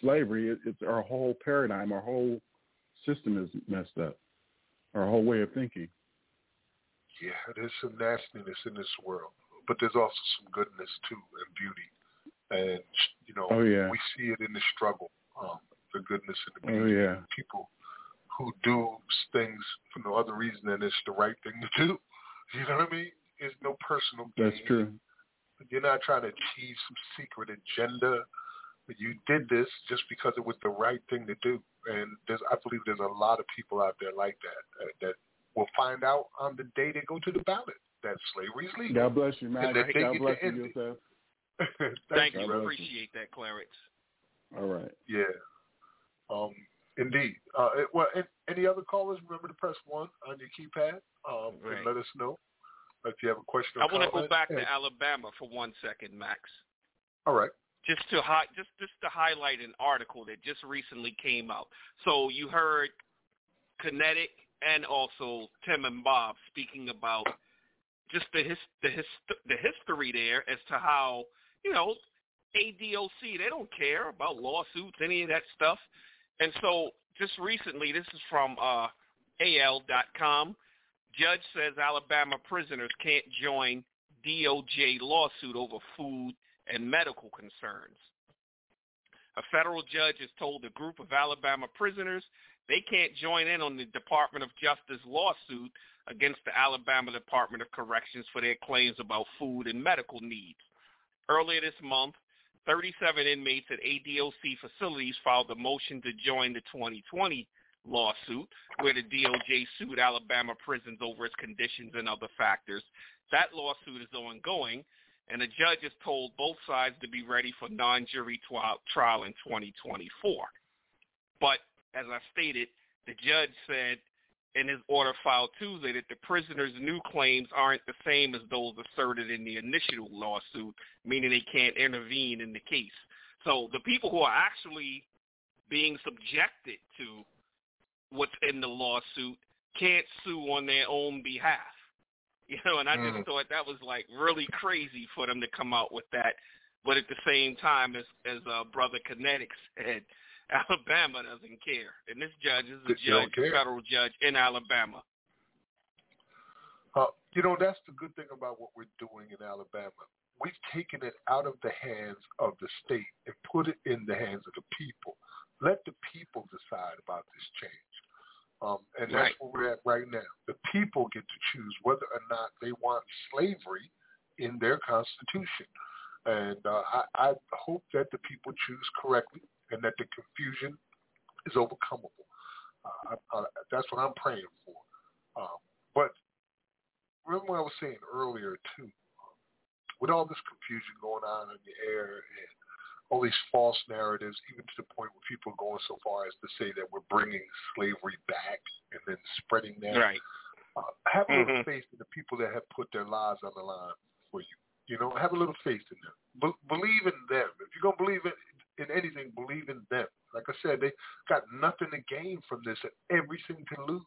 [0.00, 2.40] slavery; it, it's our whole paradigm, our whole
[3.06, 4.16] system is messed up,
[4.94, 5.88] our whole way of thinking.
[7.20, 9.32] Yeah, there's some nastiness in this world,
[9.68, 11.88] but there's also some goodness too and beauty.
[12.50, 12.82] And
[13.26, 13.90] you know, Oh, yeah.
[13.90, 15.10] we see it in the struggle,
[15.40, 15.58] um,
[15.94, 17.00] the goodness and the Oh beauty.
[17.02, 17.16] yeah.
[17.36, 17.70] People
[18.38, 18.96] who do
[19.32, 19.60] things
[19.92, 21.98] for no other reason than it's the right thing to do.
[22.54, 23.12] You know what I mean?
[23.38, 24.66] It's no personal That's gain.
[24.66, 24.92] true.
[25.68, 28.24] You're not trying to achieve some secret agenda.
[28.98, 31.62] You did this just because it was the right thing to do.
[31.86, 35.14] And there's, I believe there's a lot of people out there like that uh, that
[35.56, 39.02] will find out on the day they go to the ballot that slavery is legal.
[39.02, 39.74] God bless you, and Matt.
[39.74, 40.72] that they God bless you, end it.
[40.76, 40.96] Yusuf.
[42.10, 42.46] Thank God you.
[42.46, 42.62] bless you.
[42.62, 43.68] Appreciate that, Clarence.
[44.56, 44.90] All right.
[45.08, 45.24] Yeah.
[46.30, 46.50] Um,
[46.96, 47.34] indeed.
[47.58, 50.94] Uh, it- well, and, any other callers, remember to press 1 on your keypad
[51.28, 51.76] um, Right.
[51.76, 52.38] and let us know
[53.04, 55.48] if you have a question or I want to go back And- to Alabama for
[55.48, 56.40] one second, Max.
[57.26, 57.50] All right.
[57.86, 61.68] Just to hi- just just to highlight an article that just recently came out.
[62.04, 62.90] So you heard
[63.80, 64.30] Kinetic
[64.62, 67.26] and also Tim and Bob speaking about
[68.12, 69.04] just the his, the his,
[69.46, 71.24] the history there as to how
[71.64, 71.94] you know
[72.56, 75.78] ADOC they don't care about lawsuits any of that stuff,
[76.40, 78.88] and so just recently this is from uh,
[79.40, 80.56] AL.com.
[81.18, 83.82] Judge says Alabama prisoners can't join
[84.26, 86.32] DOJ lawsuit over food
[86.72, 87.98] and medical concerns.
[89.36, 92.24] A federal judge has told a group of Alabama prisoners
[92.68, 95.70] they can't join in on the Department of Justice lawsuit
[96.08, 100.58] against the Alabama Department of Corrections for their claims about food and medical needs.
[101.28, 102.14] Earlier this month,
[102.66, 107.46] 37 inmates at ADOC facilities filed a motion to join the 2020
[107.86, 108.48] lawsuit
[108.80, 112.82] where the DOJ sued Alabama prisons over its conditions and other factors.
[113.32, 114.84] That lawsuit is ongoing,
[115.28, 118.40] and the judge has told both sides to be ready for non-jury
[118.92, 120.44] trial in 2024.
[121.40, 121.58] But
[121.94, 122.68] as I stated,
[123.06, 123.98] the judge said
[124.54, 128.74] in his order filed Tuesday that the prisoners' new claims aren't the same as those
[128.94, 132.90] asserted in the initial lawsuit, meaning they can't intervene in the case.
[133.44, 135.04] So the people who are actually
[135.68, 137.24] being subjected to
[138.10, 139.38] what's in the lawsuit
[139.78, 141.58] can't sue on their own behalf.
[142.50, 143.24] You know, and I just Mm.
[143.26, 146.34] thought that was like really crazy for them to come out with that.
[146.84, 150.02] But at the same time, as as uh, brother Kinetic said,
[150.68, 153.52] Alabama doesn't care, and this judge is a judge, care.
[153.52, 155.02] federal judge in Alabama.
[156.94, 160.02] Uh, you know, that's the good thing about what we're doing in Alabama.
[160.40, 164.14] We've taken it out of the hands of the state and put it in the
[164.14, 165.16] hands of the people.
[165.60, 167.94] Let the people decide about this change.
[168.62, 169.34] Um, and that's Right.
[169.38, 170.26] where we're at right now.
[170.46, 173.90] The people get to choose whether or not they want slavery
[174.38, 175.66] in their constitution.
[176.26, 180.76] And uh, I, I hope that the people choose correctly and that the confusion
[181.46, 182.26] is overcomable.
[182.84, 184.74] Uh, I, I, that's what I'm praying for.
[185.40, 185.58] Um,
[185.94, 186.10] but
[187.26, 188.90] remember what I was saying earlier too,
[190.00, 192.50] with all this confusion going on in the air and
[193.10, 196.34] all these false narratives, even to the point where people are going so far as
[196.40, 197.42] to say that we're bringing
[197.74, 199.98] slavery back and then spreading that.
[199.98, 200.20] Right.
[200.76, 201.64] Uh, have a little Mhm.
[201.64, 203.94] faith in the people that have put their lives on the line
[204.30, 204.56] for you.
[204.86, 206.14] You know, have a little faith in them.
[206.38, 207.50] Be- believe in them.
[207.60, 208.32] If you're gonna believe in,
[208.80, 210.06] in anything, believe in them.
[210.34, 210.92] Like I said, they
[211.28, 214.02] got nothing to gain from this and everything to lose.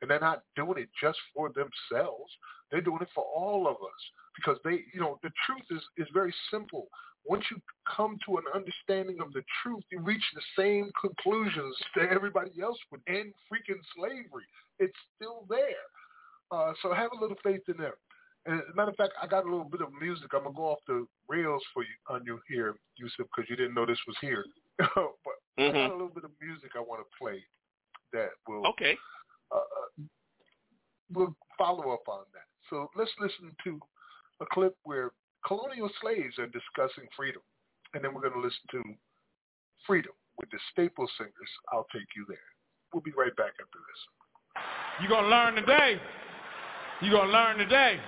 [0.00, 2.30] And they're not doing it just for themselves.
[2.70, 4.02] They're doing it for all of us
[4.36, 6.88] because they, you know, the truth is is very simple.
[7.24, 7.56] Once you
[7.96, 12.78] come to an understanding of the truth, you reach the same conclusions that everybody else
[12.90, 14.44] would end freaking slavery.
[14.78, 15.88] It's still there.
[16.50, 17.92] Uh, so have a little faith in them.
[18.46, 20.30] And as a matter of fact, I got a little bit of music.
[20.34, 23.74] I'm gonna go off the rails for you on you here, Yusuf, because you didn't
[23.74, 24.44] know this was here.
[24.78, 24.88] but
[25.58, 27.42] I got a little bit of music I want to play
[28.12, 28.96] that will Okay.
[29.54, 30.04] uh,
[31.12, 32.46] we'll follow up on that.
[32.70, 33.80] So let's listen to
[34.40, 35.12] a clip where
[35.46, 37.42] colonial slaves are discussing freedom,
[37.94, 38.82] and then we're going to listen to
[39.86, 41.50] freedom with the Staple Singers.
[41.72, 42.38] I'll take you there.
[42.92, 44.62] We'll be right back after this.
[45.00, 46.00] You're gonna learn today.
[47.00, 47.98] You're gonna learn today.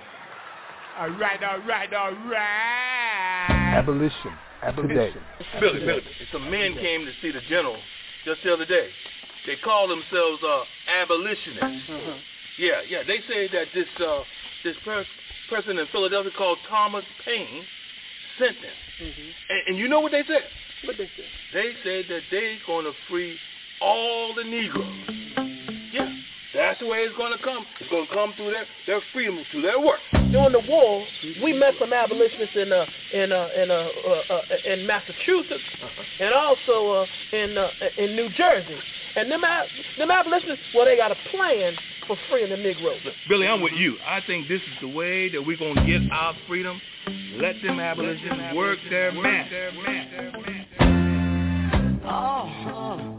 [0.97, 3.77] All right, all right, all right.
[4.63, 5.13] Abolition.
[5.13, 5.59] Today.
[5.59, 6.01] Billy, Billy,
[6.31, 7.77] some men came to see the general
[8.25, 8.89] just the other day.
[9.45, 10.63] They call themselves uh,
[10.99, 11.87] abolitionists.
[12.57, 13.03] Yeah, yeah.
[13.05, 14.23] They say that this uh,
[14.63, 15.05] this per-
[15.51, 17.63] person in Philadelphia called Thomas Paine
[18.39, 18.73] sent them.
[19.49, 20.41] And, and you know what they said?
[20.85, 21.25] What they said?
[21.53, 23.37] They said that they're going to free
[23.81, 24.95] all the Negroes.
[25.93, 26.11] Yeah,
[26.57, 27.65] that's the way it's going to come.
[27.79, 29.99] It's going to come through their, their freedom, through their work.
[30.31, 31.05] during the war,
[31.43, 34.41] we met some abolitionists in uh, in uh, in uh, uh, uh,
[34.73, 35.63] in Massachusetts
[36.19, 38.77] and also uh, in uh, in New Jersey.
[39.15, 39.67] And them ab-
[39.97, 41.73] them abolitionists, well, they got a plan
[42.07, 42.99] for freeing the Negroes.
[43.27, 43.95] Billy, I'm with you.
[44.05, 46.79] I think this is the way that we're going to get our freedom.
[47.35, 49.51] Let them abolitionists work their match.
[52.09, 53.16] Oh,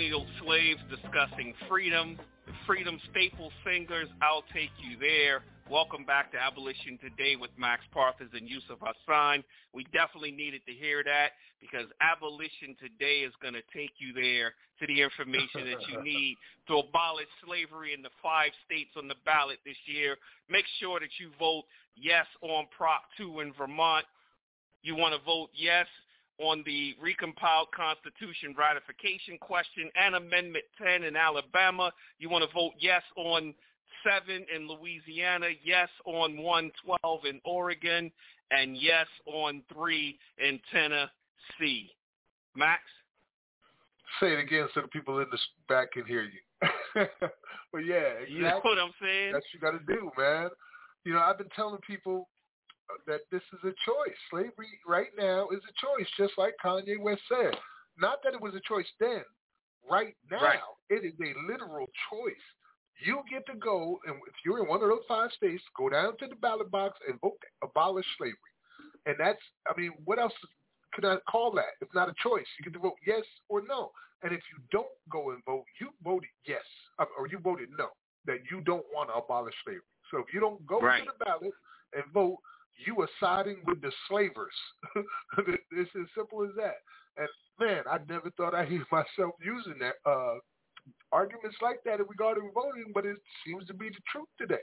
[0.00, 2.16] colonial slaves discussing freedom.
[2.46, 5.42] The Freedom Staple Singers, I'll Take You There.
[5.68, 9.44] Welcome back to Abolition Today with Max Parthas and Yusuf Hassan.
[9.74, 14.54] We definitely needed to hear that because Abolition Today is going to take you there
[14.80, 19.20] to the information that you need to abolish slavery in the five states on the
[19.26, 20.16] ballot this year.
[20.48, 21.64] Make sure that you vote
[21.94, 24.06] yes on Prop 2 in Vermont.
[24.80, 25.84] You want to vote yes
[26.40, 31.92] on the recompiled Constitution ratification question and Amendment 10 in Alabama.
[32.18, 33.54] You want to vote yes on
[34.04, 38.10] 7 in Louisiana, yes on 112 in Oregon,
[38.50, 41.90] and yes on 3 in Tennessee.
[42.56, 42.82] Max?
[44.18, 45.38] Say it again so the people in the
[45.68, 46.40] back can hear you.
[47.72, 48.34] but yeah, exactly.
[48.34, 49.32] You know what I'm saying?
[49.32, 50.48] That's what you got to do, man.
[51.04, 52.28] You know, I've been telling people
[53.06, 54.16] that this is a choice.
[54.30, 57.54] Slavery right now is a choice, just like Kanye West said.
[57.98, 59.24] Not that it was a choice then.
[59.90, 60.60] Right now, Right.
[60.90, 62.46] it is a literal choice.
[63.02, 66.16] You get to go, and if you're in one of those five states, go down
[66.18, 68.36] to the ballot box and vote to abolish slavery.
[69.06, 70.34] And that's, I mean, what else
[70.92, 71.72] could I call that?
[71.80, 72.46] It's not a choice.
[72.58, 73.92] You get to vote yes or no.
[74.22, 76.64] And if you don't go and vote, you voted yes,
[76.98, 77.88] uh, or you voted no,
[78.26, 79.80] that you don't want to abolish slavery.
[80.10, 81.04] So if you don't go Right.
[81.04, 81.54] to the ballot
[81.94, 82.36] and vote,
[82.86, 84.54] you are siding with the slavers.
[84.96, 86.76] it's as simple as that.
[87.16, 87.28] And
[87.58, 90.36] man, I never thought I'd hear myself using that uh,
[91.12, 94.62] arguments like that in regarding voting, but it seems to be the truth today.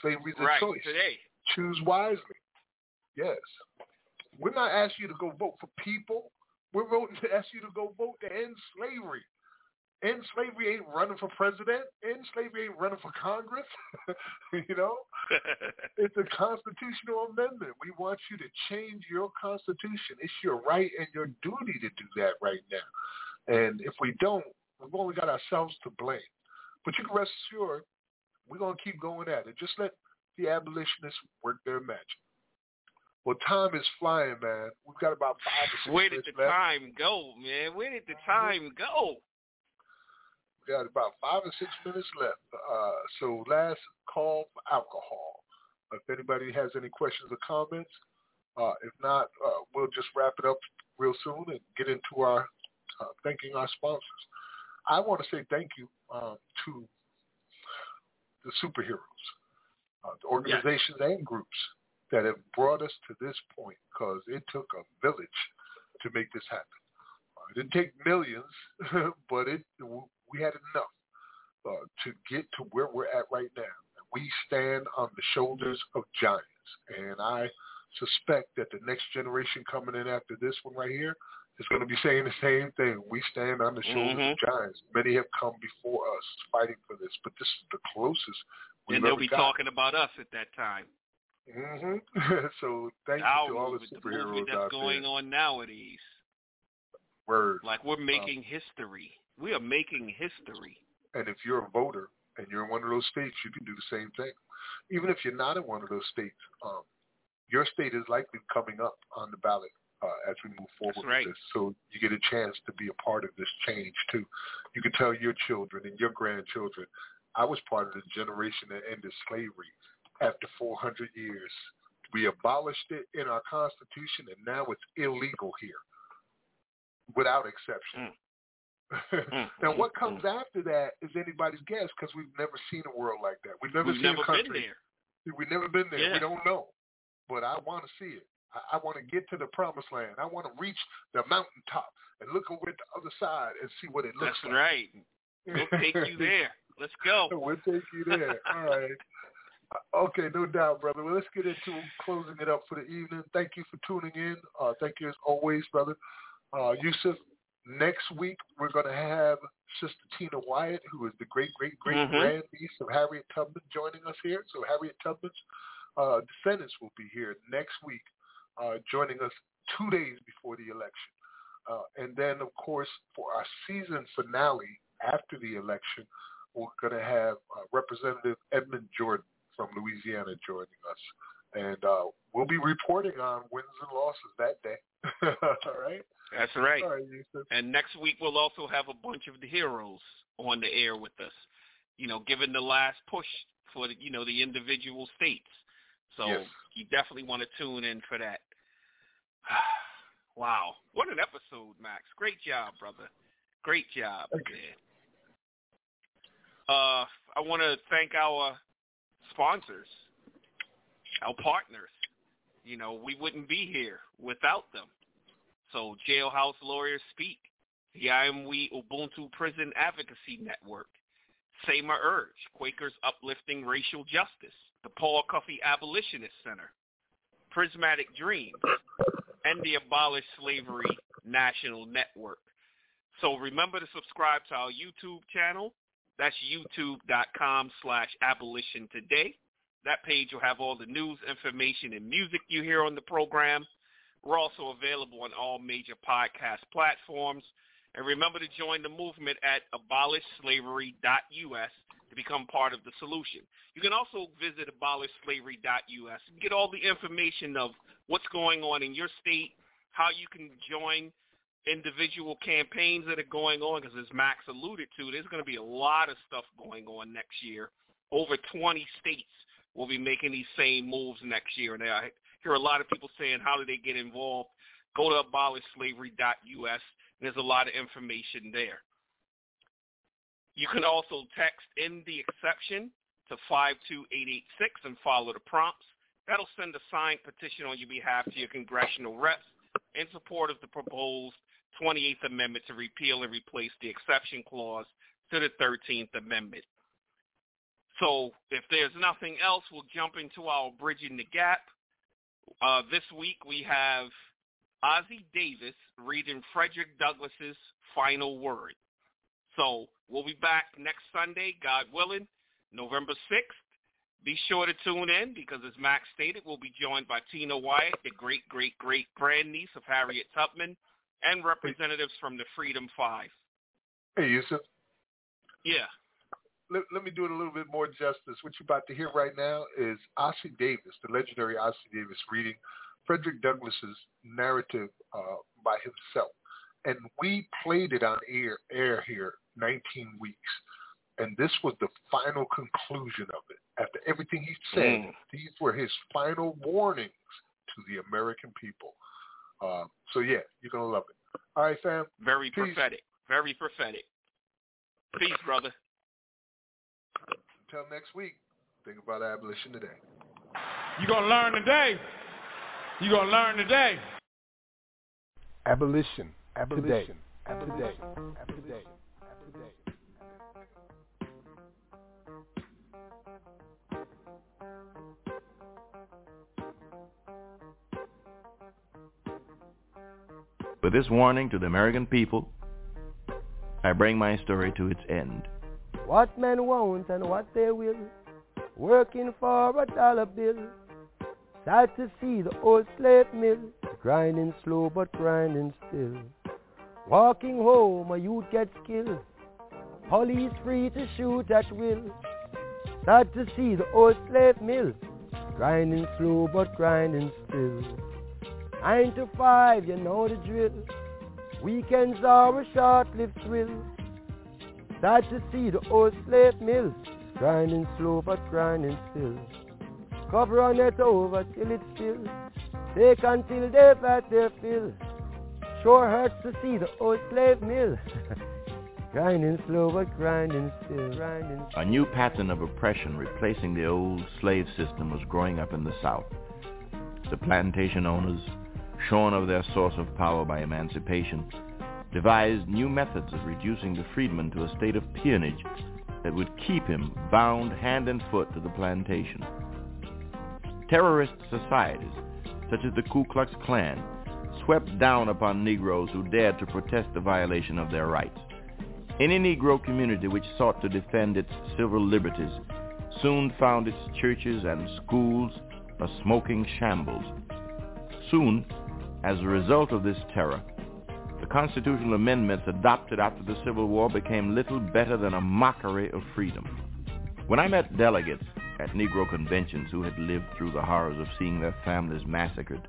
[0.00, 0.80] Slavery is a Right, choice.
[0.84, 1.18] today.
[1.54, 2.38] Choose wisely.
[3.16, 3.36] Yes.
[4.38, 6.30] We're not asking you to go vote for people.
[6.72, 9.20] We're voting to ask you to go vote to end slavery.
[10.02, 11.82] End slavery ain't running for president.
[12.02, 13.66] End slavery ain't running for Congress.
[14.52, 14.96] you know?
[15.96, 17.72] it's a constitutional amendment.
[17.80, 20.18] We want you to change your constitution.
[20.20, 23.54] It's your right and your duty to do that right now.
[23.54, 24.44] And if we don't,
[24.80, 26.18] we've only got ourselves to blame.
[26.84, 27.84] But you can rest assured,
[28.48, 29.54] we're going to keep going at it.
[29.58, 29.92] Just let
[30.36, 32.18] the abolitionists work their magic.
[33.24, 34.70] Well, time is flying, man.
[34.84, 36.50] We've got about five or six Where did the left.
[36.50, 37.74] time go, man?
[37.76, 38.32] Where did the uh-huh.
[38.32, 39.16] time go?
[40.66, 42.38] We got about five or six minutes left.
[42.54, 43.80] Uh, so last
[44.12, 45.42] call for alcohol.
[45.92, 47.90] If anybody has any questions or comments,
[48.56, 50.58] uh, if not, uh, we'll just wrap it up
[50.98, 52.46] real soon and get into our
[53.00, 54.22] uh, thanking our sponsors.
[54.88, 56.84] I want to say thank you um, to
[58.44, 59.24] the superheroes,
[60.04, 61.56] uh, the organizations and groups
[62.10, 65.28] that have brought us to this point because it took a village
[66.02, 66.66] to make this happen.
[67.36, 68.44] Uh, it didn't take millions,
[69.30, 69.62] but it
[70.32, 70.92] we had enough
[71.66, 73.62] uh, to get to where we're at right now.
[74.12, 76.44] We stand on the shoulders of giants,
[76.98, 77.48] and I
[77.98, 81.16] suspect that the next generation coming in after this one right here
[81.58, 83.02] is going to be saying the same thing.
[83.10, 84.32] We stand on the shoulders Mhm.
[84.32, 84.82] of giants.
[84.94, 88.44] Many have come before us fighting for this, but this is the closest
[88.86, 89.36] we've And they'll be got.
[89.36, 90.86] talking about us at that time.
[91.52, 91.98] hmm
[92.60, 95.10] so thank Our you to all the movement, the movement superheroes that's out going there.
[95.10, 96.00] on nowadays.
[97.26, 97.60] Word.
[97.62, 99.16] Like we're making history.
[99.38, 100.78] We are making history.
[101.14, 103.74] And if you're a voter and you're in one of those states, you can do
[103.74, 104.32] the same thing.
[104.90, 106.82] Even if you're not in one of those states, um,
[107.50, 109.70] your state is likely coming up on the ballot
[110.02, 111.26] uh, as we move forward That's right.
[111.26, 111.42] with this.
[111.52, 114.24] So you get a chance to be a part of this change too.
[114.74, 116.86] You can tell your children and your grandchildren,
[117.36, 119.72] I was part of the generation that ended slavery
[120.20, 121.50] after 400 years.
[122.12, 125.80] We abolished it in our Constitution, and now it's illegal here,
[127.16, 128.12] without exception.
[129.62, 133.38] now, what comes after that is anybody's guess because we've never seen a world like
[133.44, 133.54] that.
[133.62, 134.44] We've never We've seen never a country.
[134.44, 135.34] been there.
[135.36, 136.00] We've never been there.
[136.00, 136.12] Yeah.
[136.14, 136.66] We don't know,
[137.28, 138.26] but I want to see it.
[138.54, 140.16] I, I want to get to the promised land.
[140.18, 140.78] I want to reach
[141.14, 141.88] the mountaintop
[142.20, 144.54] and look over at the other side and see what it looks That's like.
[144.54, 144.88] right.
[145.46, 146.50] We'll take you there.
[146.80, 147.28] Let's go.
[147.32, 148.40] we'll take you there.
[148.54, 148.90] All right.
[148.90, 151.02] Uh, Okay, no doubt, brother.
[151.02, 153.22] Well, let's get into closing it up for the evening.
[153.32, 154.36] Thank you for tuning in.
[154.60, 155.96] Uh, thank you as always, brother.
[156.52, 157.16] Uh, Yusuf,
[157.66, 159.38] next week we're going to have
[159.80, 162.10] Sister Tina Wyatt, who is the great, great, great Mhm.
[162.10, 164.44] grandniece of Harriet Tubman, joining us here.
[164.48, 165.40] So Harriet Tubman's
[165.96, 168.02] uh, descendants will be here next week,
[168.56, 169.32] uh, joining us
[169.76, 171.12] two days before the election.
[171.68, 176.06] Uh, and then, of course, for our season finale after the election,
[176.54, 179.24] we're going to have uh, Representative Edmond Jordan
[179.56, 180.98] from Louisiana joining us.
[181.54, 184.78] And uh, we'll be reporting on wins and losses that day.
[185.42, 186.02] All right?
[186.36, 186.82] That's right.
[187.10, 187.46] Yusuf.
[187.50, 190.00] And next week we'll also have a bunch of the heroes
[190.38, 191.32] on the air with us.
[191.98, 193.26] You know, given the last push
[193.72, 195.48] for the, you know the individual states.
[196.16, 196.46] So Yes.
[196.74, 198.40] you definitely want to tune in for that.
[200.36, 200.74] wow.
[200.94, 202.02] What an episode, Max.
[202.16, 203.08] Great job, brother.
[203.62, 204.42] Great job, man.
[206.68, 207.04] Uh,
[207.36, 208.56] I want to thank our
[209.30, 209.86] sponsors,
[211.26, 211.90] our partners.
[212.64, 214.86] You know, we wouldn't be here without them.
[215.72, 217.38] So, Jailhouse Lawyers Speak,
[217.94, 220.86] the I Am We Ubuntu Prison Advocacy Network,
[221.66, 226.70] Say My Urge, Quakers Uplifting Racial Justice, the Paul Cuffe Abolitionist Center,
[227.50, 228.52] Prismatic Dreams,
[229.44, 230.84] and the Abolish Slavery
[231.24, 232.38] National Network.
[233.20, 235.72] So remember to subscribe to our YouTube channel.
[236.18, 239.34] That's youtube.com slash abolition today.
[239.84, 243.64] That page will have all the news, information, and music you hear on the program.
[244.24, 247.42] We're also available on all major podcast platforms.
[247.94, 251.70] And remember to join the movement at abolishslavery.us
[252.08, 253.40] to become part of the solution.
[253.74, 257.72] You can also visit abolishslavery.us and get all the information of
[258.06, 259.52] what's going on in your state,
[259.92, 261.12] how you can join
[261.66, 265.56] individual campaigns that are going on, because as Max alluded to, there's going to be
[265.56, 267.70] a lot of stuff going on next year.
[268.10, 269.32] Over 20 states
[269.74, 271.74] will be making these same moves next year.
[271.74, 272.10] And I
[272.42, 274.50] hear a lot of people saying, how do they get involved?
[274.96, 276.80] Go to abolishslavery.us.
[277.20, 278.80] There's a lot of information there.
[280.54, 282.90] You can also text in the exception
[283.28, 285.86] to 52886 and follow the prompts.
[286.28, 289.46] That'll send a signed petition on your behalf to your congressional reps
[289.94, 291.36] in support of the proposed
[291.80, 294.86] 28th Amendment to repeal and replace the exception clause
[295.30, 296.64] to the 13th Amendment.
[298.00, 301.60] So if there's nothing else, we'll jump into our Bridging the Gap.
[302.60, 304.06] Uh, this week we have
[304.84, 307.56] Ossie Davis reading Frederick Douglass's
[307.94, 308.74] final word.
[309.56, 312.26] So we'll be back next Sunday, God willing,
[312.72, 313.60] November 6th.
[314.24, 317.94] Be sure to tune in because, as Max stated, we'll be joined by Tina Wyatt,
[318.04, 320.76] the great, great, great grandniece of Harriet Tubman,
[321.24, 323.28] and representatives from the Freedom Five.
[324.16, 324.60] Hey, Yusuf.
[325.64, 325.86] Yeah.
[326.72, 328.38] Let, let me do it a little bit more justice.
[328.42, 332.54] What you're about to hear right now is Ossie Davis, the legendary Ossie Davis, reading
[333.06, 336.30] Frederick Douglass's narrative uh, by himself.
[336.84, 339.80] And we played it on air, air here 19
[340.18, 340.36] weeks.
[341.18, 343.58] And this was the final conclusion of it.
[343.80, 345.12] After everything he said, Mm.
[345.32, 347.12] these were his final warnings
[347.74, 348.94] to the American people.
[349.60, 351.40] Uh, so, yeah, you're going to love it.
[351.54, 352.06] All right, fam.
[352.20, 352.74] Very Peace.
[352.74, 353.02] prophetic.
[353.28, 354.04] Very prophetic.
[355.18, 355.72] Peace, brother.
[357.72, 358.34] Until next week,
[358.84, 359.86] think about abolition today.
[360.98, 361.98] You're gonna learn today.
[363.00, 363.98] You're gonna learn today.
[365.64, 366.34] Abolition.
[366.56, 367.16] Abolition.
[367.48, 367.64] Today.
[367.64, 367.94] Today.
[368.48, 368.82] Today.
[369.46, 369.72] Today.
[380.82, 382.50] With this warning to the American people,
[383.82, 385.48] I bring my story to its end.
[386.12, 387.96] What men want and what they will,
[388.76, 390.58] working for a dollar bill.
[391.64, 393.56] Sad to see the old slave mill,
[394.02, 396.18] grinding slow but grinding still.
[397.08, 399.20] Walking home, a youth gets killed,
[400.10, 402.02] police free to shoot at will.
[403.06, 404.92] Sad to see the old slave mill,
[405.56, 407.80] grinding slow but grinding still.
[408.82, 410.74] Nine to five, you know the drill.
[411.62, 413.70] Weekends are a short-lived thrill.
[415.02, 416.94] Sad to see the old slave mill
[417.36, 419.36] grinding slow but grinding still.
[420.30, 422.24] Cover on it over till it's still.
[422.94, 424.92] Take until they've had their fill.
[425.82, 427.98] Sure hurts to see the old slave mill
[429.12, 431.12] grinding slow but grinding still.
[431.16, 435.82] Grinding A new pattern of oppression replacing the old slave system was growing up in
[435.82, 436.26] the South.
[437.28, 438.40] The plantation owners,
[439.08, 441.44] shorn of their source of power by emancipation,
[442.12, 445.64] devised new methods of reducing the freedman to a state of peonage
[446.22, 449.44] that would keep him bound hand and foot to the plantation.
[450.88, 452.12] Terrorist societies,
[452.70, 454.02] such as the Ku Klux Klan,
[454.64, 458.38] swept down upon Negroes who dared to protest the violation of their rights.
[459.18, 462.52] Any Negro community which sought to defend its civil liberties
[463.20, 465.52] soon found its churches and schools
[466.00, 467.24] a smoking shambles.
[468.30, 468.64] Soon,
[469.24, 470.60] as a result of this terror,
[471.42, 476.22] the constitutional amendments adopted after the Civil War became little better than a mockery of
[476.36, 476.64] freedom.
[477.48, 478.44] When I met delegates
[478.78, 482.86] at Negro conventions who had lived through the horrors of seeing their families massacred,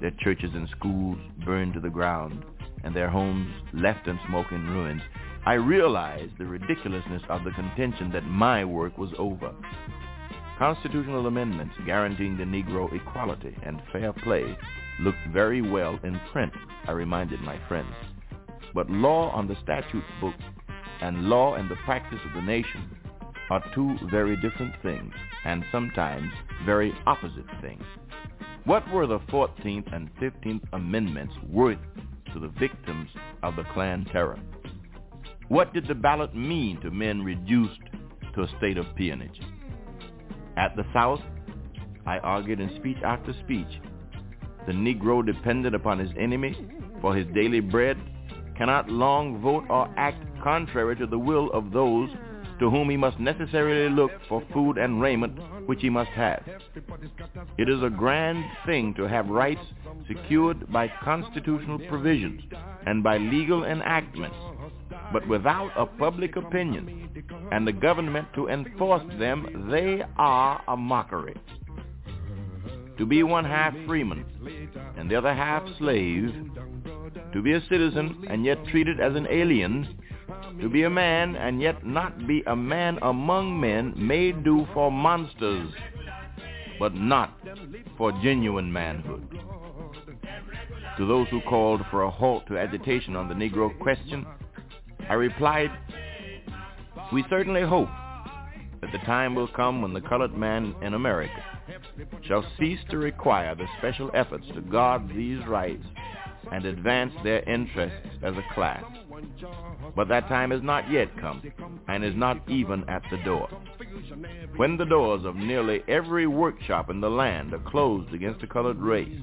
[0.00, 2.42] their churches and schools burned to the ground,
[2.84, 5.02] and their homes left in smoking ruins,
[5.44, 9.52] I realized the ridiculousness of the contention that my work was over.
[10.58, 14.56] constitutional amendments guaranteeing the Negro equality and fair play
[15.00, 16.52] looked very well in print,
[16.86, 17.94] I reminded my friends.
[18.74, 20.34] But law on the statute book
[21.00, 22.96] and law and the practice of the nation
[23.50, 25.12] are two very different things,
[25.44, 26.30] and sometimes
[26.64, 27.82] very opposite things.
[28.64, 31.78] What were the 14th and 15th Amendments worth
[32.32, 33.08] to the victims
[33.42, 34.38] of the Klan terror?
[35.48, 37.80] What did the ballot mean to men reduced
[38.34, 39.40] to a state of peonage?
[40.56, 41.20] At the South,
[42.06, 43.80] I argued in speech after speech,
[44.70, 46.56] the Negro dependent upon his enemy
[47.00, 47.98] for his daily bread
[48.56, 52.08] cannot long vote or act contrary to the will of those
[52.60, 55.36] to whom he must necessarily look for food and raiment
[55.66, 56.44] which he must have.
[57.58, 59.66] It is a grand thing to have rights
[60.06, 62.40] secured by constitutional provisions
[62.86, 64.36] and by legal enactments,
[65.12, 67.08] but without a public opinion
[67.50, 71.34] and the government to enforce them, they are a mockery.
[73.00, 74.26] To be one half freeman
[74.98, 76.34] and the other half slave,
[77.32, 79.96] to be a citizen and yet treated as an alien,
[80.60, 84.92] to be a man and yet not be a man among men may do for
[84.92, 85.72] monsters,
[86.78, 87.38] but not
[87.96, 89.26] for genuine manhood.
[90.98, 94.26] To those who called for a halt to agitation on the Negro question,
[95.08, 95.70] I replied,
[97.14, 97.88] we certainly hope
[98.82, 101.42] that the time will come when the colored man in America
[102.26, 105.84] shall cease to require the special efforts to guard these rights
[106.52, 108.84] and advance their interests as a class.
[109.96, 111.42] But that time has not yet come
[111.88, 113.48] and is not even at the door.
[114.56, 118.78] When the doors of nearly every workshop in the land are closed against the colored
[118.78, 119.18] race,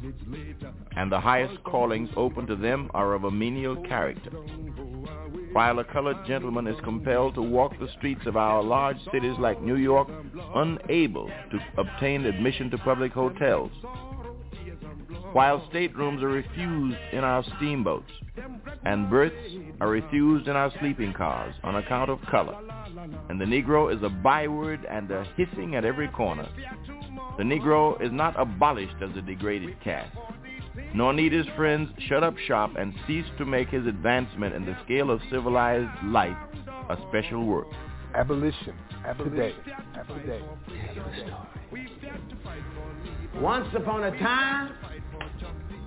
[0.96, 4.32] and the highest callings open to them are of a menial character,
[5.54, 9.62] while a colored gentleman is compelled to walk the streets of our large cities like
[9.62, 10.10] New York,
[10.56, 13.72] unable to obtain admission to public hotels,
[15.34, 18.12] while staterooms are refused in our steamboats,
[18.86, 19.36] and berths
[19.82, 22.58] are refused in our sleeping cars on account of color,
[23.30, 26.48] and the Negro is a byword and a hissing at every corner.
[27.38, 30.16] The Negro is not abolished as a degraded caste,
[30.94, 34.78] nor need his friends shut up shop and cease to make his advancement in the
[34.86, 36.38] scale of civilized life
[36.90, 37.68] a special work.
[38.16, 38.74] Abolition.
[39.06, 39.56] abolition, Today.
[40.08, 40.42] Today.
[43.36, 44.74] Once upon a time,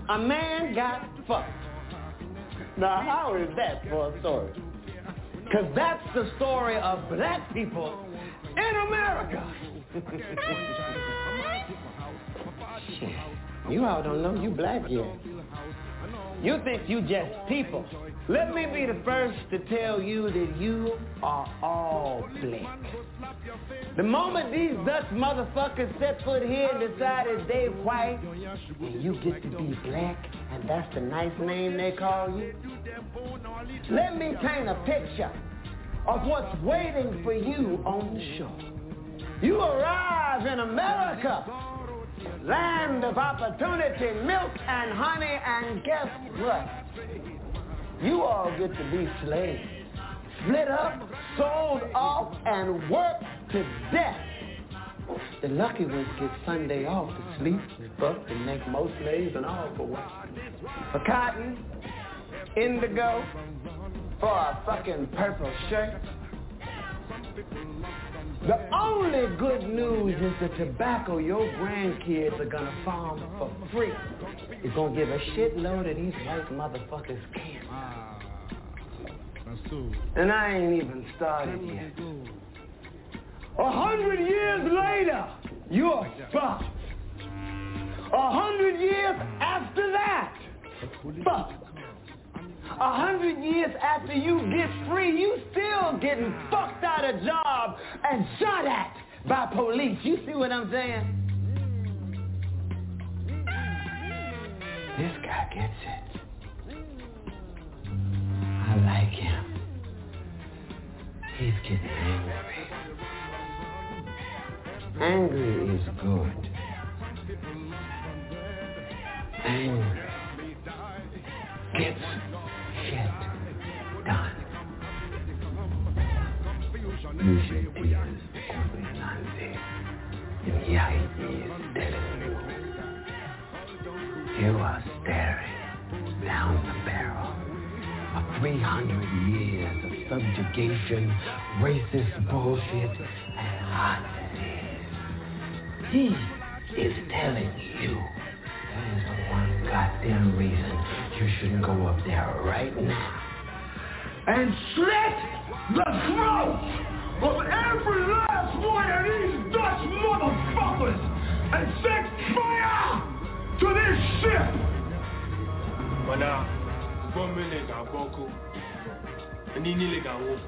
[0.09, 1.51] a man got fucked.
[2.77, 4.53] Now, how is that for a story?
[5.45, 8.07] Because that's the story of black people
[8.57, 9.55] in America.
[13.69, 15.17] You all don't know you black yet.
[16.43, 17.85] You think you just people.
[18.29, 20.93] Let me be the first to tell you that you
[21.23, 22.79] are all black.
[23.97, 28.21] The moment these Dutch motherfuckers set foot here and decided they white,
[28.81, 32.55] and you get to be black, and that's the nice name they call you,
[33.91, 35.33] let me paint a picture
[36.07, 38.57] of what's waiting for you on the shore.
[39.43, 41.45] You arrive in America,
[42.45, 46.69] land of opportunity, milk and honey, and guess what?
[48.03, 49.69] You all get to be slaves.
[50.43, 53.63] Split up, sold off, and worked to
[53.93, 54.17] death.
[55.43, 59.45] The lucky ones get Sunday off to sleep, and fuck, and make most slaves and
[59.45, 60.09] all for what?
[60.93, 61.63] For cotton,
[62.57, 63.23] indigo,
[64.19, 66.01] for a fucking purple shirt.
[68.47, 73.93] The only good news is the tobacco your grandkids are gonna farm for free.
[74.63, 77.69] You're gonna give a shitload of these white motherfuckers cancer.
[80.17, 81.93] And I ain't even started yet.
[83.59, 85.29] A hundred years later,
[85.71, 86.65] you're fucked.
[88.13, 90.35] A hundred years after that,
[91.25, 91.60] fucked.
[92.81, 97.77] A hundred years after you get free, you still getting fucked out of job
[98.11, 98.97] and shot at
[99.29, 99.99] by police.
[100.03, 101.17] You see what I'm saying?
[104.97, 106.21] This guy gets it.
[108.33, 109.45] I like him.
[111.37, 112.69] He's getting angry.
[115.03, 116.51] Angry is good.
[119.45, 120.01] Angry
[121.79, 122.01] gets
[127.75, 127.91] be.
[130.47, 132.35] And yeah, he is telling you.
[134.41, 137.35] You are staring down the barrel
[138.17, 141.03] of 300 years of subjugation,
[141.61, 142.97] racist bullshit,
[143.37, 144.03] and hot.
[145.91, 146.07] He
[146.81, 147.95] is telling you
[148.75, 150.75] that is the one goddamn reason
[151.19, 153.30] you shouldn't go up there right now.
[154.27, 155.17] And slit
[155.75, 156.61] the throat
[157.23, 161.01] of every last one of these Dutch motherfuckers
[161.53, 163.03] and set fire
[163.61, 164.51] to this ship.
[166.07, 166.33] Mana,
[167.15, 168.25] bomele ga boko.
[169.61, 170.39] Ni nile ga wo.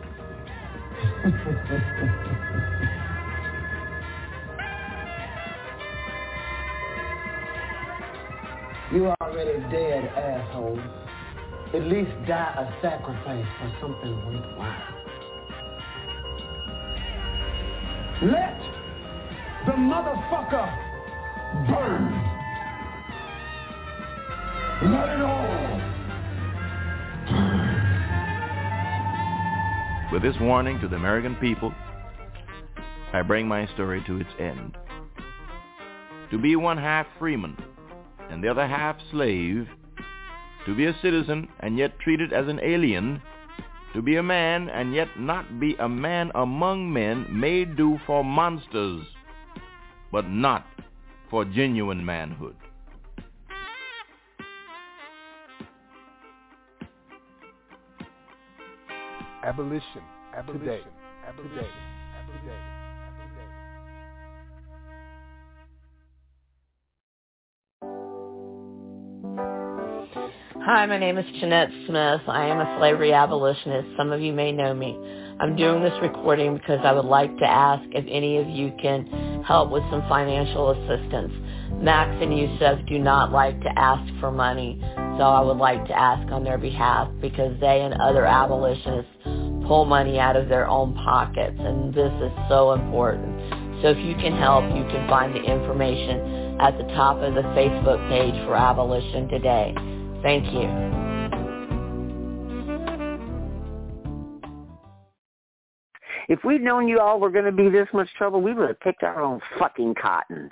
[8.93, 11.02] You already dead, asshole.
[11.75, 15.03] At least die a sacrifice for something worthwhile.
[18.23, 18.61] Let
[19.65, 20.69] the motherfucker
[21.67, 22.13] burn.
[24.93, 25.81] Let it all.
[30.13, 31.73] With this warning to the American people,
[33.15, 34.77] I bring my story to its end.
[36.33, 37.57] To be one half freeman
[38.29, 39.67] and the other half slave,
[40.67, 43.21] to be a citizen and yet treated as an alien,
[43.95, 48.25] to be a man and yet not be a man among men may do for
[48.25, 49.05] monsters,
[50.11, 50.67] but not
[51.31, 52.57] for genuine manhood.
[59.45, 60.03] Abolition.
[60.37, 60.61] Abolition.
[60.61, 60.81] Today.
[61.27, 61.57] Abolition.
[61.57, 61.71] Today.
[62.41, 62.72] Today.
[70.65, 72.21] Hi, my name is Jeanette Smith.
[72.29, 73.97] I am a slavery abolitionist.
[73.97, 74.97] Some of you may know me.
[75.41, 79.43] I'm doing this recording because I would like to ask if any of you can
[79.43, 81.33] help with some financial assistance.
[81.83, 84.79] Max and Yusuf do not like to ask for money,
[85.19, 89.11] so I would like to ask on their behalf because they and other abolitionists
[89.67, 93.83] pull money out of their own pockets, and this is so important.
[93.83, 97.43] So if you can help, you can find the information at the top of the
[97.59, 99.75] Facebook page for Abolition Today.
[100.23, 100.93] Thank you.
[106.29, 108.81] If we'd known you all were going to be this much trouble, we would have
[108.81, 110.51] picked our own fucking cotton.